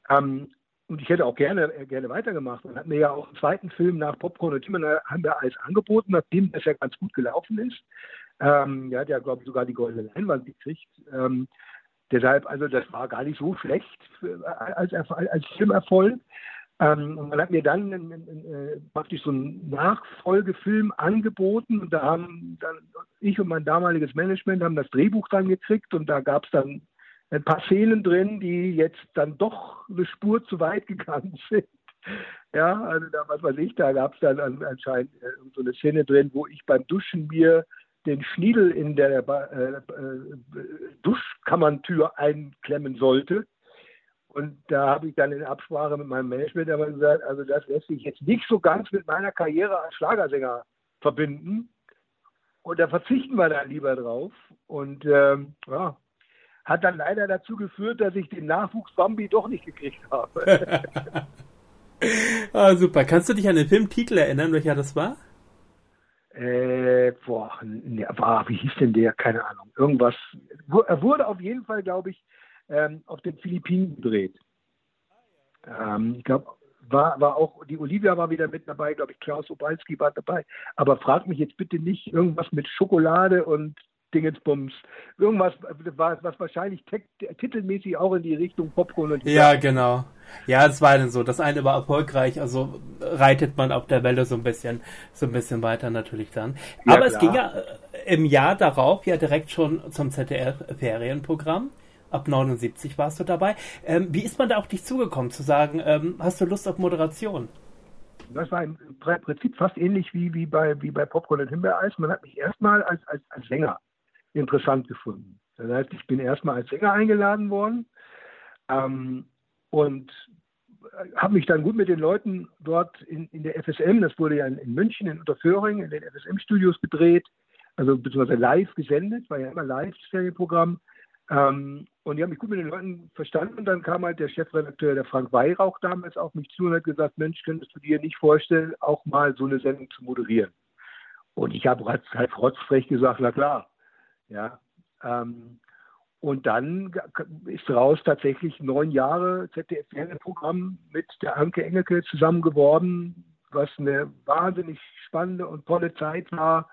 Ähm, 0.09 0.49
und 0.89 1.01
ich 1.01 1.09
hätte 1.09 1.25
auch 1.25 1.35
gerne, 1.35 1.71
äh, 1.73 1.85
gerne 1.85 2.09
weitergemacht. 2.09 2.65
Man 2.65 2.75
hat 2.75 2.87
mir 2.87 2.99
ja 2.99 3.11
auch 3.11 3.27
einen 3.27 3.37
zweiten 3.37 3.69
Film 3.69 3.99
nach 3.99 4.17
Popcorn 4.17 4.53
und 4.53 4.63
Timmer 4.63 4.81
äh, 4.83 4.99
haben 5.05 5.23
wir 5.23 5.39
alles 5.39 5.55
angeboten, 5.57 6.11
nachdem 6.11 6.51
das 6.51 6.65
ja 6.65 6.73
ganz 6.73 6.97
gut 6.97 7.13
gelaufen 7.13 7.59
ist. 7.59 7.79
Ähm, 8.39 8.91
er 8.91 9.01
hat 9.01 9.09
ja, 9.09 9.19
glaube 9.19 9.41
ich, 9.41 9.45
sogar 9.45 9.65
die 9.65 9.73
goldene 9.73 10.09
Leinwand 10.13 10.45
gekriegt. 10.45 10.87
Ähm, 11.13 11.47
deshalb, 12.11 12.49
also 12.49 12.67
das 12.67 12.91
war 12.91 13.07
gar 13.07 13.23
nicht 13.23 13.37
so 13.37 13.55
schlecht 13.55 13.99
für, 14.19 14.41
äh, 14.43 14.73
als, 14.73 14.93
als 14.93 15.45
Filmerfolg. 15.57 16.19
Ähm, 16.79 17.17
und 17.17 17.29
man 17.29 17.41
hat 17.41 17.51
mir 17.51 17.61
dann 17.61 18.11
äh, 18.11 18.79
praktisch 18.93 19.21
so 19.21 19.29
einen 19.29 19.69
Nachfolgefilm 19.69 20.93
angeboten 20.97 21.81
und 21.81 21.91
da 21.91 22.01
haben 22.01 22.57
dann 22.61 22.77
ich 23.19 23.37
und 23.37 23.49
mein 23.49 23.65
damaliges 23.65 24.15
Management 24.15 24.63
haben 24.63 24.77
das 24.77 24.89
Drehbuch 24.91 25.27
dann 25.27 25.49
gekriegt 25.49 25.93
und 25.93 26.07
da 26.07 26.21
gab 26.21 26.45
es 26.45 26.51
dann 26.51 26.81
ein 27.31 27.43
paar 27.43 27.61
Szenen 27.65 28.03
drin, 28.03 28.39
die 28.39 28.75
jetzt 28.75 28.99
dann 29.13 29.37
doch 29.37 29.87
eine 29.89 30.05
Spur 30.05 30.43
zu 30.45 30.59
weit 30.59 30.87
gegangen 30.87 31.37
sind. 31.49 31.67
Ja, 32.53 32.81
also 32.83 33.07
da, 33.07 33.23
was 33.27 33.43
weiß 33.43 33.57
ich, 33.57 33.75
da 33.75 33.91
gab 33.91 34.13
es 34.13 34.19
dann 34.21 34.39
anscheinend 34.63 35.13
äh, 35.21 35.27
so 35.53 35.61
eine 35.61 35.73
Szene 35.73 36.05
drin, 36.05 36.31
wo 36.33 36.47
ich 36.47 36.65
beim 36.65 36.85
Duschen 36.87 37.27
mir 37.27 37.65
den 38.05 38.23
Schniedel 38.23 38.71
in 38.71 38.95
der 38.95 39.27
äh, 39.27 39.73
äh, 39.73 39.81
Duschkammerntür 41.03 42.17
einklemmen 42.17 42.95
sollte. 42.95 43.45
Und 44.29 44.63
da 44.67 44.87
habe 44.87 45.09
ich 45.09 45.15
dann 45.15 45.31
in 45.31 45.43
Absprache 45.43 45.97
mit 45.97 46.07
meinem 46.07 46.29
Management 46.29 46.69
aber 46.69 46.89
gesagt, 46.89 47.23
also 47.23 47.43
das 47.43 47.67
lässt 47.67 47.87
sich 47.87 48.03
jetzt 48.03 48.21
nicht 48.21 48.45
so 48.47 48.59
ganz 48.59 48.91
mit 48.91 49.05
meiner 49.05 49.31
Karriere 49.31 49.79
als 49.81 49.93
Schlagersänger 49.95 50.63
verbinden. 51.01 51.69
Und 52.61 52.79
da 52.79 52.87
verzichten 52.87 53.35
wir 53.35 53.49
dann 53.49 53.69
lieber 53.69 53.95
drauf. 53.95 54.31
Und 54.67 55.05
ähm, 55.05 55.55
ja, 55.67 55.97
hat 56.69 56.83
dann 56.83 56.97
leider 56.97 57.27
dazu 57.27 57.55
geführt, 57.55 57.99
dass 57.99 58.15
ich 58.15 58.29
den 58.29 58.45
Nachwuchs 58.45 58.93
Bambi 58.95 59.27
doch 59.27 59.47
nicht 59.47 59.65
gekriegt 59.65 59.99
habe. 60.11 60.83
Ah, 62.53 62.77
super. 62.77 63.03
Kannst 63.03 63.27
du 63.27 63.33
dich 63.33 63.49
an 63.49 63.57
den 63.57 63.67
Filmtitel 63.67 64.17
erinnern, 64.17 64.53
welcher 64.53 64.73
das 64.73 64.95
war? 64.95 65.17
Äh, 66.29 67.11
boah, 67.25 67.51
ne, 67.61 68.07
war, 68.15 68.47
wie 68.47 68.55
hieß 68.55 68.71
denn 68.79 68.93
der? 68.93 69.11
Keine 69.11 69.43
Ahnung. 69.45 69.69
Irgendwas. 69.77 70.15
Er 70.87 71.01
wurde 71.01 71.27
auf 71.27 71.41
jeden 71.41 71.65
Fall, 71.65 71.83
glaube 71.83 72.11
ich, 72.11 72.23
ähm, 72.69 73.03
auf 73.05 73.19
den 73.19 73.37
Philippinen 73.39 73.97
gedreht. 73.97 74.39
Ähm, 75.67 76.15
ich 76.19 76.23
glaube, 76.23 76.47
war, 76.87 77.19
war 77.19 77.35
auch, 77.35 77.65
die 77.65 77.77
Olivia 77.77 78.15
war 78.15 78.29
wieder 78.29 78.47
mit 78.47 78.65
dabei, 78.65 78.93
glaube 78.93 79.11
ich, 79.11 79.19
Klaus 79.19 79.49
Obalski 79.49 79.99
war 79.99 80.11
dabei. 80.11 80.45
Aber 80.77 80.95
frag 80.97 81.27
mich 81.27 81.39
jetzt 81.39 81.57
bitte 81.57 81.79
nicht 81.79 82.07
irgendwas 82.13 82.49
mit 82.53 82.67
Schokolade 82.69 83.43
und 83.43 83.75
Dingensbums. 84.13 84.73
Irgendwas, 85.17 85.53
was, 85.95 86.17
was 86.21 86.39
wahrscheinlich 86.39 86.83
titelmäßig 87.37 87.97
auch 87.97 88.13
in 88.13 88.23
die 88.23 88.35
Richtung 88.35 88.71
Popcorn 88.71 89.11
und 89.13 89.23
Ja, 89.25 89.55
genau. 89.55 90.05
Ja, 90.47 90.67
es 90.67 90.81
war 90.81 90.97
dann 90.97 91.09
so. 91.09 91.23
Das 91.23 91.39
eine 91.39 91.63
war 91.63 91.75
erfolgreich, 91.75 92.39
also 92.39 92.79
reitet 93.01 93.57
man 93.57 93.71
auf 93.71 93.87
der 93.87 94.03
Welle 94.03 94.25
so 94.25 94.35
ein 94.35 94.43
bisschen, 94.43 94.81
so 95.13 95.25
ein 95.25 95.31
bisschen 95.31 95.61
weiter 95.61 95.89
natürlich 95.89 96.31
dann. 96.31 96.55
Ja, 96.85 96.93
Aber 96.93 97.07
klar. 97.07 97.07
es 97.07 97.19
ging 97.19 97.33
ja 97.33 97.53
äh, 98.05 98.13
im 98.13 98.25
Jahr 98.25 98.55
darauf 98.55 99.05
ja 99.05 99.17
direkt 99.17 99.51
schon 99.51 99.91
zum 99.91 100.11
ZDF-Ferienprogramm. 100.11 101.71
Ab 102.11 102.27
79 102.27 102.97
warst 102.97 103.19
du 103.19 103.23
dabei. 103.23 103.55
Ähm, 103.85 104.07
wie 104.11 104.23
ist 104.23 104.39
man 104.39 104.49
da 104.49 104.57
auf 104.57 104.67
dich 104.67 104.83
zugekommen, 104.83 105.29
zu 105.29 105.43
sagen, 105.43 105.81
ähm, 105.83 106.15
hast 106.19 106.41
du 106.41 106.45
Lust 106.45 106.67
auf 106.67 106.79
Moderation? 106.79 107.49
Das 108.33 108.51
war 108.51 108.63
im 108.63 108.77
Prinzip 108.99 109.55
fast 109.57 109.77
ähnlich 109.77 110.13
wie, 110.13 110.33
wie, 110.33 110.45
bei, 110.45 110.79
wie 110.81 110.91
bei 110.91 111.05
Popcorn 111.05 111.41
und 111.41 111.49
Himbeereis. 111.49 111.93
Man 111.97 112.11
hat 112.11 112.21
mich 112.23 112.37
erstmal 112.37 112.83
als, 112.83 113.01
als, 113.07 113.21
als 113.29 113.47
Sänger 113.47 113.79
interessant 114.33 114.87
gefunden. 114.87 115.39
Das 115.57 115.69
heißt, 115.69 115.93
ich 115.93 116.05
bin 116.07 116.19
erstmal 116.19 116.55
als 116.55 116.69
Sänger 116.69 116.93
eingeladen 116.93 117.49
worden 117.49 117.85
ähm, 118.69 119.25
und 119.71 120.11
habe 121.15 121.33
mich 121.33 121.45
dann 121.45 121.63
gut 121.63 121.75
mit 121.75 121.89
den 121.89 121.99
Leuten 121.99 122.47
dort 122.59 123.01
in, 123.03 123.27
in 123.27 123.43
der 123.43 123.61
FSM, 123.61 124.01
das 124.01 124.17
wurde 124.17 124.37
ja 124.37 124.47
in, 124.47 124.57
in 124.57 124.73
München, 124.73 125.07
in 125.07 125.19
Unterföhring, 125.19 125.83
in 125.83 125.89
den 125.89 126.03
FSM-Studios 126.03 126.79
gedreht, 126.81 127.27
also 127.75 127.97
beziehungsweise 127.97 128.39
live 128.39 128.73
gesendet, 128.75 129.29
war 129.29 129.39
ja 129.39 129.51
immer 129.51 129.63
live 129.63 129.95
das 129.95 130.09
Serienprogramm. 130.11 130.79
Ähm, 131.29 131.87
und 132.03 132.17
die 132.17 132.23
haben 132.23 132.31
mich 132.31 132.39
gut 132.39 132.49
mit 132.49 132.59
den 132.59 132.69
Leuten 132.69 133.11
verstanden. 133.13 133.59
Und 133.59 133.65
dann 133.65 133.81
kam 133.81 134.03
halt 134.03 134.19
der 134.19 134.29
Chefredakteur, 134.29 134.95
der 134.95 135.05
Frank 135.05 135.31
Weihrauch, 135.31 135.77
damals 135.79 136.17
auf 136.17 136.33
mich 136.33 136.49
zu 136.49 136.65
und 136.65 136.73
hat 136.73 136.83
gesagt: 136.83 137.17
Mensch, 137.17 137.41
könntest 137.43 137.73
du 137.75 137.79
dir 137.79 137.99
nicht 137.99 138.17
vorstellen, 138.17 138.73
auch 138.79 139.05
mal 139.05 139.35
so 139.35 139.45
eine 139.45 139.59
Sendung 139.59 139.89
zu 139.91 140.03
moderieren? 140.03 140.51
Und 141.35 141.53
ich 141.53 141.67
habe 141.67 141.85
halt, 141.85 142.03
halt 142.11 142.35
rotzfrech 142.37 142.87
gesagt: 142.87 143.19
Na 143.19 143.31
klar. 143.31 143.68
Ja. 144.29 144.59
Ähm, 145.03 145.59
und 146.21 146.45
dann 146.45 146.91
ist 147.45 147.69
raus 147.69 147.99
tatsächlich 148.03 148.59
neun 148.59 148.91
Jahre 148.91 149.49
ZDF-Fernsehprogramm 149.53 150.77
mit 150.91 151.05
der 151.21 151.37
Anke 151.37 151.63
Engelke 151.63 152.03
zusammen 152.03 152.41
geworden, 152.41 153.37
was 153.51 153.69
eine 153.77 154.11
wahnsinnig 154.25 154.79
spannende 155.05 155.47
und 155.47 155.65
tolle 155.65 155.93
Zeit 155.95 156.31
war. 156.31 156.69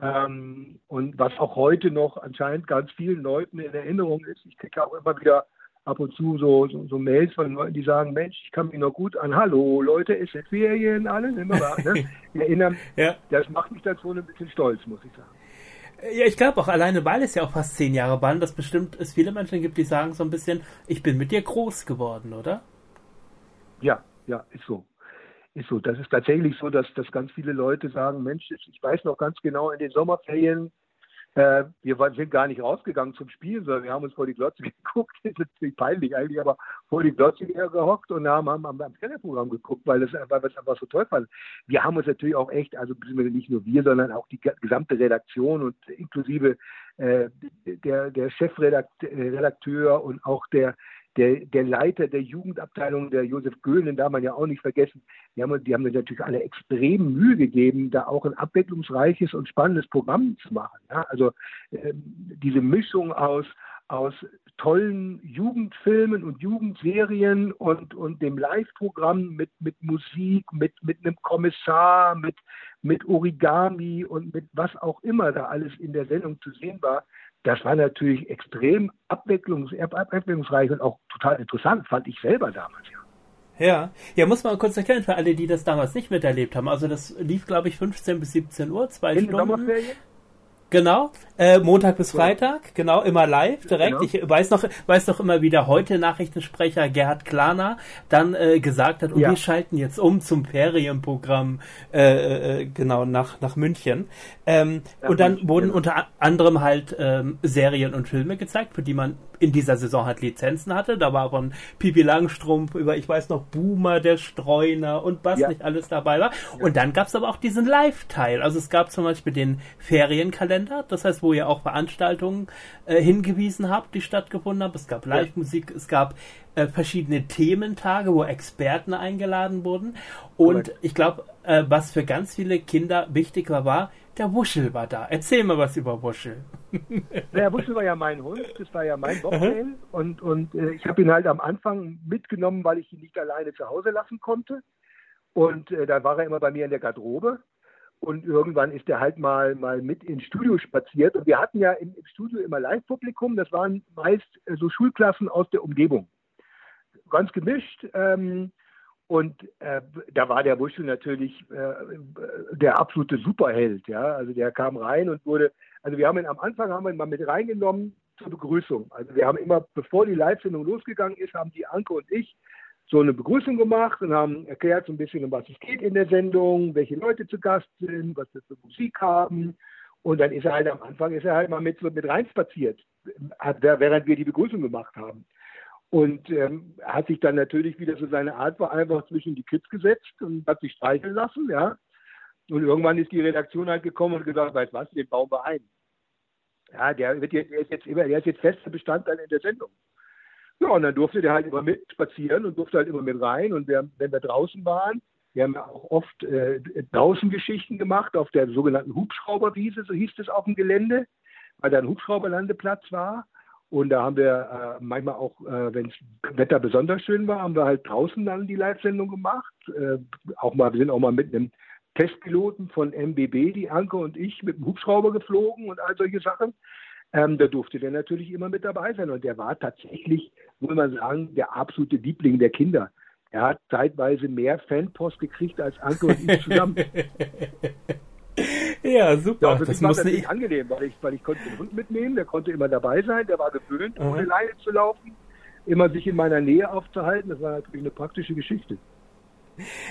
Ähm, 0.00 0.80
und 0.86 1.18
was 1.18 1.36
auch 1.38 1.56
heute 1.56 1.90
noch 1.90 2.16
anscheinend 2.16 2.68
ganz 2.68 2.90
vielen 2.92 3.22
Leuten 3.22 3.58
in 3.58 3.74
Erinnerung 3.74 4.24
ist. 4.24 4.44
Ich 4.46 4.56
kriege 4.56 4.84
auch 4.84 4.94
immer 4.94 5.18
wieder 5.20 5.46
ab 5.84 5.98
und 5.98 6.14
zu 6.14 6.38
so, 6.38 6.68
so, 6.68 6.86
so, 6.86 6.98
Mails 6.98 7.34
von 7.34 7.54
Leuten, 7.54 7.74
die 7.74 7.82
sagen, 7.82 8.12
Mensch, 8.12 8.40
ich 8.44 8.52
kann 8.52 8.68
mich 8.68 8.78
noch 8.78 8.92
gut 8.92 9.16
an, 9.16 9.34
hallo 9.34 9.82
Leute, 9.82 10.14
ist 10.14 10.34
es 10.34 10.46
Ferien, 10.48 11.08
alle, 11.08 11.28
immer 11.28 11.58
da, 11.58 11.76
ne? 11.82 12.04
erinnern. 12.34 12.76
ja. 12.96 13.16
Das 13.30 13.48
macht 13.48 13.72
mich 13.72 13.82
dann 13.82 13.98
schon 13.98 14.18
ein 14.18 14.26
bisschen 14.26 14.48
stolz, 14.50 14.80
muss 14.86 15.00
ich 15.04 15.12
sagen. 15.12 15.39
Ja, 16.02 16.26
ich 16.26 16.36
glaube 16.36 16.58
auch 16.60 16.68
alleine, 16.68 17.04
weil 17.04 17.22
es 17.22 17.34
ja 17.34 17.42
auch 17.42 17.50
fast 17.50 17.76
zehn 17.76 17.94
Jahre 17.94 18.20
waren, 18.22 18.40
dass 18.40 18.52
bestimmt 18.54 18.96
es 18.98 19.14
viele 19.14 19.32
Menschen 19.32 19.60
gibt, 19.60 19.76
die 19.76 19.84
sagen 19.84 20.14
so 20.14 20.24
ein 20.24 20.30
bisschen, 20.30 20.62
ich 20.86 21.02
bin 21.02 21.18
mit 21.18 21.30
dir 21.30 21.42
groß 21.42 21.84
geworden, 21.84 22.32
oder? 22.32 22.62
Ja, 23.80 24.02
ja, 24.26 24.44
ist 24.50 24.64
so. 24.66 24.84
Ist 25.54 25.68
so. 25.68 25.78
Das 25.78 25.98
ist 25.98 26.10
tatsächlich 26.10 26.56
so, 26.58 26.70
dass, 26.70 26.86
dass 26.94 27.10
ganz 27.10 27.30
viele 27.32 27.52
Leute 27.52 27.90
sagen, 27.90 28.22
Mensch, 28.22 28.50
ich 28.50 28.82
weiß 28.82 29.04
noch 29.04 29.18
ganz 29.18 29.36
genau, 29.42 29.70
in 29.70 29.78
den 29.78 29.90
Sommerferien 29.90 30.72
äh, 31.34 31.64
wir 31.82 31.96
sind 32.16 32.30
gar 32.30 32.48
nicht 32.48 32.60
rausgegangen 32.60 33.14
zum 33.14 33.28
Spielen, 33.28 33.64
sondern 33.64 33.84
wir 33.84 33.92
haben 33.92 34.02
uns 34.02 34.14
vor 34.14 34.26
die 34.26 34.34
Glotze 34.34 34.62
geguckt. 34.84 35.16
Das 35.22 35.32
ist 35.32 35.38
natürlich 35.38 35.76
peinlich 35.76 36.16
eigentlich, 36.16 36.40
aber 36.40 36.56
vor 36.88 37.02
die 37.02 37.12
Glotze 37.12 37.46
gehockt 37.46 38.10
und 38.10 38.26
haben, 38.26 38.48
haben, 38.48 38.66
haben 38.66 38.82
am 38.82 38.94
Fernsehprogramm 38.94 39.48
geguckt, 39.50 39.82
weil, 39.84 40.00
das, 40.00 40.12
weil 40.12 40.42
wir 40.42 40.50
es 40.50 40.56
einfach 40.56 40.78
so 40.78 40.86
toll 40.86 41.06
fanden. 41.06 41.28
Wir 41.66 41.84
haben 41.84 41.96
uns 41.96 42.06
natürlich 42.06 42.34
auch 42.34 42.50
echt, 42.50 42.76
also 42.76 42.94
nicht 43.12 43.50
nur 43.50 43.64
wir, 43.64 43.82
sondern 43.82 44.10
auch 44.10 44.26
die 44.28 44.40
gesamte 44.60 44.98
Redaktion 44.98 45.62
und 45.62 45.76
inklusive 45.88 46.56
äh, 46.96 47.30
der, 47.64 48.10
der 48.10 48.30
Chefredakteur 48.30 50.02
und 50.02 50.24
auch 50.24 50.46
der, 50.48 50.74
der, 51.16 51.44
der 51.46 51.64
Leiter 51.64 52.06
der 52.06 52.22
Jugendabteilung, 52.22 53.10
der 53.10 53.24
Josef 53.24 53.54
Göhlen, 53.62 53.96
darf 53.96 54.12
man 54.12 54.22
ja 54.22 54.34
auch 54.34 54.46
nicht 54.46 54.62
vergessen, 54.62 55.02
die 55.34 55.42
haben, 55.42 55.62
die 55.64 55.74
haben 55.74 55.82
natürlich 55.82 56.24
alle 56.24 56.42
extrem 56.42 57.14
Mühe 57.14 57.36
gegeben, 57.36 57.90
da 57.90 58.06
auch 58.06 58.24
ein 58.24 58.34
abwechslungsreiches 58.34 59.34
und 59.34 59.48
spannendes 59.48 59.88
Programm 59.88 60.36
zu 60.42 60.54
machen. 60.54 60.78
Ja? 60.88 61.02
Also 61.08 61.32
äh, 61.72 61.92
diese 61.94 62.60
Mischung 62.60 63.12
aus, 63.12 63.46
aus 63.88 64.14
tollen 64.60 65.20
Jugendfilmen 65.24 66.22
und 66.22 66.40
Jugendserien 66.42 67.52
und, 67.52 67.94
und 67.94 68.20
dem 68.20 68.36
Live-Programm 68.36 69.30
mit, 69.30 69.50
mit 69.58 69.74
Musik, 69.82 70.44
mit, 70.52 70.74
mit 70.82 70.98
einem 71.04 71.16
Kommissar, 71.22 72.14
mit, 72.14 72.36
mit 72.82 73.04
Origami 73.06 74.04
und 74.04 74.34
mit 74.34 74.44
was 74.52 74.74
auch 74.76 75.02
immer 75.02 75.32
da 75.32 75.46
alles 75.46 75.72
in 75.78 75.94
der 75.94 76.04
Sendung 76.06 76.38
zu 76.42 76.50
sehen 76.52 76.80
war, 76.82 77.04
das 77.42 77.64
war 77.64 77.74
natürlich 77.74 78.28
extrem 78.28 78.90
abwechslungs 79.08 79.72
abwechslungsreich 79.78 80.70
und 80.70 80.80
auch 80.80 80.98
total 81.12 81.40
interessant, 81.40 81.86
fand 81.88 82.06
ich 82.06 82.18
selber 82.20 82.50
damals, 82.50 82.86
ja. 82.90 82.98
Ja, 83.58 83.90
ja, 84.16 84.24
muss 84.24 84.42
man 84.42 84.58
kurz 84.58 84.78
erklären 84.78 85.02
für 85.02 85.16
alle, 85.16 85.34
die 85.34 85.46
das 85.46 85.64
damals 85.64 85.94
nicht 85.94 86.10
miterlebt 86.10 86.56
haben. 86.56 86.66
Also 86.66 86.88
das 86.88 87.14
lief, 87.18 87.46
glaube 87.46 87.68
ich, 87.68 87.76
15 87.76 88.18
bis 88.18 88.32
17 88.32 88.70
Uhr, 88.70 88.88
zwei 88.88 89.12
in 89.12 89.24
Stunden. 89.26 89.36
Sommerferien? 89.36 89.96
Genau, 90.70 91.10
äh, 91.36 91.58
Montag 91.58 91.96
bis 91.96 92.12
Freitag, 92.12 92.74
genau, 92.74 93.02
immer 93.02 93.26
live, 93.26 93.66
direkt. 93.66 93.98
Genau. 93.98 94.02
Ich 94.04 94.28
weiß 94.28 94.50
noch, 94.50 94.64
weiß 94.86 95.08
noch 95.08 95.18
immer, 95.18 95.42
wie 95.42 95.50
der 95.50 95.66
heute 95.66 95.98
Nachrichtensprecher 95.98 96.88
Gerhard 96.88 97.24
Klaner 97.24 97.76
dann 98.08 98.34
äh, 98.34 98.60
gesagt 98.60 99.02
hat, 99.02 99.12
und 99.12 99.20
ja. 99.20 99.30
wir 99.30 99.36
schalten 99.36 99.76
jetzt 99.76 99.98
um 99.98 100.20
zum 100.20 100.44
Ferienprogramm, 100.44 101.60
äh, 101.92 102.60
äh, 102.60 102.66
genau, 102.66 103.04
nach, 103.04 103.40
nach 103.40 103.56
München. 103.56 104.08
Ähm, 104.46 104.82
ja, 105.02 105.08
und 105.08 105.18
dann 105.18 105.48
wurden 105.48 105.66
genau. 105.66 105.76
unter 105.76 106.06
anderem 106.20 106.60
halt 106.60 106.94
ähm, 106.98 107.38
Serien 107.42 107.92
und 107.94 108.08
Filme 108.08 108.36
gezeigt, 108.36 108.74
für 108.74 108.82
die 108.82 108.94
man 108.94 109.16
in 109.40 109.52
dieser 109.52 109.76
Saison 109.76 110.06
halt 110.06 110.20
Lizenzen 110.20 110.74
hatte. 110.74 110.96
Da 110.96 111.12
war 111.12 111.30
von 111.30 111.52
Pipi 111.78 112.02
Langstrumpf 112.02 112.74
über, 112.74 112.96
ich 112.96 113.08
weiß 113.08 113.30
noch, 113.30 113.42
Boomer, 113.44 113.98
der 113.98 114.18
Streuner 114.18 115.02
und 115.02 115.24
was 115.24 115.40
ja. 115.40 115.48
nicht 115.48 115.62
alles 115.62 115.88
dabei 115.88 116.20
war. 116.20 116.30
Und 116.60 116.76
dann 116.76 116.92
gab 116.92 117.08
es 117.08 117.16
aber 117.16 117.28
auch 117.28 117.38
diesen 117.38 117.66
Live-Teil. 117.66 118.42
Also 118.42 118.58
es 118.58 118.70
gab 118.70 118.92
zum 118.92 119.04
Beispiel 119.04 119.32
den 119.32 119.60
Ferienkalender, 119.78 120.84
das 120.86 121.04
heißt, 121.04 121.22
wo 121.22 121.32
ihr 121.32 121.48
auch 121.48 121.62
Veranstaltungen 121.62 122.46
äh, 122.84 123.02
hingewiesen 123.02 123.70
habt, 123.70 123.94
die 123.94 124.02
stattgefunden 124.02 124.62
haben. 124.62 124.72
Es 124.74 124.86
gab 124.86 125.06
Live-Musik, 125.06 125.72
es 125.74 125.88
gab 125.88 126.14
äh, 126.54 126.66
verschiedene 126.66 127.26
Thementage, 127.26 128.12
wo 128.12 128.24
Experten 128.24 128.92
eingeladen 128.92 129.64
wurden. 129.64 129.96
Und 130.36 130.68
cool. 130.68 130.74
ich 130.82 130.94
glaube, 130.94 131.24
äh, 131.44 131.64
was 131.66 131.92
für 131.92 132.04
ganz 132.04 132.34
viele 132.34 132.58
Kinder 132.58 133.08
wichtig 133.10 133.48
war, 133.48 133.64
war, 133.64 133.90
der 134.20 134.34
Wuschel 134.34 134.74
war 134.74 134.86
da. 134.86 135.06
Erzähl 135.08 135.42
mal 135.44 135.56
was 135.56 135.78
über 135.78 136.02
Wuschel. 136.02 136.44
Der 137.32 137.50
Wuschel 137.54 137.74
war 137.74 137.82
ja 137.82 137.96
mein 137.96 138.22
Hund, 138.22 138.46
das 138.58 138.72
war 138.74 138.84
ja 138.84 138.98
mein 138.98 139.18
Bobtail. 139.22 139.76
und 139.92 140.20
und 140.20 140.54
äh, 140.54 140.72
ich 140.72 140.84
habe 140.84 141.00
ihn 141.00 141.10
halt 141.10 141.26
am 141.26 141.40
Anfang 141.40 141.98
mitgenommen, 142.06 142.62
weil 142.62 142.78
ich 142.78 142.92
ihn 142.92 143.00
nicht 143.00 143.16
alleine 143.18 143.54
zu 143.54 143.66
Hause 143.66 143.88
lassen 143.90 144.20
konnte. 144.20 144.60
Und 145.32 145.70
äh, 145.70 145.86
da 145.86 146.04
war 146.04 146.18
er 146.18 146.26
immer 146.26 146.38
bei 146.38 146.50
mir 146.50 146.66
in 146.66 146.70
der 146.70 146.80
Garderobe. 146.80 147.40
Und 147.98 148.26
irgendwann 148.26 148.72
ist 148.72 148.86
er 148.90 149.00
halt 149.00 149.16
mal, 149.16 149.54
mal 149.54 149.80
mit 149.80 150.04
ins 150.04 150.24
Studio 150.24 150.58
spaziert. 150.58 151.16
Und 151.16 151.26
wir 151.26 151.38
hatten 151.38 151.58
ja 151.58 151.72
im, 151.72 151.94
im 151.94 152.04
Studio 152.04 152.40
immer 152.40 152.60
Live-Publikum. 152.60 153.36
Das 153.36 153.50
waren 153.52 153.82
meist 153.96 154.28
äh, 154.44 154.54
so 154.56 154.68
Schulklassen 154.68 155.30
aus 155.30 155.48
der 155.48 155.64
Umgebung. 155.64 156.08
Ganz 157.08 157.32
gemischt. 157.32 157.86
Ähm, 157.94 158.52
und 159.10 159.42
äh, 159.58 159.80
da 160.14 160.28
war 160.28 160.44
der 160.44 160.60
Wuschel 160.60 160.84
natürlich 160.84 161.32
äh, 161.50 161.72
der 162.52 162.78
absolute 162.78 163.18
Superheld, 163.18 163.88
ja. 163.88 164.04
Also 164.14 164.32
der 164.32 164.52
kam 164.52 164.76
rein 164.76 165.08
und 165.08 165.26
wurde, 165.26 165.50
also 165.82 165.98
wir 165.98 166.06
haben 166.06 166.18
ihn 166.18 166.26
am 166.26 166.38
Anfang 166.38 166.70
haben 166.70 166.84
wir 166.84 166.92
ihn 166.92 166.96
mal 166.96 167.06
mit 167.06 167.26
reingenommen 167.26 167.96
zur 168.18 168.30
Begrüßung. 168.30 168.86
Also 168.90 169.12
wir 169.16 169.26
haben 169.26 169.38
immer, 169.38 169.66
bevor 169.74 170.06
die 170.06 170.14
Live-Sendung 170.14 170.64
losgegangen 170.64 171.18
ist, 171.18 171.34
haben 171.34 171.50
die 171.50 171.66
Anke 171.66 171.94
und 171.94 172.08
ich 172.12 172.36
so 172.86 173.00
eine 173.00 173.12
Begrüßung 173.12 173.56
gemacht 173.56 174.00
und 174.00 174.12
haben 174.12 174.46
erklärt 174.46 174.86
so 174.86 174.92
ein 174.92 174.96
bisschen, 174.96 175.24
um 175.24 175.32
was 175.32 175.48
es 175.48 175.58
geht 175.58 175.82
in 175.82 175.94
der 175.94 176.06
Sendung, 176.06 176.76
welche 176.76 176.94
Leute 176.94 177.26
zu 177.26 177.40
Gast 177.40 177.66
sind, 177.80 178.16
was 178.16 178.32
wir 178.32 178.42
für 178.42 178.56
Musik 178.62 179.00
haben. 179.00 179.56
Und 180.02 180.20
dann 180.20 180.30
ist 180.30 180.44
er 180.44 180.52
halt 180.52 180.68
am 180.68 180.80
Anfang 180.82 181.12
ist 181.14 181.24
er 181.24 181.34
halt 181.34 181.50
mal 181.50 181.60
mit, 181.60 181.82
mit 181.82 182.08
rein 182.08 182.28
spaziert, 182.30 182.78
während 183.60 184.06
wir 184.06 184.14
die 184.14 184.24
Begrüßung 184.24 184.60
gemacht 184.62 184.94
haben. 184.94 185.24
Und 185.90 186.30
ähm, 186.30 186.76
hat 186.82 187.08
sich 187.08 187.18
dann 187.18 187.34
natürlich 187.34 187.78
wieder 187.80 187.96
so 187.96 188.06
seine 188.06 188.36
Art 188.36 188.60
war 188.60 188.72
einfach 188.72 189.06
zwischen 189.08 189.34
die 189.34 189.42
Kids 189.42 189.68
gesetzt 189.68 190.22
und 190.22 190.46
hat 190.46 190.60
sich 190.60 190.72
streicheln 190.72 191.14
lassen, 191.14 191.48
ja. 191.50 191.76
Und 192.48 192.62
irgendwann 192.62 192.98
ist 192.98 193.12
die 193.12 193.20
Redaktion 193.20 193.68
halt 193.68 193.82
gekommen 193.82 194.16
und 194.16 194.24
gesagt, 194.24 194.54
weißt 194.54 194.72
was, 194.72 194.90
den 194.90 195.08
bauen 195.08 195.30
wir 195.30 195.44
ein. 195.44 195.60
Ja, 196.72 196.94
der, 196.94 197.20
wird 197.20 197.32
jetzt, 197.32 197.50
der, 197.50 197.60
ist 197.60 197.70
jetzt 197.70 197.86
immer, 197.86 198.04
der 198.04 198.18
ist 198.18 198.26
jetzt 198.26 198.40
fester 198.40 198.70
Bestandteil 198.70 199.18
in 199.18 199.28
der 199.28 199.40
Sendung. 199.40 199.70
Ja, 200.60 200.68
und 200.68 200.82
dann 200.82 200.94
durfte 200.94 201.20
der 201.22 201.32
halt 201.32 201.46
immer 201.46 201.62
mit 201.62 201.90
spazieren 201.90 202.44
und 202.44 202.56
durfte 202.56 202.78
halt 202.78 202.88
immer 202.88 203.02
mit 203.02 203.20
rein. 203.20 203.52
Und 203.52 203.66
wir, 203.66 203.88
wenn 203.98 204.12
wir 204.12 204.20
draußen 204.20 204.64
waren, 204.64 205.00
Wir 205.32 205.44
haben 205.44 205.54
ja 205.54 205.64
auch 205.66 205.90
oft 205.90 206.24
äh, 206.24 206.60
draußen 206.92 207.30
Geschichten 207.30 207.78
gemacht 207.78 208.16
auf 208.16 208.30
der 208.30 208.48
sogenannten 208.48 208.94
Hubschrauberwiese, 208.94 209.84
so 209.84 209.94
hieß 209.94 210.10
es 210.18 210.28
auf 210.28 210.44
dem 210.44 210.56
Gelände, 210.56 211.06
weil 211.58 211.70
da 211.70 211.78
ein 211.78 211.88
Hubschrauberlandeplatz 211.88 212.90
war. 212.90 213.26
Und 213.70 213.90
da 213.90 214.02
haben 214.02 214.16
wir 214.16 214.78
äh, 214.80 214.84
manchmal 214.84 215.14
auch, 215.14 215.40
äh, 215.42 215.72
wenn 215.72 215.92
das 216.22 216.36
Wetter 216.36 216.58
besonders 216.58 217.02
schön 217.02 217.28
war, 217.28 217.40
haben 217.40 217.54
wir 217.54 217.64
halt 217.64 217.88
draußen 217.88 218.24
dann 218.26 218.48
die 218.48 218.56
Live-Sendung 218.56 219.08
gemacht. 219.08 219.54
Äh, 219.68 219.98
auch 220.36 220.54
mal, 220.54 220.72
wir 220.72 220.80
sind 220.80 220.90
auch 220.90 220.98
mal 220.98 221.12
mit 221.12 221.32
einem 221.32 221.52
Testpiloten 221.94 222.68
von 222.68 222.92
MBB, 222.92 223.52
die 223.52 223.70
Anke 223.70 223.96
und 223.96 224.16
ich, 224.16 224.42
mit 224.42 224.58
dem 224.58 224.66
Hubschrauber 224.66 225.12
geflogen 225.12 225.68
und 225.68 225.80
all 225.80 225.96
solche 225.96 226.20
Sachen. 226.20 226.52
Ähm, 227.12 227.38
da 227.38 227.46
durfte 227.46 227.78
der 227.78 227.92
natürlich 227.92 228.32
immer 228.32 228.48
mit 228.48 228.64
dabei 228.64 228.92
sein. 228.92 229.10
Und 229.10 229.22
der 229.22 229.38
war 229.38 229.56
tatsächlich, 229.58 230.32
muss 230.58 230.74
man 230.74 230.92
sagen, 230.94 231.34
der 231.36 231.56
absolute 231.56 231.96
Liebling 231.96 232.38
der 232.40 232.50
Kinder. 232.50 232.90
Er 233.30 233.42
hat 233.42 233.60
zeitweise 233.70 234.26
mehr 234.26 234.58
Fanpost 234.58 235.20
gekriegt 235.20 235.60
als 235.60 235.78
Anke 235.78 236.06
und 236.06 236.28
ich 236.28 236.42
zusammen. 236.44 236.74
Ja, 238.82 239.16
super. 239.16 239.52
Ja, 239.52 239.54
das, 239.56 239.68
das 239.68 239.82
war 239.82 239.94
natürlich 239.94 240.28
angenehm, 240.28 240.68
weil 240.70 240.84
ich, 240.84 240.94
weil 241.00 241.14
ich 241.14 241.22
konnte 241.22 241.42
den 241.44 241.58
Hund 241.58 241.72
mitnehmen, 241.72 242.14
der 242.14 242.24
konnte 242.24 242.50
immer 242.50 242.68
dabei 242.68 243.02
sein, 243.02 243.26
der 243.26 243.38
war 243.38 243.50
gewöhnt, 243.50 243.98
mhm. 243.98 244.06
ohne 244.06 244.22
Leine 244.22 244.50
zu 244.62 244.70
laufen, 244.70 245.12
immer 245.66 245.88
sich 245.90 246.06
in 246.06 246.16
meiner 246.16 246.40
Nähe 246.40 246.70
aufzuhalten. 246.70 247.30
Das 247.30 247.40
war 247.40 247.52
natürlich 247.52 247.82
eine 247.82 247.90
praktische 247.90 248.34
Geschichte. 248.34 248.78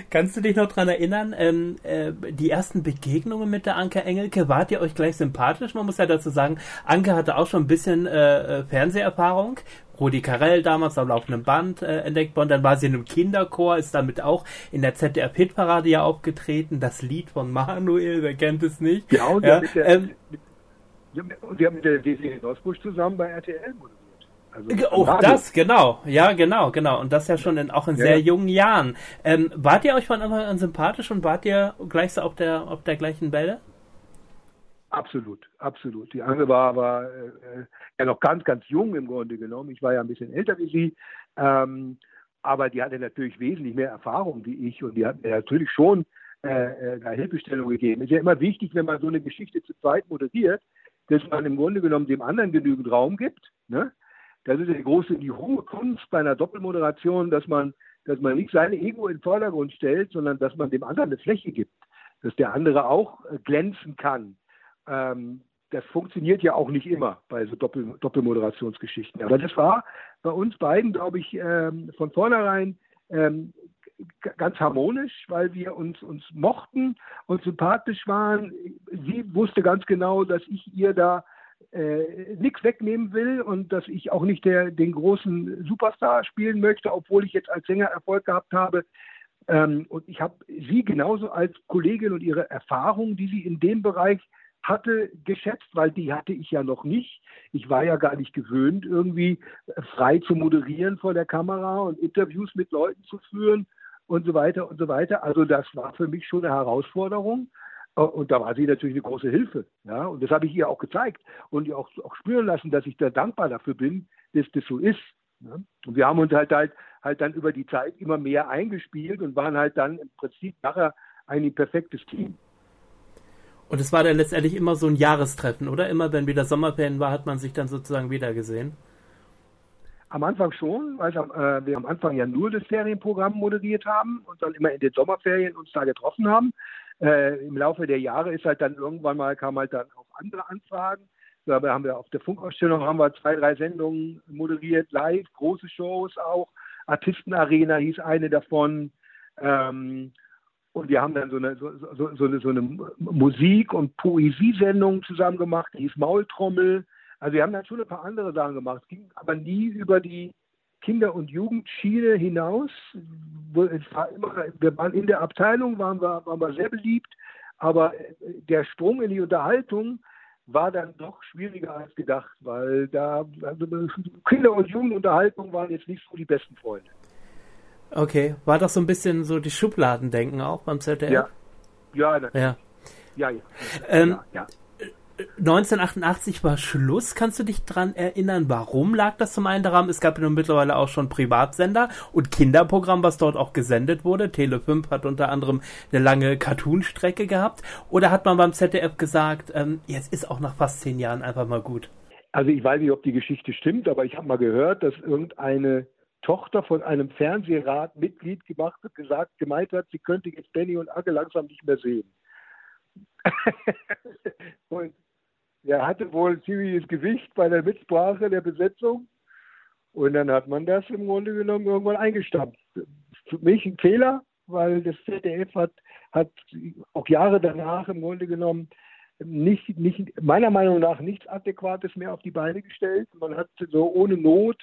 Kannst 0.09 0.35
du 0.35 0.41
dich 0.41 0.55
noch 0.55 0.67
daran 0.67 0.87
erinnern, 0.87 1.35
ähm, 1.37 1.75
äh, 1.83 2.11
die 2.31 2.49
ersten 2.49 2.83
Begegnungen 2.83 3.49
mit 3.49 3.65
der 3.65 3.75
Anke 3.75 4.03
Engelke, 4.03 4.49
wart 4.49 4.71
ihr 4.71 4.81
euch 4.81 4.95
gleich 4.95 5.17
sympathisch? 5.17 5.73
Man 5.75 5.85
muss 5.85 5.97
ja 5.97 6.05
dazu 6.05 6.29
sagen, 6.29 6.57
Anke 6.85 7.15
hatte 7.15 7.37
auch 7.37 7.47
schon 7.47 7.63
ein 7.63 7.67
bisschen 7.67 8.05
äh, 8.07 8.59
äh 8.59 8.63
Fernseherfahrung. 8.63 9.59
Rudi 9.99 10.21
Carell 10.21 10.63
damals 10.63 10.97
am 10.97 11.09
laufenden 11.09 11.43
Band 11.43 11.81
äh, 11.81 12.01
entdeckt 12.01 12.35
worden. 12.35 12.49
Dann 12.49 12.63
war 12.63 12.77
sie 12.77 12.87
in 12.87 12.93
einem 12.93 13.05
Kinderchor, 13.05 13.77
ist 13.77 13.93
damit 13.93 14.21
auch 14.21 14.45
in 14.71 14.81
der 14.81 14.95
ZDF-Hitparade 14.95 15.89
ja 15.89 16.03
aufgetreten. 16.03 16.79
Das 16.79 17.01
Lied 17.01 17.29
von 17.29 17.51
Manuel, 17.51 18.23
wer 18.23 18.35
kennt 18.35 18.63
es 18.63 18.79
nicht? 18.79 19.11
Und 19.21 19.45
ja, 19.45 19.61
mit 19.61 19.75
der, 19.75 19.87
ähm, 19.87 20.11
mit, 20.31 20.39
mit 21.59 21.85
der 21.85 21.97
Desiree 21.99 22.39
Nosbusch 22.41 22.79
zusammen 22.81 23.17
bei 23.17 23.27
RTL 23.29 23.73
moderiert. 23.73 23.99
Also 24.51 24.87
oh, 24.91 25.07
das, 25.21 25.53
genau. 25.53 26.01
Ja, 26.05 26.31
genau, 26.33 26.71
genau. 26.71 26.99
Und 26.99 27.13
das 27.13 27.27
ja 27.27 27.37
schon 27.37 27.57
in, 27.57 27.69
auch 27.69 27.87
in 27.87 27.95
ja. 27.97 28.05
sehr 28.05 28.19
jungen 28.19 28.47
Jahren. 28.47 28.97
Ähm, 29.23 29.51
wart 29.55 29.85
ihr 29.85 29.93
euch 29.93 30.07
von 30.07 30.21
Anfang 30.21 30.41
an 30.41 30.57
sympathisch 30.57 31.11
und 31.11 31.23
wart 31.23 31.45
ihr 31.45 31.75
gleich 31.87 32.13
so 32.13 32.21
auf 32.21 32.35
der, 32.35 32.67
auf 32.67 32.83
der 32.83 32.95
gleichen 32.95 33.31
Welle? 33.31 33.59
Absolut, 34.89 35.47
absolut. 35.59 36.11
Die 36.13 36.21
Ange 36.21 36.47
war 36.47 36.69
aber 36.69 37.09
äh, 37.13 37.65
ja 37.99 38.05
noch 38.05 38.19
ganz, 38.19 38.43
ganz 38.43 38.67
jung 38.67 38.95
im 38.95 39.07
Grunde 39.07 39.37
genommen. 39.37 39.69
Ich 39.69 39.81
war 39.81 39.93
ja 39.93 40.01
ein 40.01 40.07
bisschen 40.07 40.33
älter 40.33 40.57
wie 40.57 40.69
sie. 40.69 40.95
Ähm, 41.37 41.97
aber 42.41 42.69
die 42.69 42.81
hatte 42.81 42.97
natürlich 42.97 43.39
wesentlich 43.39 43.75
mehr 43.75 43.89
Erfahrung 43.89 44.45
wie 44.45 44.67
ich 44.67 44.83
und 44.83 44.95
die 44.95 45.05
hat 45.05 45.21
mir 45.21 45.31
natürlich 45.31 45.69
schon 45.71 46.05
äh, 46.43 46.95
äh, 46.95 47.15
Hilfestellung 47.15 47.69
gegeben. 47.69 48.01
Es 48.01 48.05
ist 48.05 48.11
ja 48.11 48.19
immer 48.19 48.39
wichtig, 48.39 48.73
wenn 48.73 48.85
man 48.85 49.01
so 49.01 49.07
eine 49.07 49.21
Geschichte 49.21 49.61
zu 49.61 49.73
zweit 49.75 50.09
moderiert, 50.09 50.61
dass 51.07 51.21
man 51.29 51.45
im 51.45 51.57
Grunde 51.57 51.81
genommen 51.81 52.07
dem 52.07 52.21
anderen 52.21 52.51
genügend 52.51 52.89
Raum 52.89 53.17
gibt. 53.17 53.51
Ne? 53.67 53.91
Das 54.45 54.59
ist 54.59 54.69
die 54.69 54.83
große, 54.83 55.15
die 55.17 55.31
hohe 55.31 55.63
Kunst 55.63 56.09
bei 56.09 56.19
einer 56.19 56.35
Doppelmoderation, 56.35 57.29
dass 57.29 57.45
man, 57.47 57.73
dass 58.05 58.19
man 58.21 58.37
nicht 58.37 58.51
sein 58.51 58.73
Ego 58.73 59.07
in 59.07 59.17
den 59.17 59.21
Vordergrund 59.21 59.73
stellt, 59.73 60.11
sondern 60.11 60.39
dass 60.39 60.55
man 60.55 60.69
dem 60.69 60.83
anderen 60.83 61.09
eine 61.09 61.19
Fläche 61.19 61.51
gibt, 61.51 61.73
dass 62.21 62.35
der 62.37 62.53
andere 62.53 62.85
auch 62.85 63.25
äh, 63.25 63.37
glänzen 63.43 63.95
kann. 63.97 64.37
Ähm, 64.89 65.41
das 65.71 65.85
funktioniert 65.85 66.41
ja 66.41 66.53
auch 66.55 66.69
nicht 66.69 66.87
immer 66.87 67.21
bei 67.29 67.45
so 67.45 67.55
Doppel 67.55 67.95
Doppelmoderationsgeschichten. 67.99 69.21
Aber 69.21 69.37
das 69.37 69.55
war 69.55 69.83
bei 70.23 70.31
uns 70.31 70.57
beiden, 70.57 70.93
glaube 70.93 71.19
ich, 71.19 71.33
ähm, 71.35 71.91
von 71.95 72.11
vornherein 72.11 72.77
ähm, 73.09 73.53
ganz 74.37 74.59
harmonisch, 74.59 75.25
weil 75.27 75.53
wir 75.53 75.75
uns, 75.75 76.01
uns 76.01 76.23
mochten 76.33 76.95
und 77.27 77.43
sympathisch 77.43 78.07
waren. 78.07 78.51
Sie 78.91 79.23
wusste 79.33 79.61
ganz 79.61 79.85
genau, 79.85 80.23
dass 80.23 80.41
ich 80.47 80.73
ihr 80.73 80.93
da 80.93 81.23
äh, 81.71 82.35
nichts 82.37 82.63
wegnehmen 82.63 83.13
will 83.13 83.41
und 83.41 83.71
dass 83.71 83.87
ich 83.87 84.11
auch 84.11 84.23
nicht 84.23 84.45
der, 84.45 84.71
den 84.71 84.93
großen 84.93 85.65
Superstar 85.65 86.23
spielen 86.23 86.61
möchte, 86.61 86.91
obwohl 86.91 87.25
ich 87.25 87.33
jetzt 87.33 87.49
als 87.49 87.65
Sänger 87.67 87.87
Erfolg 87.87 88.25
gehabt 88.25 88.53
habe. 88.53 88.85
Ähm, 89.47 89.85
und 89.89 90.07
ich 90.07 90.21
habe 90.21 90.35
sie 90.47 90.83
genauso 90.83 91.29
als 91.31 91.53
Kollegin 91.67 92.13
und 92.13 92.21
ihre 92.21 92.49
Erfahrung, 92.49 93.15
die 93.15 93.27
sie 93.27 93.41
in 93.41 93.59
dem 93.59 93.81
Bereich 93.81 94.19
hatte, 94.69 95.11
geschätzt, 95.25 95.67
weil 95.73 95.91
die 95.91 96.13
hatte 96.13 96.33
ich 96.33 96.51
ja 96.51 96.63
noch 96.63 96.83
nicht. 96.83 97.21
Ich 97.51 97.69
war 97.69 97.83
ja 97.83 97.97
gar 97.97 98.15
nicht 98.15 98.33
gewöhnt, 98.33 98.85
irgendwie 98.85 99.39
frei 99.95 100.19
zu 100.19 100.35
moderieren 100.35 100.97
vor 100.97 101.13
der 101.13 101.25
Kamera 101.25 101.79
und 101.79 101.99
Interviews 101.99 102.53
mit 102.55 102.71
Leuten 102.71 103.03
zu 103.03 103.19
führen 103.29 103.67
und 104.07 104.25
so 104.25 104.33
weiter 104.33 104.69
und 104.69 104.77
so 104.77 104.87
weiter. 104.87 105.23
Also 105.23 105.45
das 105.45 105.65
war 105.73 105.93
für 105.93 106.07
mich 106.07 106.27
schon 106.27 106.45
eine 106.45 106.53
Herausforderung. 106.53 107.49
Äh, 107.95 108.01
und 108.01 108.31
da 108.31 108.39
war 108.39 108.55
sie 108.55 108.65
natürlich 108.65 108.95
eine 108.95 109.01
große 109.01 109.29
Hilfe. 109.29 109.65
Ja? 109.83 110.05
Und 110.05 110.23
das 110.23 110.29
habe 110.29 110.45
ich 110.45 110.55
ihr 110.55 110.69
auch 110.69 110.79
gezeigt 110.79 111.21
und 111.49 111.67
ihr 111.67 111.77
auch, 111.77 111.89
auch 112.03 112.15
spüren 112.15 112.45
lassen, 112.45 112.71
dass 112.71 112.85
ich 112.85 112.97
da 112.97 113.09
dankbar 113.09 113.49
dafür 113.49 113.73
bin, 113.73 114.07
dass 114.33 114.45
das 114.53 114.63
so 114.65 114.77
ist. 114.77 114.99
Ja? 115.41 115.57
Und 115.85 115.95
wir 115.95 116.07
haben 116.07 116.19
uns 116.19 116.31
halt, 116.31 116.51
halt 116.51 116.71
halt 117.03 117.21
dann 117.21 117.33
über 117.33 117.51
die 117.51 117.65
Zeit 117.65 117.97
immer 117.97 118.17
mehr 118.17 118.49
eingespielt 118.49 119.21
und 119.21 119.35
waren 119.35 119.57
halt 119.57 119.77
dann 119.77 119.99
im 119.99 120.09
Prinzip 120.17 120.55
nachher 120.61 120.93
ein 121.27 121.53
perfektes 121.53 122.05
Team. 122.05 122.37
Und 123.69 123.79
es 123.79 123.93
war 123.93 124.03
dann 124.03 124.17
letztendlich 124.17 124.55
immer 124.55 124.75
so 124.75 124.87
ein 124.87 124.95
Jahrestreffen, 124.95 125.67
oder? 125.67 125.89
Immer 125.89 126.11
wenn 126.11 126.25
wieder 126.25 126.43
Sommerferien 126.43 126.99
war, 126.99 127.11
hat 127.11 127.27
man 127.27 127.37
sich 127.37 127.53
dann 127.53 127.67
sozusagen 127.67 128.09
wieder 128.09 128.33
gesehen? 128.33 128.73
Am 130.09 130.23
Anfang 130.23 130.51
schon, 130.53 130.97
weil 130.97 131.15
äh, 131.15 131.65
wir 131.67 131.77
am 131.77 131.85
Anfang 131.85 132.17
ja 132.17 132.25
nur 132.25 132.49
das 132.49 132.65
Ferienprogramm 132.65 133.33
moderiert 133.33 133.85
haben 133.85 134.23
und 134.25 134.41
dann 134.41 134.55
immer 134.55 134.71
in 134.71 134.79
den 134.79 134.91
Sommerferien 134.91 135.55
uns 135.55 135.71
da 135.71 135.83
getroffen 135.83 136.27
haben. 136.27 136.51
Äh, 136.99 137.45
Im 137.45 137.55
Laufe 137.57 137.85
der 137.85 137.99
Jahre 137.99 138.33
ist 138.33 138.43
halt 138.43 138.59
dann 138.59 138.73
irgendwann 138.73 139.17
mal, 139.17 139.35
kam 139.35 139.59
halt 139.59 139.71
dann 139.71 139.85
auch 139.95 140.07
andere 140.15 140.49
Anfragen. 140.49 141.07
Da 141.45 141.61
haben 141.61 141.83
wir 141.83 141.97
auf 141.97 142.09
der 142.09 142.21
Funkausstellung 142.21 142.81
haben 142.81 142.97
wir 142.97 143.13
zwei, 143.13 143.35
drei 143.35 143.53
Sendungen 143.55 144.21
moderiert, 144.27 144.91
live, 144.91 145.25
große 145.33 145.69
Shows 145.69 146.17
auch. 146.17 146.49
Artistenarena 146.87 147.77
hieß 147.77 147.99
eine 147.99 148.31
davon. 148.31 148.91
Ähm, 149.39 150.11
und 150.79 150.89
wir 150.89 151.01
haben 151.01 151.13
dann 151.13 151.29
so 151.29 151.37
eine, 151.37 151.55
so, 151.55 151.71
so, 151.95 152.15
so 152.15 152.39
so 152.39 152.49
eine 152.49 152.61
Musik- 152.97 153.73
und 153.73 153.95
Poesiesendung 153.97 155.03
zusammen 155.03 155.37
gemacht, 155.37 155.71
die 155.73 155.83
hieß 155.83 155.97
Maultrommel. 155.97 156.85
Also 157.19 157.33
wir 157.33 157.43
haben 157.43 157.53
dann 157.53 157.65
schon 157.65 157.81
ein 157.81 157.87
paar 157.87 158.05
andere 158.05 158.33
Sachen 158.33 158.55
gemacht, 158.55 158.87
ging 158.87 159.09
aber 159.15 159.35
nie 159.35 159.67
über 159.67 159.99
die 159.99 160.31
Kinder- 160.81 161.13
und 161.13 161.29
Jugendschiene 161.29 162.15
hinaus. 162.15 162.71
War 163.53 164.09
immer, 164.09 164.45
wir 164.59 164.77
waren 164.77 164.93
in 164.93 165.07
der 165.07 165.21
Abteilung, 165.21 165.77
waren 165.77 166.01
wir, 166.01 166.25
waren 166.25 166.39
wir 166.39 166.53
sehr 166.53 166.69
beliebt, 166.69 167.13
aber 167.57 167.93
der 168.47 168.63
Sprung 168.63 169.01
in 169.01 169.09
die 169.09 169.21
Unterhaltung 169.21 169.99
war 170.47 170.71
dann 170.71 170.95
doch 170.97 171.21
schwieriger 171.23 171.75
als 171.75 171.93
gedacht, 171.95 172.31
weil 172.39 172.87
da 172.87 173.25
also 173.43 173.67
Kinder- 174.27 174.53
und 174.53 174.67
Jugendunterhaltung 174.67 175.53
waren 175.53 175.69
jetzt 175.69 175.87
nicht 175.87 176.03
so 176.09 176.17
die 176.17 176.25
besten 176.25 176.55
Freunde. 176.55 176.89
Okay, 177.91 178.35
war 178.45 178.59
das 178.59 178.73
so 178.73 178.79
ein 178.79 178.85
bisschen 178.85 179.23
so 179.23 179.39
die 179.39 179.51
Schubladendenken 179.51 180.41
auch 180.41 180.61
beim 180.61 180.79
ZDF? 180.79 181.11
Ja, 181.11 181.29
ja, 181.93 182.19
natürlich. 182.19 182.43
ja. 182.43 182.57
Ja, 183.15 183.29
ja. 183.31 183.41
Ähm, 183.89 184.09
ja, 184.09 184.23
ja. 184.33 184.47
1988 185.37 186.43
war 186.43 186.57
Schluss. 186.57 187.13
Kannst 187.13 187.39
du 187.39 187.43
dich 187.43 187.65
daran 187.65 187.93
erinnern, 187.95 188.45
warum 188.47 188.95
lag 188.95 189.17
das 189.17 189.33
zum 189.33 189.47
einen 189.47 189.63
daran? 189.63 189.89
Es 189.89 189.99
gab 189.99 190.17
ja 190.17 190.23
nun 190.23 190.33
mittlerweile 190.33 190.77
auch 190.77 190.87
schon 190.87 191.09
Privatsender 191.09 191.89
und 192.13 192.31
Kinderprogramm, 192.31 193.03
was 193.03 193.17
dort 193.17 193.35
auch 193.35 193.51
gesendet 193.51 194.05
wurde. 194.05 194.31
Tele 194.31 194.61
5 194.61 194.89
hat 194.89 195.05
unter 195.05 195.29
anderem 195.29 195.61
eine 195.91 196.01
lange 196.01 196.37
Cartoon-Strecke 196.37 197.27
gehabt. 197.27 197.61
Oder 197.89 198.11
hat 198.11 198.23
man 198.23 198.37
beim 198.37 198.53
ZDF 198.53 198.95
gesagt, 198.95 199.51
ähm, 199.53 199.81
jetzt 199.87 200.13
ist 200.13 200.29
auch 200.31 200.39
nach 200.39 200.55
fast 200.55 200.81
zehn 200.81 200.99
Jahren 200.99 201.21
einfach 201.21 201.47
mal 201.47 201.61
gut? 201.61 201.89
Also 202.31 202.51
ich 202.51 202.63
weiß 202.63 202.79
nicht, 202.79 202.91
ob 202.91 203.03
die 203.03 203.11
Geschichte 203.11 203.51
stimmt, 203.53 203.89
aber 203.89 204.05
ich 204.05 204.15
habe 204.15 204.27
mal 204.27 204.37
gehört, 204.37 204.83
dass 204.83 204.93
irgendeine 204.99 205.87
Tochter 206.21 206.63
von 206.63 206.83
einem 206.83 207.09
Fernsehrat 207.11 207.95
Mitglied 207.95 208.45
gemacht 208.45 208.79
hat, 208.83 208.93
gesagt, 208.95 209.37
gemeint 209.37 209.71
hat, 209.71 209.87
sie 209.91 209.99
könnte 209.99 210.29
jetzt 210.29 210.51
Benny 210.51 210.77
und 210.77 210.89
Agge 210.89 211.11
langsam 211.11 211.45
nicht 211.45 211.63
mehr 211.65 211.77
sehen. 211.77 212.13
und 214.69 214.93
er 215.63 215.85
hatte 215.85 216.11
wohl 216.13 216.41
ziemliches 216.43 216.87
Gewicht 216.87 217.33
bei 217.35 217.49
der 217.49 217.63
Mitsprache 217.63 218.29
der 218.29 218.41
Besetzung. 218.41 219.07
Und 219.93 220.13
dann 220.13 220.31
hat 220.31 220.47
man 220.47 220.65
das 220.65 220.87
im 220.89 221.07
Grunde 221.07 221.33
genommen 221.33 221.65
irgendwann 221.65 221.97
eingestampft. 221.97 222.59
Für 222.73 223.37
mich 223.39 223.65
ein 223.65 223.77
Fehler, 223.77 224.23
weil 224.47 224.81
das 224.81 224.95
ZDF 225.05 225.53
hat, 225.55 225.71
hat 226.11 226.31
auch 226.93 227.07
Jahre 227.07 227.39
danach 227.39 227.87
im 227.89 228.01
Grunde 228.01 228.27
genommen 228.27 228.69
nicht, 229.19 229.77
nicht, 229.77 230.21
meiner 230.21 230.49
Meinung 230.49 230.79
nach 230.79 230.99
nichts 230.99 231.27
Adäquates 231.27 231.95
mehr 231.95 232.13
auf 232.13 232.21
die 232.21 232.31
Beine 232.31 232.61
gestellt. 232.61 233.09
Man 233.19 233.35
hat 233.35 233.49
so 233.69 233.91
ohne 233.93 234.15
Not 234.15 234.61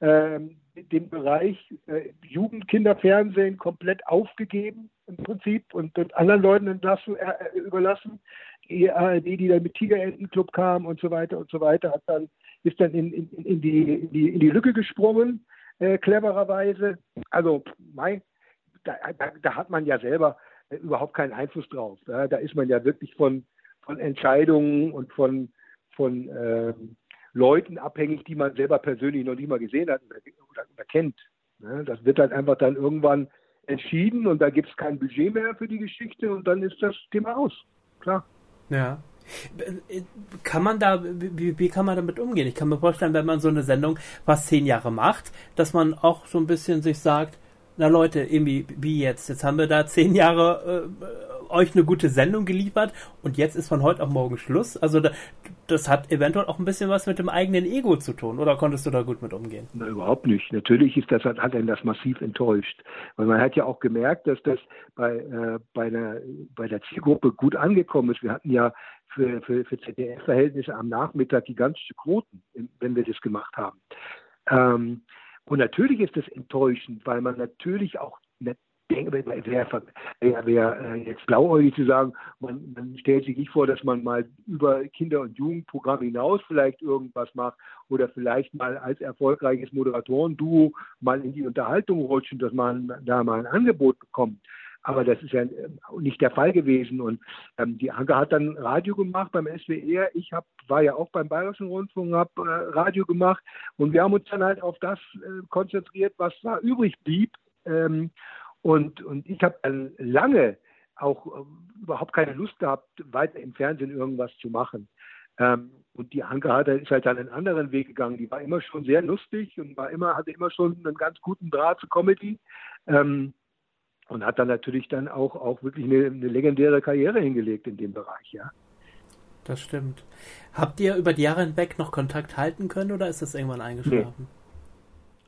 äh, 0.00 0.40
den 0.84 1.08
Bereich 1.08 1.56
äh, 1.86 2.10
Jugendkinderfernsehen 2.22 3.56
komplett 3.56 4.06
aufgegeben 4.06 4.90
im 5.06 5.16
Prinzip 5.16 5.74
und, 5.74 5.96
und 5.98 6.14
anderen 6.16 6.42
Leuten 6.42 6.66
entlassen, 6.66 7.16
äh, 7.16 7.58
überlassen 7.58 8.20
die 8.68 8.90
ARD, 8.90 9.24
die 9.24 9.48
dann 9.48 9.62
mit 9.62 9.74
Tigerentenclub 9.74 10.52
kam 10.52 10.86
und 10.86 11.00
so 11.00 11.10
weiter 11.10 11.38
und 11.38 11.50
so 11.50 11.60
weiter, 11.60 11.92
hat 11.92 12.02
dann, 12.06 12.28
ist 12.64 12.78
dann 12.80 12.92
in, 12.92 13.12
in, 13.12 13.28
in, 13.44 13.60
die, 13.60 13.94
in, 13.94 14.12
die, 14.12 14.28
in 14.28 14.40
die 14.40 14.50
Lücke 14.50 14.72
gesprungen, 14.72 15.44
äh, 15.78 15.98
clevererweise. 15.98 16.98
Also, 17.30 17.64
mein, 17.94 18.22
da, 18.84 18.96
da, 19.18 19.32
da, 19.42 19.54
hat 19.54 19.70
man 19.70 19.86
ja 19.86 19.98
selber 19.98 20.36
äh, 20.70 20.76
überhaupt 20.76 21.14
keinen 21.14 21.32
Einfluss 21.32 21.68
drauf. 21.68 21.98
Ja? 22.06 22.28
Da 22.28 22.36
ist 22.36 22.54
man 22.54 22.68
ja 22.68 22.84
wirklich 22.84 23.14
von, 23.14 23.44
von 23.82 23.98
Entscheidungen 23.98 24.92
und 24.92 25.12
von, 25.12 25.50
von 25.96 26.28
äh, 26.28 26.74
Leuten 27.32 27.78
abhängig, 27.78 28.24
die 28.24 28.34
man 28.34 28.54
selber 28.54 28.78
persönlich 28.78 29.24
noch 29.24 29.34
nicht 29.34 29.48
mal 29.48 29.58
gesehen 29.58 29.90
hat 29.90 30.02
oder, 30.02 30.20
oder, 30.50 30.84
kennt. 30.84 31.16
Ja? 31.60 31.82
Das 31.82 32.04
wird 32.04 32.18
halt 32.18 32.32
einfach 32.32 32.56
dann 32.58 32.76
irgendwann 32.76 33.28
entschieden 33.66 34.26
und 34.26 34.40
da 34.40 34.50
gibt 34.50 34.68
es 34.68 34.76
kein 34.76 34.98
Budget 34.98 35.34
mehr 35.34 35.54
für 35.54 35.68
die 35.68 35.78
Geschichte 35.78 36.32
und 36.32 36.46
dann 36.46 36.62
ist 36.62 36.76
das 36.80 36.94
Thema 37.10 37.36
aus. 37.36 37.52
Klar. 38.00 38.24
Ja. 38.70 38.98
Kann 40.42 40.62
man 40.62 40.78
da, 40.78 41.02
wie, 41.04 41.58
wie 41.58 41.68
kann 41.68 41.84
man 41.84 41.96
damit 41.96 42.18
umgehen? 42.18 42.46
Ich 42.46 42.54
kann 42.54 42.68
mir 42.68 42.78
vorstellen, 42.78 43.12
wenn 43.12 43.26
man 43.26 43.40
so 43.40 43.48
eine 43.48 43.62
Sendung 43.62 43.98
fast 44.24 44.48
zehn 44.48 44.64
Jahre 44.64 44.90
macht, 44.90 45.32
dass 45.54 45.74
man 45.74 45.92
auch 45.92 46.26
so 46.26 46.38
ein 46.38 46.46
bisschen 46.46 46.80
sich 46.80 46.98
sagt, 46.98 47.38
na 47.78 47.88
Leute, 47.88 48.20
irgendwie, 48.20 48.66
wie 48.76 49.00
jetzt? 49.00 49.28
Jetzt 49.28 49.44
haben 49.44 49.58
wir 49.58 49.68
da 49.68 49.86
zehn 49.86 50.14
Jahre 50.14 50.88
äh, 51.00 51.50
euch 51.50 51.74
eine 51.74 51.84
gute 51.84 52.08
Sendung 52.08 52.44
geliefert 52.44 52.92
und 53.22 53.38
jetzt 53.38 53.54
ist 53.54 53.68
von 53.68 53.82
heute 53.82 54.02
auf 54.02 54.10
morgen 54.10 54.36
Schluss. 54.36 54.76
Also 54.76 55.00
da, 55.00 55.12
das 55.66 55.88
hat 55.88 56.10
eventuell 56.10 56.46
auch 56.46 56.58
ein 56.58 56.64
bisschen 56.64 56.90
was 56.90 57.06
mit 57.06 57.18
dem 57.18 57.28
eigenen 57.28 57.64
Ego 57.64 57.96
zu 57.96 58.12
tun. 58.12 58.38
Oder 58.38 58.56
konntest 58.56 58.84
du 58.86 58.90
da 58.90 59.02
gut 59.02 59.22
mit 59.22 59.32
umgehen? 59.32 59.68
Na, 59.74 59.86
überhaupt 59.86 60.26
nicht. 60.26 60.52
Natürlich 60.52 60.96
ist 60.96 61.10
das, 61.10 61.24
hat 61.24 61.38
einen 61.38 61.66
das 61.66 61.82
massiv 61.84 62.20
enttäuscht. 62.20 62.82
Weil 63.16 63.26
man 63.26 63.40
hat 63.40 63.56
ja 63.56 63.64
auch 63.64 63.80
gemerkt, 63.80 64.26
dass 64.26 64.42
das 64.42 64.58
bei, 64.94 65.16
äh, 65.16 65.58
bei, 65.74 65.86
einer, 65.86 66.16
bei 66.56 66.68
der 66.68 66.82
Zielgruppe 66.82 67.32
gut 67.32 67.56
angekommen 67.56 68.10
ist. 68.10 68.22
Wir 68.22 68.32
hatten 68.32 68.50
ja 68.50 68.72
für, 69.14 69.40
für, 69.42 69.64
für 69.64 69.78
ZDF-Verhältnisse 69.78 70.74
am 70.74 70.88
Nachmittag 70.88 71.46
gigantische 71.46 71.94
Quoten, 71.94 72.42
wenn 72.80 72.94
wir 72.94 73.04
das 73.04 73.20
gemacht 73.20 73.56
haben. 73.56 73.80
Ähm, 74.50 75.02
und 75.48 75.58
natürlich 75.58 76.00
ist 76.00 76.16
das 76.16 76.28
enttäuschend, 76.28 77.04
weil 77.06 77.20
man 77.20 77.36
natürlich 77.36 77.98
auch 77.98 78.18
denke, 78.90 79.12
wäre 79.12 79.82
wär, 80.20 80.46
wär, 80.46 80.96
jetzt 80.96 81.24
blauäugig 81.26 81.74
zu 81.74 81.84
sagen, 81.84 82.12
man, 82.40 82.72
man, 82.74 82.96
stellt 82.98 83.24
sich 83.24 83.36
nicht 83.36 83.50
vor, 83.50 83.66
dass 83.66 83.82
man 83.84 84.02
mal 84.02 84.28
über 84.46 84.84
Kinder- 84.88 85.20
und 85.20 85.36
Jugendprogramm 85.36 86.00
hinaus 86.00 86.40
vielleicht 86.46 86.82
irgendwas 86.82 87.28
macht 87.34 87.58
oder 87.88 88.08
vielleicht 88.08 88.54
mal 88.54 88.78
als 88.78 89.00
erfolgreiches 89.00 89.72
Moderatorenduo 89.72 90.72
mal 91.00 91.22
in 91.22 91.32
die 91.32 91.46
Unterhaltung 91.46 92.00
rutscht 92.02 92.32
und 92.32 92.42
dass 92.42 92.52
man 92.52 92.92
da 93.04 93.22
mal 93.22 93.40
ein 93.40 93.46
Angebot 93.46 93.98
bekommt. 93.98 94.38
Aber 94.88 95.04
das 95.04 95.22
ist 95.22 95.32
ja 95.32 95.42
äh, 95.42 95.68
nicht 96.00 96.18
der 96.22 96.30
Fall 96.30 96.50
gewesen. 96.50 97.02
Und 97.02 97.20
ähm, 97.58 97.76
die 97.76 97.90
Anke 97.90 98.16
hat 98.16 98.32
dann 98.32 98.56
Radio 98.56 98.96
gemacht 98.96 99.32
beim 99.32 99.46
SWR. 99.46 100.08
Ich 100.14 100.32
hab, 100.32 100.46
war 100.66 100.80
ja 100.80 100.94
auch 100.94 101.10
beim 101.10 101.28
Bayerischen 101.28 101.66
Rundfunk, 101.66 102.14
habe 102.14 102.30
äh, 102.38 102.70
Radio 102.74 103.04
gemacht. 103.04 103.44
Und 103.76 103.92
wir 103.92 104.02
haben 104.02 104.14
uns 104.14 104.26
dann 104.30 104.42
halt 104.42 104.62
auf 104.62 104.78
das 104.78 104.98
äh, 105.16 105.46
konzentriert, 105.50 106.14
was 106.16 106.32
da 106.42 106.58
übrig 106.60 106.98
blieb. 107.04 107.34
Ähm, 107.66 108.10
und, 108.62 109.02
und 109.02 109.28
ich 109.28 109.42
habe 109.42 109.58
dann 109.62 109.92
lange 109.98 110.56
auch 110.96 111.26
äh, 111.26 111.82
überhaupt 111.82 112.14
keine 112.14 112.32
Lust 112.32 112.58
gehabt, 112.58 112.88
weiter 113.12 113.38
im 113.40 113.52
Fernsehen 113.52 113.90
irgendwas 113.90 114.34
zu 114.40 114.48
machen. 114.48 114.88
Ähm, 115.38 115.70
und 115.92 116.14
die 116.14 116.24
Anke 116.24 116.50
hat, 116.50 116.68
ist 116.68 116.90
halt 116.90 117.04
dann 117.04 117.18
einen 117.18 117.28
anderen 117.28 117.72
Weg 117.72 117.88
gegangen. 117.88 118.16
Die 118.16 118.30
war 118.30 118.40
immer 118.40 118.62
schon 118.62 118.84
sehr 118.84 119.02
lustig 119.02 119.60
und 119.60 119.76
war 119.76 119.90
immer, 119.90 120.16
hatte 120.16 120.30
immer 120.30 120.50
schon 120.50 120.78
einen 120.82 120.94
ganz 120.94 121.20
guten 121.20 121.50
Draht 121.50 121.78
zur 121.80 121.90
Comedy. 121.90 122.38
Ähm, 122.86 123.34
und 124.08 124.24
hat 124.24 124.38
dann 124.38 124.48
natürlich 124.48 124.88
dann 124.88 125.06
auch, 125.08 125.36
auch 125.36 125.62
wirklich 125.62 125.84
eine, 125.84 126.06
eine 126.06 126.28
legendäre 126.28 126.80
Karriere 126.80 127.20
hingelegt 127.20 127.66
in 127.66 127.76
dem 127.76 127.92
Bereich, 127.92 128.32
ja. 128.32 128.50
Das 129.44 129.60
stimmt. 129.60 130.04
Habt 130.52 130.78
ihr 130.80 130.96
über 130.96 131.14
die 131.14 131.22
Jahre 131.22 131.42
hinweg 131.42 131.78
noch 131.78 131.92
Kontakt 131.92 132.36
halten 132.36 132.68
können 132.68 132.92
oder 132.92 133.08
ist 133.08 133.22
das 133.22 133.34
irgendwann 133.34 133.62
eingeschlafen? 133.62 134.26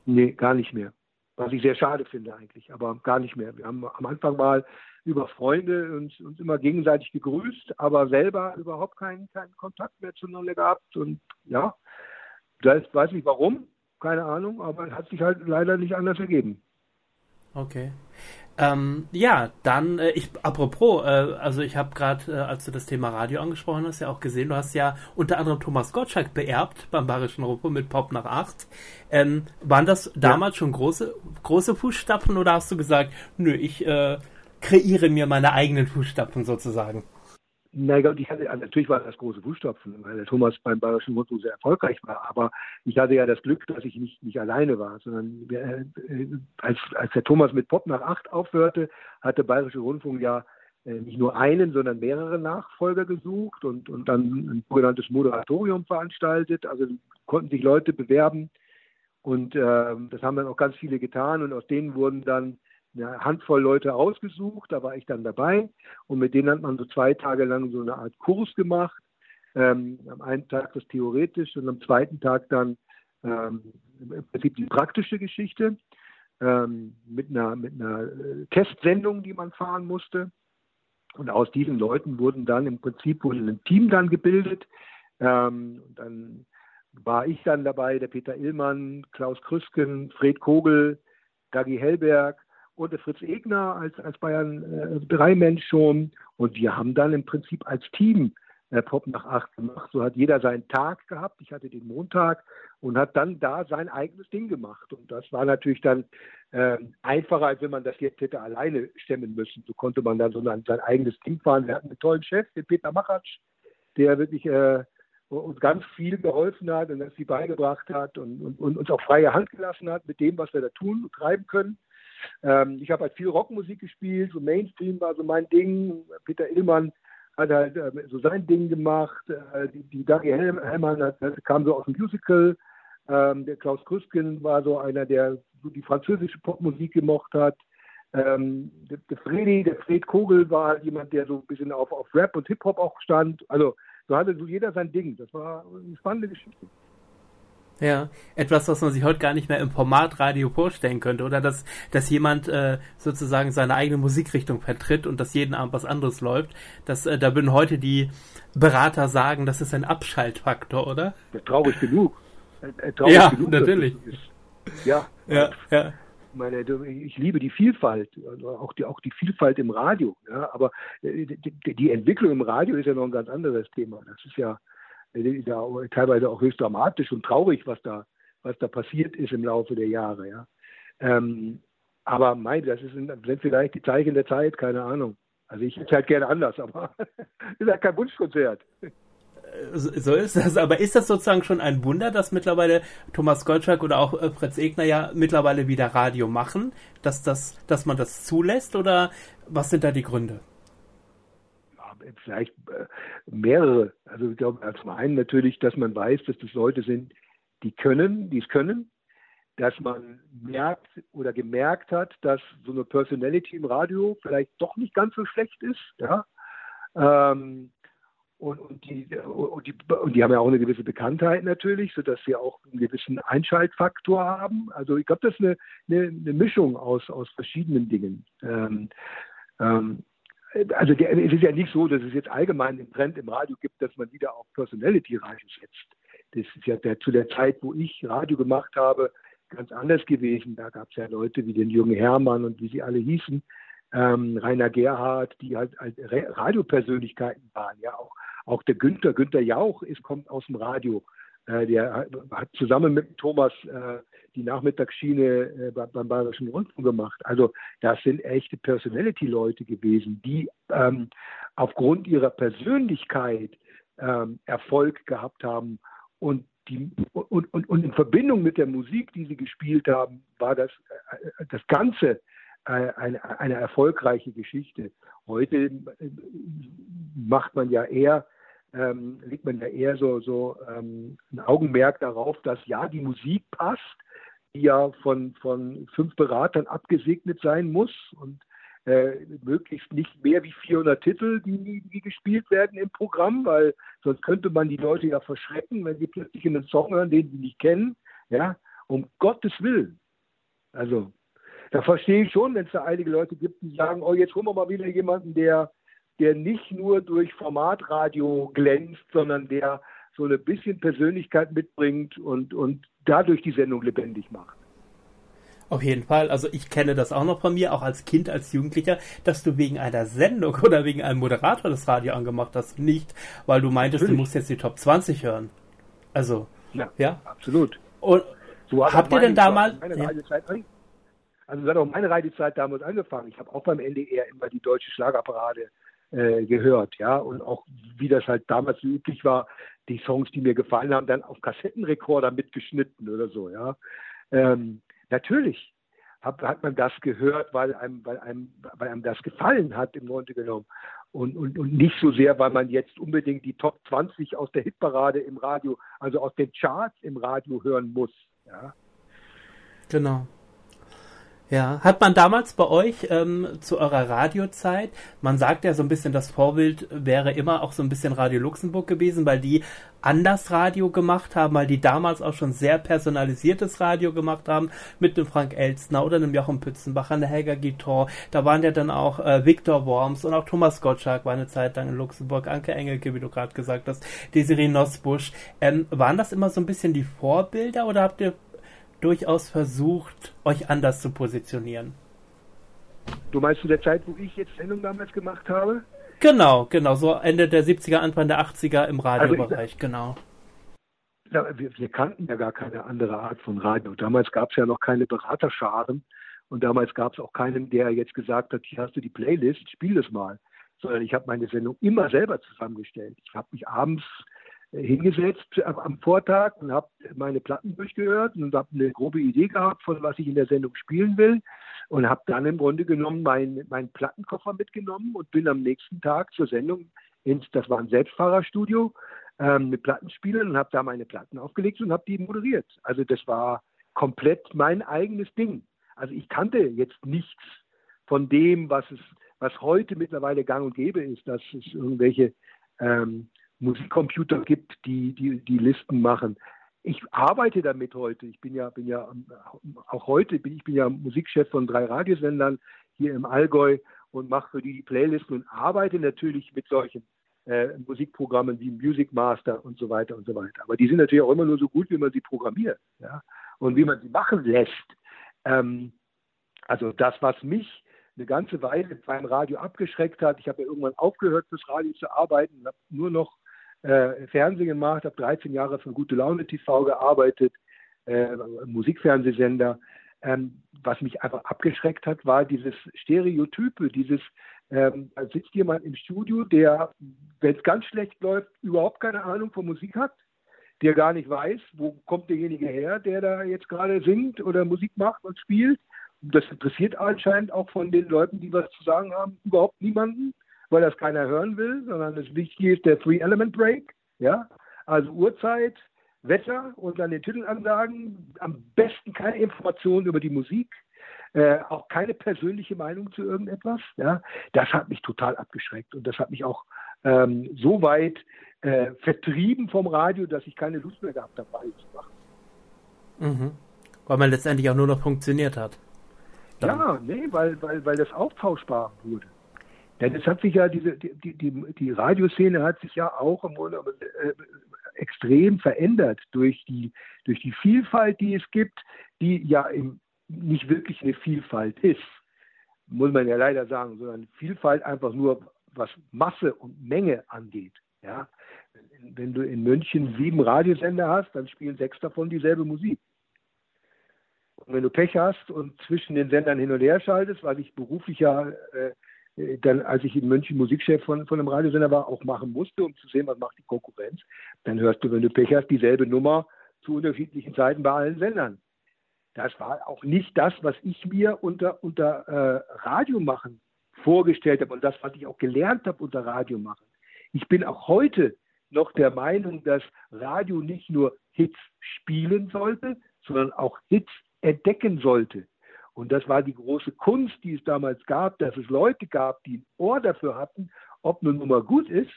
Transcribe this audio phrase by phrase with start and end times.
[0.04, 0.92] Nee, nee gar nicht mehr.
[1.36, 3.56] Was ich sehr schade finde eigentlich, aber gar nicht mehr.
[3.56, 4.64] Wir haben am Anfang mal
[5.04, 10.54] über Freunde uns, uns immer gegenseitig gegrüßt, aber selber überhaupt keinen, keinen Kontakt mehr zueinander
[10.54, 10.96] gehabt.
[10.96, 11.74] Und ja,
[12.60, 13.68] das weiß nicht warum,
[14.00, 16.62] keine Ahnung, aber es hat sich halt leider nicht anders ergeben.
[17.54, 17.92] Okay.
[18.60, 22.84] Ähm, ja, dann, äh, ich, apropos, äh, also ich habe gerade, äh, als du das
[22.84, 26.86] Thema Radio angesprochen hast, ja auch gesehen, du hast ja unter anderem Thomas Gottschalk beerbt
[26.90, 28.66] beim Bayerischen Rundfunk mit Pop nach 8.
[29.10, 30.58] Ähm, waren das damals ja.
[30.58, 34.18] schon große, große Fußstapfen oder hast du gesagt, nö, ich äh,
[34.60, 37.04] kreiere mir meine eigenen Fußstapfen sozusagen?
[37.72, 41.42] Naja, ich hatte, also natürlich war das große Fußstapfen, weil der Thomas beim Bayerischen Rundfunk
[41.42, 42.28] sehr erfolgreich war.
[42.28, 42.50] Aber
[42.84, 45.84] ich hatte ja das Glück, dass ich nicht, nicht alleine war, sondern äh,
[46.58, 48.90] als, als der Thomas mit Pop nach acht aufhörte,
[49.20, 50.44] hat der Bayerische Rundfunk ja
[50.84, 56.66] äh, nicht nur einen, sondern mehrere Nachfolger gesucht und, und dann ein sogenanntes Moderatorium veranstaltet.
[56.66, 56.86] Also
[57.26, 58.50] konnten sich Leute bewerben
[59.22, 59.60] und äh,
[60.10, 62.58] das haben dann auch ganz viele getan und aus denen wurden dann
[62.94, 65.68] eine Handvoll Leute ausgesucht, da war ich dann dabei
[66.06, 69.02] und mit denen hat man so zwei Tage lang so eine Art Kurs gemacht.
[69.54, 72.76] Ähm, am einen Tag das theoretisch und am zweiten Tag dann
[73.24, 75.76] ähm, im Prinzip die praktische Geschichte
[76.40, 80.30] ähm, mit einer, mit einer äh, Testsendung, die man fahren musste.
[81.14, 84.66] Und aus diesen Leuten wurden dann im Prinzip wurde ein Team dann gebildet.
[85.18, 86.46] Ähm, und dann
[86.92, 90.98] war ich dann dabei, der Peter Illmann, Klaus Krüsken, Fred Kogel,
[91.50, 92.38] Dagi Hellberg
[92.80, 96.12] und Fritz Egner als, als Bayern äh, drei Mensch schon.
[96.36, 98.32] Und wir haben dann im Prinzip als Team
[98.70, 99.90] äh, Pop nach acht gemacht.
[99.92, 101.40] So hat jeder seinen Tag gehabt.
[101.42, 102.42] Ich hatte den Montag
[102.80, 104.92] und hat dann da sein eigenes Ding gemacht.
[104.94, 106.04] Und das war natürlich dann
[106.52, 109.62] äh, einfacher, als wenn man das jetzt hätte alleine stemmen müssen.
[109.66, 111.66] So konnte man dann so sein, sein eigenes Ding fahren.
[111.66, 113.40] Wir hatten einen tollen Chef, den Peter Machatsch,
[113.98, 114.84] der wirklich äh,
[115.28, 119.00] uns ganz viel geholfen hat und das sie beigebracht hat und, und, und, uns auch
[119.02, 121.78] freie Hand gelassen hat mit dem, was wir da tun und treiben können.
[122.42, 126.04] Ähm, ich habe halt viel Rockmusik gespielt, so Mainstream war so mein Ding.
[126.24, 126.92] Peter Illmann
[127.36, 129.28] hat halt äh, so sein Ding gemacht.
[129.28, 132.56] Äh, die, die Dagi Hellmann hat, kam so aus dem Musical.
[133.08, 137.56] Ähm, der Klaus Krüsken war so einer, der so die französische Popmusik gemocht hat.
[138.12, 141.92] Ähm, der, der Fredi, der Fred Kogel war halt jemand, der so ein bisschen auf,
[141.92, 143.44] auf Rap und Hip-Hop auch stand.
[143.48, 143.74] Also
[144.08, 145.16] so hatte so jeder sein Ding.
[145.16, 146.66] Das war eine spannende Geschichte.
[147.80, 151.40] Ja, etwas, was man sich heute gar nicht mehr im Format Radio vorstellen könnte, oder
[151.40, 156.20] dass, dass jemand äh, sozusagen seine eigene Musikrichtung vertritt und dass jeden Abend was anderes
[156.20, 156.50] läuft.
[156.84, 158.10] Das, äh, da würden heute die
[158.54, 161.14] Berater sagen, das ist ein Abschaltfaktor, oder?
[161.32, 162.20] Ja, traurig genug.
[162.60, 163.96] Äh, traurig ja, genug, natürlich.
[164.84, 165.92] Ja, ja, ja.
[166.32, 170.16] Meine, ich liebe die Vielfalt, also auch die, auch die Vielfalt im Radio.
[170.28, 170.70] Ja, aber
[171.02, 174.00] äh, die, die Entwicklung im Radio ist ja noch ein ganz anderes Thema.
[174.06, 174.60] Das ist ja,
[175.14, 178.06] ja, teilweise auch höchst dramatisch und traurig, was da,
[178.42, 180.28] was da passiert ist im Laufe der Jahre.
[180.28, 180.46] Ja.
[181.00, 181.60] Ähm,
[182.04, 185.16] Aber mein, das ist, sind vielleicht die Zeichen der Zeit, keine Ahnung.
[185.48, 186.94] Also ich hätte halt gerne anders, aber
[187.58, 188.60] ist halt kein Wunschkonzert.
[189.74, 192.82] So ist das, aber ist das sozusagen schon ein Wunder, dass mittlerweile
[193.12, 197.84] Thomas Gottschalk oder auch äh, Fritz Egner ja mittlerweile wieder Radio machen, dass das, dass
[197.84, 199.10] man das zulässt oder
[199.48, 200.38] was sind da die Gründe?
[202.24, 202.86] Vielleicht äh,
[203.26, 203.92] mehrere.
[204.04, 207.12] Also ich glaube, zum einen natürlich, dass man weiß, dass das Leute sind,
[207.62, 208.90] die können, die es können,
[209.56, 214.94] dass man merkt oder gemerkt hat, dass so eine Personality im Radio vielleicht doch nicht
[214.94, 215.80] ganz so schlecht ist.
[215.98, 216.24] Ja?
[216.94, 217.70] Ähm,
[218.38, 222.18] und, und, die, und, die, und die haben ja auch eine gewisse Bekanntheit natürlich, sodass
[222.24, 224.70] sie auch einen gewissen Einschaltfaktor haben.
[224.72, 225.58] Also ich glaube, das ist eine,
[225.90, 228.24] eine, eine, Mischung aus, aus verschiedenen Dingen.
[228.42, 228.88] Ähm,
[229.60, 230.04] ähm,
[230.74, 233.56] also der, es ist ja nicht so, dass es jetzt allgemein den Trend im Radio
[233.60, 235.86] gibt, dass man wieder auf Personality-Radio setzt.
[236.32, 239.12] Das ist ja der, zu der Zeit, wo ich Radio gemacht habe,
[239.48, 240.56] ganz anders gewesen.
[240.56, 243.42] Da gab es ja Leute wie den Jürgen Hermann und wie sie alle hießen,
[243.92, 247.76] ähm, Rainer Gerhardt, die halt, halt Radiopersönlichkeiten waren.
[247.80, 248.12] Ja, auch,
[248.46, 251.02] auch der Günther, Günther Jauch ist, kommt aus dem Radio.
[251.50, 253.98] Äh, der hat zusammen mit Thomas äh,
[254.34, 257.20] die Nachmittagsschiene äh, beim Bayerischen Rundfunk gemacht.
[257.24, 261.10] Also das sind echte Personality-Leute gewesen, die ähm,
[261.56, 263.50] aufgrund ihrer Persönlichkeit
[263.98, 265.78] ähm, Erfolg gehabt haben
[266.20, 270.54] und die, und, und, und in Verbindung mit der Musik, die sie gespielt haben, war
[270.54, 270.70] das,
[271.48, 272.20] das Ganze
[272.64, 274.92] eine, eine erfolgreiche Geschichte.
[275.26, 275.72] Heute
[277.16, 278.26] macht man ja eher
[278.72, 283.44] ähm, legt man ja eher so, so ähm, ein Augenmerk darauf, dass ja die Musik
[283.50, 283.82] passt,
[284.54, 288.40] die ja von, von fünf Beratern abgesegnet sein muss und
[288.86, 294.22] äh, möglichst nicht mehr wie 400 Titel, die, die gespielt werden im Programm, weil sonst
[294.22, 297.58] könnte man die Leute ja verschrecken, wenn sie plötzlich einen Song hören, den sie nicht
[297.58, 297.96] kennen.
[298.30, 298.56] Ja,
[298.86, 299.98] um Gottes Willen.
[300.72, 301.12] Also,
[301.72, 304.46] da verstehe ich schon, wenn es da einige Leute gibt, die sagen, oh, jetzt holen
[304.46, 305.70] wir mal wieder jemanden, der
[306.20, 309.80] der nicht nur durch Formatradio glänzt, sondern der
[310.16, 314.56] so ein bisschen Persönlichkeit mitbringt und, und dadurch die Sendung lebendig macht.
[315.70, 316.30] Auf jeden Fall.
[316.30, 319.56] Also ich kenne das auch noch von mir, auch als Kind, als Jugendlicher, dass du
[319.56, 322.78] wegen einer Sendung oder wegen einem Moderator das Radio angemacht hast.
[322.78, 323.14] Nicht,
[323.46, 324.18] weil du meintest, Natürlich.
[324.18, 325.48] du musst jetzt die Top 20 hören.
[326.12, 326.90] Also, ja.
[326.98, 327.20] ja?
[327.24, 327.78] Absolut.
[328.00, 328.24] Und
[328.68, 329.80] so habt ihr denn damals...
[331.46, 333.28] Also hat auch meine Reisezeit damals angefangen.
[333.28, 335.68] Ich habe auch beim NDR immer die deutsche Schlagerparade
[336.12, 337.64] äh, gehört, ja, und auch
[337.96, 339.46] wie das halt damals üblich war,
[339.88, 343.76] die Songs, die mir gefallen haben, dann auf Kassettenrekorder mitgeschnitten oder so, ja.
[344.32, 344.80] Ähm,
[345.10, 345.72] natürlich
[346.20, 350.06] hat, hat man das gehört, weil einem, weil einem, weil einem das gefallen hat im
[350.06, 350.66] Grunde genommen.
[351.12, 354.62] Und, und, und nicht so sehr, weil man jetzt unbedingt die Top 20 aus der
[354.62, 358.12] Hitparade im Radio, also aus den Charts im Radio hören muss.
[358.46, 358.74] Ja.
[359.88, 360.26] Genau.
[361.50, 364.90] Ja, hat man damals bei euch ähm, zu eurer Radiozeit,
[365.20, 368.38] man sagt ja so ein bisschen, das Vorbild wäre immer auch so ein bisschen Radio
[368.38, 369.64] Luxemburg gewesen, weil die
[370.00, 374.70] anders Radio gemacht haben, weil die damals auch schon sehr personalisiertes Radio gemacht haben,
[375.00, 378.08] mit dem Frank Elstner oder dem Jochen Pützenbach, an der Helga Gitor.
[378.30, 381.74] Da waren ja dann auch äh, Viktor Worms und auch Thomas Gottschalk war eine Zeit
[381.74, 385.32] lang in Luxemburg, Anke Engelke, wie du gerade gesagt hast, Desiree Nosbusch.
[385.60, 388.34] Ähm, waren das immer so ein bisschen die Vorbilder oder habt ihr
[389.00, 391.94] durchaus versucht, euch anders zu positionieren.
[393.30, 395.82] Du meinst zu der Zeit, wo ich jetzt Sendung damals gemacht habe?
[396.20, 400.14] Genau, genau, so Ende der 70er, Anfang der 80er im Radiobereich, also genau.
[401.30, 403.94] Ja, wir, wir, kannten ja gar keine andere Art von Radio.
[403.94, 406.04] Damals gab es ja noch keine Beraterscharen
[406.48, 409.70] und damals gab es auch keinen, der jetzt gesagt hat, hier hast du die Playlist,
[409.70, 410.38] spiel das mal.
[410.82, 413.16] Sondern ich habe meine Sendung immer selber zusammengestellt.
[413.24, 414.02] Ich habe mich abends
[414.72, 420.00] hingesetzt am Vortag und habe meine Platten durchgehört und habe eine grobe Idee gehabt, von
[420.02, 421.40] was ich in der Sendung spielen will
[421.88, 426.32] und habe dann im Grunde genommen meinen mein Plattenkoffer mitgenommen und bin am nächsten Tag
[426.34, 426.90] zur Sendung
[427.24, 428.94] ins, das war ein Selbstfahrerstudio
[429.40, 432.66] ähm, mit Plattenspielern und habe da meine Platten aufgelegt und habe die moderiert.
[432.84, 433.62] Also das war
[433.94, 435.64] komplett mein eigenes Ding.
[435.96, 437.42] Also ich kannte jetzt nichts
[438.06, 439.00] von dem, was es,
[439.40, 442.34] was heute mittlerweile gang und gäbe ist, dass es irgendwelche
[442.78, 446.36] ähm, Musikcomputer gibt, die, die die Listen machen.
[446.82, 448.26] Ich arbeite damit heute.
[448.26, 449.08] Ich bin ja, bin ja
[449.86, 452.58] auch heute bin ich bin ja Musikchef von drei Radiosendern
[452.96, 453.78] hier im Allgäu
[454.10, 457.06] und mache für die Playlisten und arbeite natürlich mit solchen
[457.46, 460.62] äh, Musikprogrammen wie Music Master und so weiter und so weiter.
[460.62, 463.22] Aber die sind natürlich auch immer nur so gut, wie man sie programmiert ja?
[463.58, 464.72] und wie man sie machen lässt.
[465.44, 465.92] Ähm,
[466.66, 467.82] also das, was mich
[468.16, 470.38] eine ganze Weile beim Radio abgeschreckt hat.
[470.40, 473.36] Ich habe ja irgendwann aufgehört, fürs Radio zu arbeiten habe nur noch
[473.82, 477.52] äh, Fernsehen gemacht, habe 13 Jahre für Gute Laune TV gearbeitet,
[478.06, 479.78] äh, Musikfernsehsender.
[480.22, 484.20] ähm, was mich einfach abgeschreckt hat, war dieses Stereotype, dieses,
[484.70, 486.94] ähm, da sitzt jemand im Studio, der,
[487.40, 490.12] wenn es ganz schlecht läuft, überhaupt keine Ahnung von Musik hat,
[490.82, 494.92] der gar nicht weiß, wo kommt derjenige her, der da jetzt gerade singt oder Musik
[494.96, 495.78] macht und spielt.
[496.22, 500.34] Das interessiert anscheinend auch von den Leuten, die was zu sagen haben, überhaupt niemanden,
[500.70, 503.92] weil das keiner hören will, sondern das Wichtige ist der Three-Element-Break.
[504.18, 504.48] Ja?
[504.86, 505.74] Also Uhrzeit,
[506.22, 508.34] Wetter und dann den Titelansagen.
[508.38, 510.68] Am besten keine Informationen über die Musik,
[511.32, 513.80] äh, auch keine persönliche Meinung zu irgendetwas.
[513.96, 514.22] Ja?
[514.52, 516.64] Das hat mich total abgeschreckt und das hat mich auch
[517.04, 518.18] ähm, so weit
[518.62, 522.12] äh, vertrieben vom Radio, dass ich keine Lust mehr gehabt habe, Radio zu machen.
[523.18, 523.50] Mhm.
[524.06, 525.78] Weil man letztendlich auch nur noch funktioniert hat.
[526.60, 526.78] Dann.
[526.78, 529.26] Ja, nee, weil, weil, weil das austauschbar wurde.
[530.00, 533.54] Denn es hat sich ja, diese, die, die, die Radioszene hat sich ja auch im
[533.54, 533.82] Grunde
[534.22, 534.32] äh,
[534.94, 536.92] extrem verändert durch die,
[537.24, 538.78] durch die Vielfalt, die es gibt,
[539.20, 542.00] die ja im, nicht wirklich eine Vielfalt ist,
[542.86, 547.74] muss man ja leider sagen, sondern Vielfalt einfach nur, was Masse und Menge angeht.
[548.02, 548.28] Ja?
[549.02, 552.98] Wenn du in München sieben Radiosender hast, dann spielen sechs davon dieselbe Musik.
[554.56, 557.74] Und wenn du Pech hast und zwischen den Sendern hin und her schaltest, weil ich
[557.74, 558.92] beruflich ja äh,
[559.62, 562.94] dann, als ich in München Musikchef von, von einem Radiosender war, auch machen musste, um
[562.96, 564.20] zu sehen, was macht die Konkurrenz,
[564.64, 566.46] dann hörst du, wenn du Pech hast, dieselbe Nummer
[566.82, 568.58] zu unterschiedlichen Zeiten bei allen Sendern.
[569.34, 573.60] Das war auch nicht das, was ich mir unter, unter äh, Radio machen
[574.02, 576.86] vorgestellt habe und das, was ich auch gelernt habe unter Radio machen.
[577.32, 578.36] Ich bin auch heute
[578.70, 584.10] noch der Meinung, dass Radio nicht nur Hits spielen sollte, sondern auch Hits
[584.40, 585.46] entdecken sollte.
[586.00, 589.58] Und das war die große Kunst, die es damals gab, dass es Leute gab, die
[589.58, 590.70] ein Ohr dafür hatten,
[591.02, 592.10] ob eine Nummer gut ist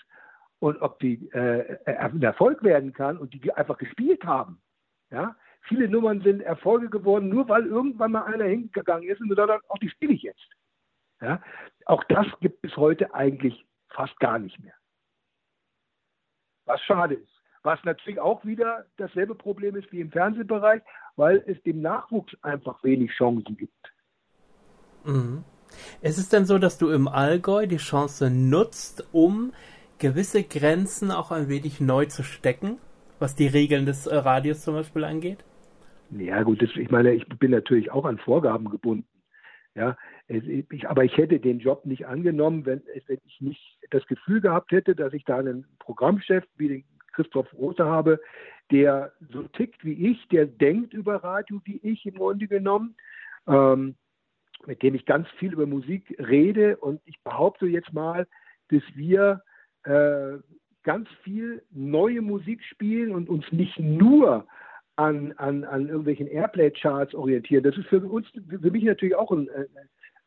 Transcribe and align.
und 0.60 0.82
ob 0.82 1.00
die 1.00 1.30
äh, 1.32 1.78
ein 1.86 2.22
Erfolg 2.22 2.64
werden 2.64 2.94
kann 2.94 3.18
und 3.18 3.34
die 3.34 3.52
einfach 3.52 3.78
gespielt 3.78 4.24
haben. 4.24 4.62
Ja? 5.12 5.36
Viele 5.64 5.90
Nummern 5.90 6.22
sind 6.22 6.40
Erfolge 6.40 6.90
geworden, 6.90 7.28
nur 7.28 7.50
weil 7.50 7.66
irgendwann 7.66 8.14
mal 8.14 8.24
einer 8.24 8.46
hingegangen 8.46 9.10
ist 9.10 9.20
und 9.20 9.28
gesagt 9.28 9.52
hat, 9.52 9.62
auch 9.68 9.80
die 9.80 9.90
spiele 9.90 10.14
ich 10.14 10.22
jetzt. 10.22 10.50
Ja? 11.20 11.44
Auch 11.86 12.06
das 12.06 12.26
gibt 12.40 12.64
es 12.64 12.78
heute 12.78 13.14
eigentlich 13.14 13.66
fast 13.90 14.18
gar 14.22 14.40
nicht 14.40 14.58
mehr. 14.64 14.76
Was 16.64 16.80
schade 16.84 17.16
ist. 17.16 17.33
Was 17.64 17.84
natürlich 17.84 18.20
auch 18.20 18.44
wieder 18.46 18.86
dasselbe 18.98 19.36
Problem 19.36 19.76
ist 19.76 19.92
wie 19.92 20.02
im 20.02 20.12
Fernsehbereich, 20.12 20.82
weil 21.16 21.44
es 21.48 21.62
dem 21.64 21.82
Nachwuchs 21.82 22.36
einfach 22.42 22.84
wenig 22.84 23.12
Chancen 23.12 23.56
gibt. 23.56 23.94
Mhm. 25.06 25.44
Ist 26.02 26.18
es 26.18 26.30
denn 26.30 26.46
so, 26.46 26.58
dass 26.60 26.78
du 26.78 26.90
im 26.90 27.08
Allgäu 27.08 27.66
die 27.66 27.78
Chance 27.78 28.30
nutzt, 28.30 29.08
um 29.12 29.54
gewisse 29.98 30.44
Grenzen 30.44 31.12
auch 31.12 31.32
ein 31.32 31.48
wenig 31.50 31.80
neu 31.80 32.06
zu 32.06 32.24
stecken, 32.24 32.78
was 33.20 33.36
die 33.36 33.48
Regeln 33.48 33.86
des 33.86 34.06
äh, 34.06 34.16
Radios 34.16 34.62
zum 34.62 34.76
Beispiel 34.76 35.04
angeht? 35.04 35.44
Ja 36.12 36.44
gut, 36.44 36.62
das, 36.62 36.70
ich 36.76 36.92
meine, 36.92 37.14
ich 37.14 37.28
bin 37.40 37.52
natürlich 37.52 37.92
auch 37.92 38.06
an 38.06 38.18
Vorgaben 38.18 38.70
gebunden. 38.70 39.08
Ja, 39.76 39.98
ich, 40.28 40.88
aber 40.88 41.04
ich 41.04 41.18
hätte 41.18 41.40
den 41.40 41.60
Job 41.60 41.86
nicht 41.86 42.06
angenommen, 42.06 42.66
wenn, 42.66 42.84
wenn 43.08 43.20
ich 43.26 43.42
nicht 43.42 43.80
das 43.90 44.06
Gefühl 44.06 44.40
gehabt 44.40 44.72
hätte, 44.72 44.96
dass 44.96 45.14
ich 45.14 45.24
da 45.26 45.40
einen 45.40 45.66
Programmchef 45.80 46.44
wie 46.58 46.68
den 46.68 46.84
Christoph 47.14 47.52
Rothe 47.54 47.86
habe, 47.86 48.20
der 48.72 49.14
so 49.32 49.44
tickt 49.44 49.84
wie 49.86 50.12
ich, 50.12 50.28
der 50.30 50.46
denkt 50.46 50.94
über 50.94 51.24
Radio 51.24 51.62
wie 51.66 51.80
ich 51.84 52.06
im 52.06 52.16
Grunde 52.16 52.48
genommen, 52.48 52.96
ähm, 53.48 53.96
mit 54.66 54.82
dem 54.82 54.96
ich 54.96 55.06
ganz 55.06 55.28
viel 55.38 55.54
über 55.54 55.66
Musik 55.66 56.16
rede 56.20 56.78
und 56.78 57.02
ich 57.06 57.22
behaupte 57.24 57.66
jetzt 57.68 57.94
mal, 57.94 58.28
dass 58.70 58.84
wir 58.96 59.42
äh, 59.84 60.38
ganz 60.84 61.10
viel 61.24 61.64
neue 61.72 62.22
Musik 62.22 62.64
spielen 62.64 63.14
und 63.14 63.30
uns 63.30 63.46
nicht 63.52 63.80
nur 63.80 64.48
an, 64.96 65.34
an, 65.34 65.64
an 65.64 65.88
irgendwelchen 65.88 66.28
Airplay-Charts 66.28 67.16
orientieren. 67.16 67.64
Das 67.64 67.78
ist 67.78 67.88
für 67.88 68.00
uns, 68.00 68.28
für 68.30 68.72
mich 68.72 68.84
natürlich 68.84 69.16
auch 69.16 69.32
ein, 69.32 69.50
äh, 69.50 69.66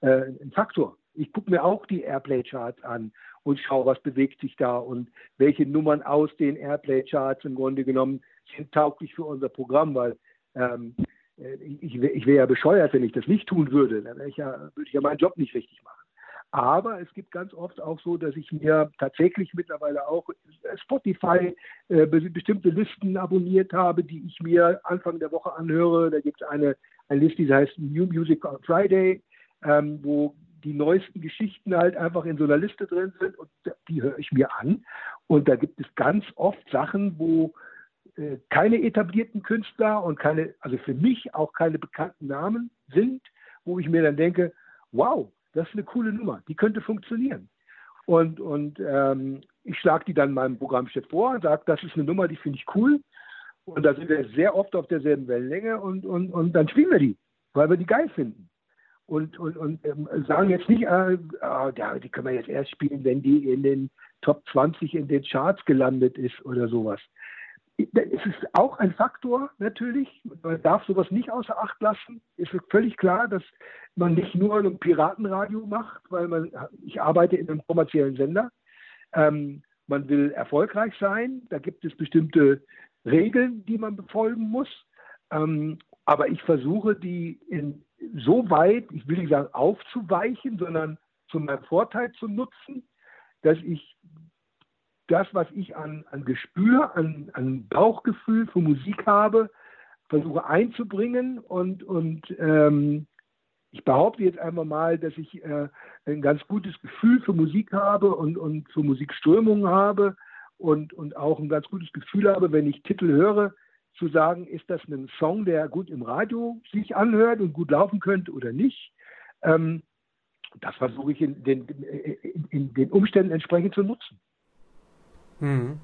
äh 0.01 0.35
ein 0.43 0.51
Faktor. 0.53 0.97
Ich 1.17 1.33
gucke 1.33 1.51
mir 1.51 1.65
auch 1.65 1.87
die 1.87 2.03
Airplay-Charts 2.03 2.83
an 2.85 3.13
und 3.43 3.59
schaue, 3.61 3.87
was 3.87 4.01
bewegt 4.03 4.41
sich 4.41 4.57
da 4.57 4.77
und 4.77 5.11
welche 5.39 5.67
Nummern 5.67 6.03
aus 6.03 6.35
den 6.37 6.57
Airplay-Charts 6.57 7.45
im 7.45 7.55
Grunde 7.55 7.85
genommen 7.85 8.21
sind 8.57 8.73
tauglich 8.73 9.15
für 9.15 9.25
unser 9.25 9.49
Programm, 9.49 9.95
weil 9.95 10.17
ähm, 10.55 10.95
äh, 11.39 11.55
ich, 11.55 11.95
ich 11.97 12.27
wäre 12.27 12.39
ja 12.39 12.47
bescheuert, 12.47 12.93
wenn 12.93 13.05
ich 13.05 13.13
das 13.13 13.27
nicht 13.27 13.49
tun 13.49 13.71
würde. 13.71 14.03
Dann 14.03 14.21
ich 14.27 14.37
ja, 14.37 14.71
würde 14.75 14.87
ich 14.89 14.93
ja 14.93 15.01
meinen 15.01 15.19
Job 15.19 15.37
nicht 15.37 15.55
richtig 15.55 15.83
machen. 15.83 15.97
Aber 16.53 17.01
es 17.01 17.13
gibt 17.13 17.33
ganz 17.33 17.53
oft 17.53 17.81
auch 17.81 18.01
so, 18.01 18.17
dass 18.17 18.35
ich 18.37 18.51
mir 18.53 18.91
tatsächlich 18.99 19.53
mittlerweile 19.53 20.09
auch 20.09 20.29
Spotify 20.77 21.55
äh, 21.89 22.07
bestimmte 22.07 22.71
Listen 22.71 23.17
abonniert 23.17 23.73
habe, 23.73 24.03
die 24.05 24.25
ich 24.27 24.41
mir 24.41 24.81
Anfang 24.85 25.19
der 25.19 25.33
Woche 25.33 25.55
anhöre. 25.55 26.11
Da 26.11 26.21
gibt 26.21 26.41
es 26.41 26.49
eine, 26.49 26.77
eine 27.09 27.21
Liste, 27.21 27.45
die 27.45 27.53
heißt 27.53 27.79
New 27.79 28.07
Music 28.07 28.45
on 28.45 28.63
Friday, 28.63 29.23
ähm, 29.65 29.99
wo 30.03 30.35
die 30.67 30.75
neuesten 30.75 31.21
Geschichten 31.21 31.77
halt 31.77 31.97
einfach 31.97 32.25
in 32.25 32.37
so 32.37 32.45
einer 32.45 32.57
Liste 32.57 32.89
drin 32.89 33.13
sind 33.21 33.39
und 33.39 33.49
die 33.89 34.03
höre 34.03 34.19
ich 34.19 34.33
mir 34.33 34.53
an. 34.59 34.85
Und 35.29 35.49
da 35.49 35.55
gibt 35.55 35.81
es 35.81 35.87
ganz 35.95 36.25
oft 36.35 36.59
Sachen, 36.73 37.17
wo 37.21 37.55
äh, 38.17 38.39
keine 38.51 38.83
etablierten 38.83 39.45
Künstler 39.45 40.03
und 40.03 40.19
keine, 40.19 40.55
also 40.59 40.77
für 40.79 40.95
mich 40.95 41.33
auch 41.37 41.53
keine 41.53 41.79
bekannten 41.79 42.27
Namen 42.27 42.71
sind, 42.93 43.23
wo 43.65 43.79
ich 43.79 43.89
mir 43.89 44.03
dann 44.03 44.17
denke, 44.17 44.53
wow, 44.91 45.31
das 45.53 45.69
ist 45.69 45.75
eine 45.75 45.85
coole 45.85 46.13
Nummer, 46.13 46.43
die 46.49 46.57
könnte 46.57 46.81
funktionieren. 46.81 47.49
Und, 48.07 48.41
und 48.41 48.81
ähm, 48.81 49.43
ich 49.63 49.79
schlage 49.79 50.07
die 50.07 50.15
dann 50.15 50.33
meinem 50.33 50.59
Programmchef 50.59 51.09
vor 51.09 51.31
und 51.31 51.45
sage, 51.45 51.63
das 51.67 51.81
ist 51.85 51.95
eine 51.95 52.05
Nummer, 52.05 52.27
die 52.27 52.37
finde 52.37 52.59
ich 52.59 52.67
cool. 52.75 53.01
Und 53.67 53.85
da 53.85 53.95
sind 53.95 54.09
wir 54.09 54.29
sehr 54.31 54.57
oft 54.57 54.75
auf 54.75 54.89
derselben 54.89 55.29
Wellenlänge 55.29 55.81
und, 55.81 56.05
und, 56.05 56.33
und 56.33 56.53
dann 56.55 56.69
spielen 56.69 56.91
wir 56.91 56.99
die, 56.99 57.17
weil 57.53 57.71
wir 57.71 57.77
die 57.77 57.87
geil 57.87 58.09
finden 58.09 58.49
und, 59.07 59.39
und, 59.39 59.57
und 59.57 59.85
ähm, 59.85 60.09
sagen 60.27 60.51
jetzt 60.51 60.69
nicht, 60.69 60.83
äh, 60.83 61.13
äh, 61.13 62.01
die 62.01 62.09
können 62.09 62.27
wir 62.27 62.35
jetzt 62.35 62.49
erst 62.49 62.71
spielen, 62.71 63.05
wenn 63.05 63.23
die 63.23 63.51
in 63.51 63.63
den 63.63 63.91
Top 64.23 64.43
20 64.51 64.95
in 64.95 65.09
den 65.09 65.23
Charts 65.23 65.65
gelandet 65.65 66.19
ist 66.19 66.45
oder 66.45 66.69
sowas. 66.69 67.01
Es 67.79 68.25
ist 68.27 68.47
auch 68.55 68.79
ein 68.79 68.95
Faktor 68.95 69.51
natürlich. 69.59 70.09
Man 70.43 70.63
darf 70.63 70.85
sowas 70.87 71.11
nicht 71.11 71.31
außer 71.31 71.57
Acht 71.59 71.81
lassen. 71.83 72.23
Es 72.39 72.51
ist 72.53 72.65
völlig 72.71 72.97
klar, 72.97 73.29
dass 73.29 73.43
man 73.97 74.15
nicht 74.15 74.35
nur 74.35 74.59
ein 74.59 74.79
Piratenradio 74.79 75.67
macht, 75.67 76.01
weil 76.11 76.27
man, 76.27 76.51
ich 76.85 77.01
arbeite 77.01 77.37
in 77.37 77.49
einem 77.49 77.63
kommerziellen 77.67 78.17
Sender. 78.17 78.51
Ähm, 79.13 79.63
man 79.87 80.09
will 80.09 80.33
erfolgreich 80.33 80.95
sein. 80.99 81.43
Da 81.51 81.59
gibt 81.59 81.85
es 81.85 81.95
bestimmte 81.97 82.63
Regeln, 83.05 83.65
die 83.67 83.79
man 83.79 83.95
befolgen 83.95 84.49
muss. 84.49 84.69
Ähm, 85.31 85.79
aber 86.07 86.29
ich 86.29 86.43
versuche, 86.43 86.97
die 86.97 87.39
in 87.49 87.85
so 88.15 88.49
weit, 88.51 88.87
ich 88.93 89.07
will 89.09 89.19
nicht 89.19 89.31
sagen 89.31 89.53
aufzuweichen, 89.53 90.59
sondern 90.59 90.99
zu 91.29 91.41
meinem 91.41 91.65
Vorteil 91.65 92.13
zu 92.13 92.29
nutzen, 92.29 92.87
dass 93.43 93.59
ich 93.59 93.97
das, 95.09 95.27
was 95.33 95.47
ich 95.53 95.77
an, 95.77 96.05
an 96.11 96.25
Gespür, 96.25 96.97
an, 96.97 97.31
an 97.35 97.69
Bauchgefühl 97.69 98.47
für 98.49 98.61
Musik 98.61 99.07
habe, 99.07 99.51
versuche 100.09 100.47
einzubringen 100.47 101.39
und, 101.39 101.83
und 101.83 102.23
ähm, 102.39 103.07
ich 103.73 103.85
behaupte 103.85 104.23
jetzt 104.23 104.39
einmal 104.39 104.65
mal, 104.65 104.99
dass 104.99 105.17
ich 105.17 105.45
äh, 105.45 105.69
ein 106.07 106.23
ganz 106.23 106.41
gutes 106.47 106.79
Gefühl 106.81 107.21
für 107.23 107.33
Musik 107.33 107.73
habe 107.73 108.15
und, 108.15 108.39
und 108.39 108.71
für 108.73 108.83
Musikströmungen 108.83 109.67
habe 109.67 110.17
und, 110.59 110.93
und 110.93 111.17
auch 111.17 111.39
ein 111.39 111.49
ganz 111.49 111.67
gutes 111.67 111.93
Gefühl 111.93 112.29
habe, 112.29 112.53
wenn 112.53 112.67
ich 112.67 112.83
Titel 112.83 113.09
höre, 113.09 113.55
zu 113.99 114.09
sagen, 114.09 114.47
ist 114.47 114.69
das 114.69 114.81
ein 114.89 115.09
Song, 115.19 115.45
der 115.45 115.69
gut 115.69 115.91
im 115.91 116.03
Radio 116.03 116.61
sich 116.73 116.97
anhört 116.97 117.41
und 117.41 117.53
gut 117.53 117.71
laufen 117.71 118.01
könnte 118.01 118.33
oder 118.33 118.53
nicht. 118.53 118.93
Ähm, 119.43 119.83
das 120.61 120.75
versuche 120.77 121.13
ich 121.13 121.21
in 121.21 121.43
den, 121.43 121.67
in 122.51 122.73
den 122.75 122.91
Umständen 122.91 123.33
entsprechend 123.33 123.75
zu 123.75 123.83
nutzen. 123.83 124.19
Hm. 125.41 125.81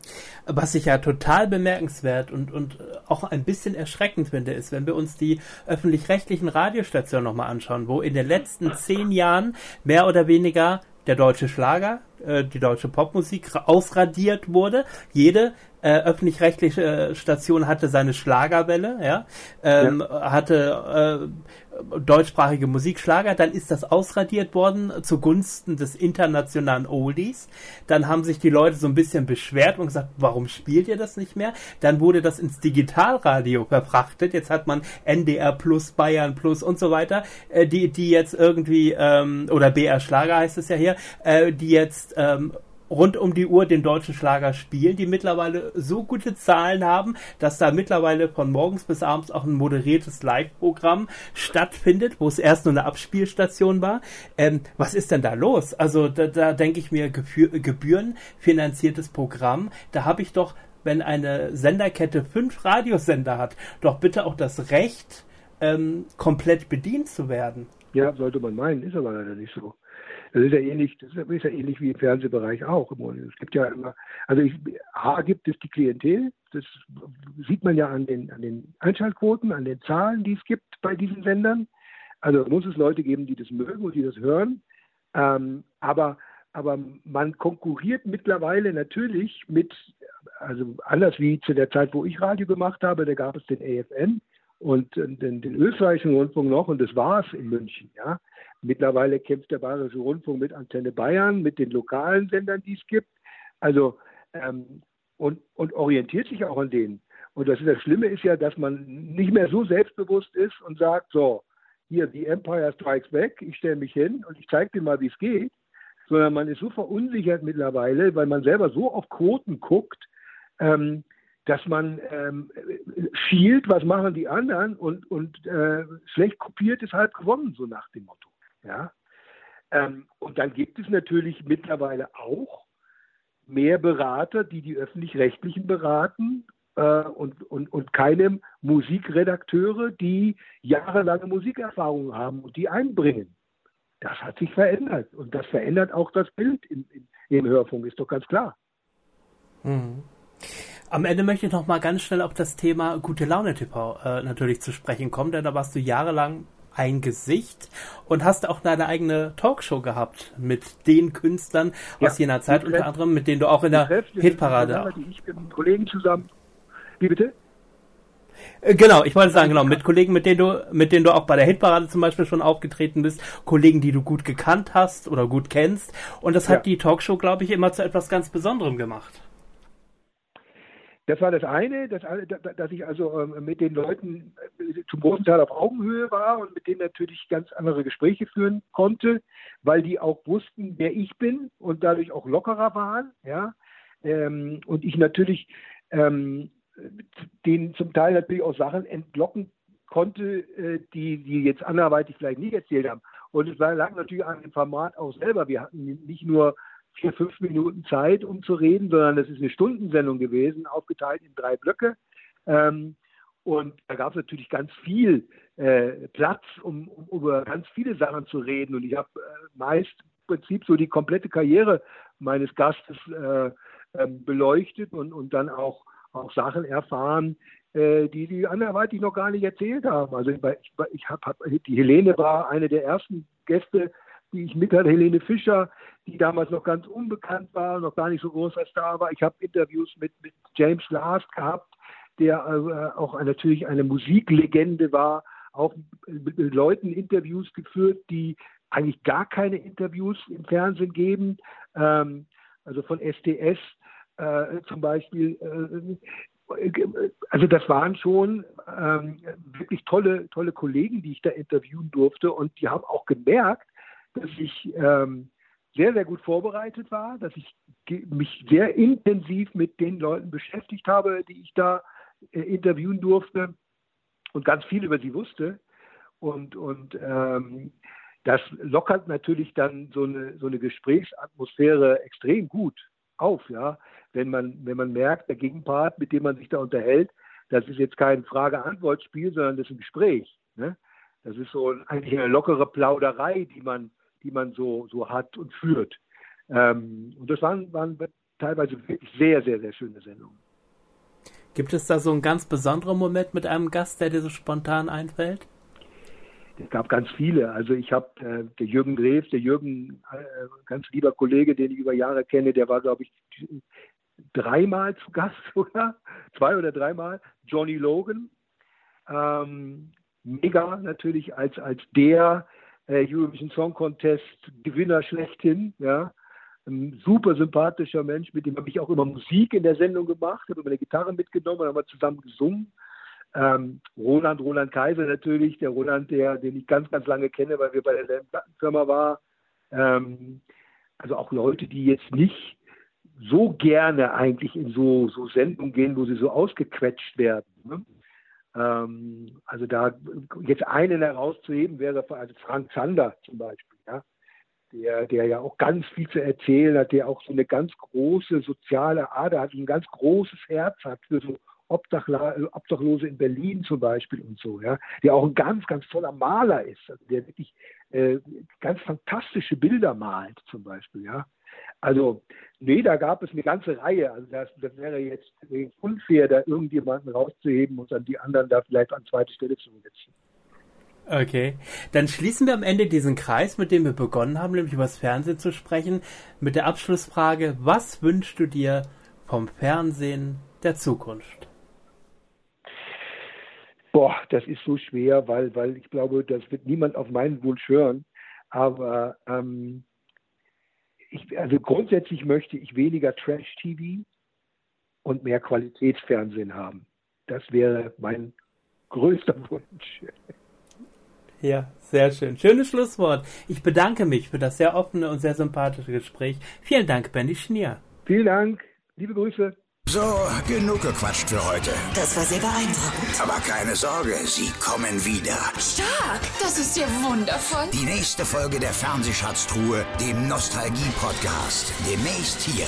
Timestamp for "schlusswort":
412.69-413.27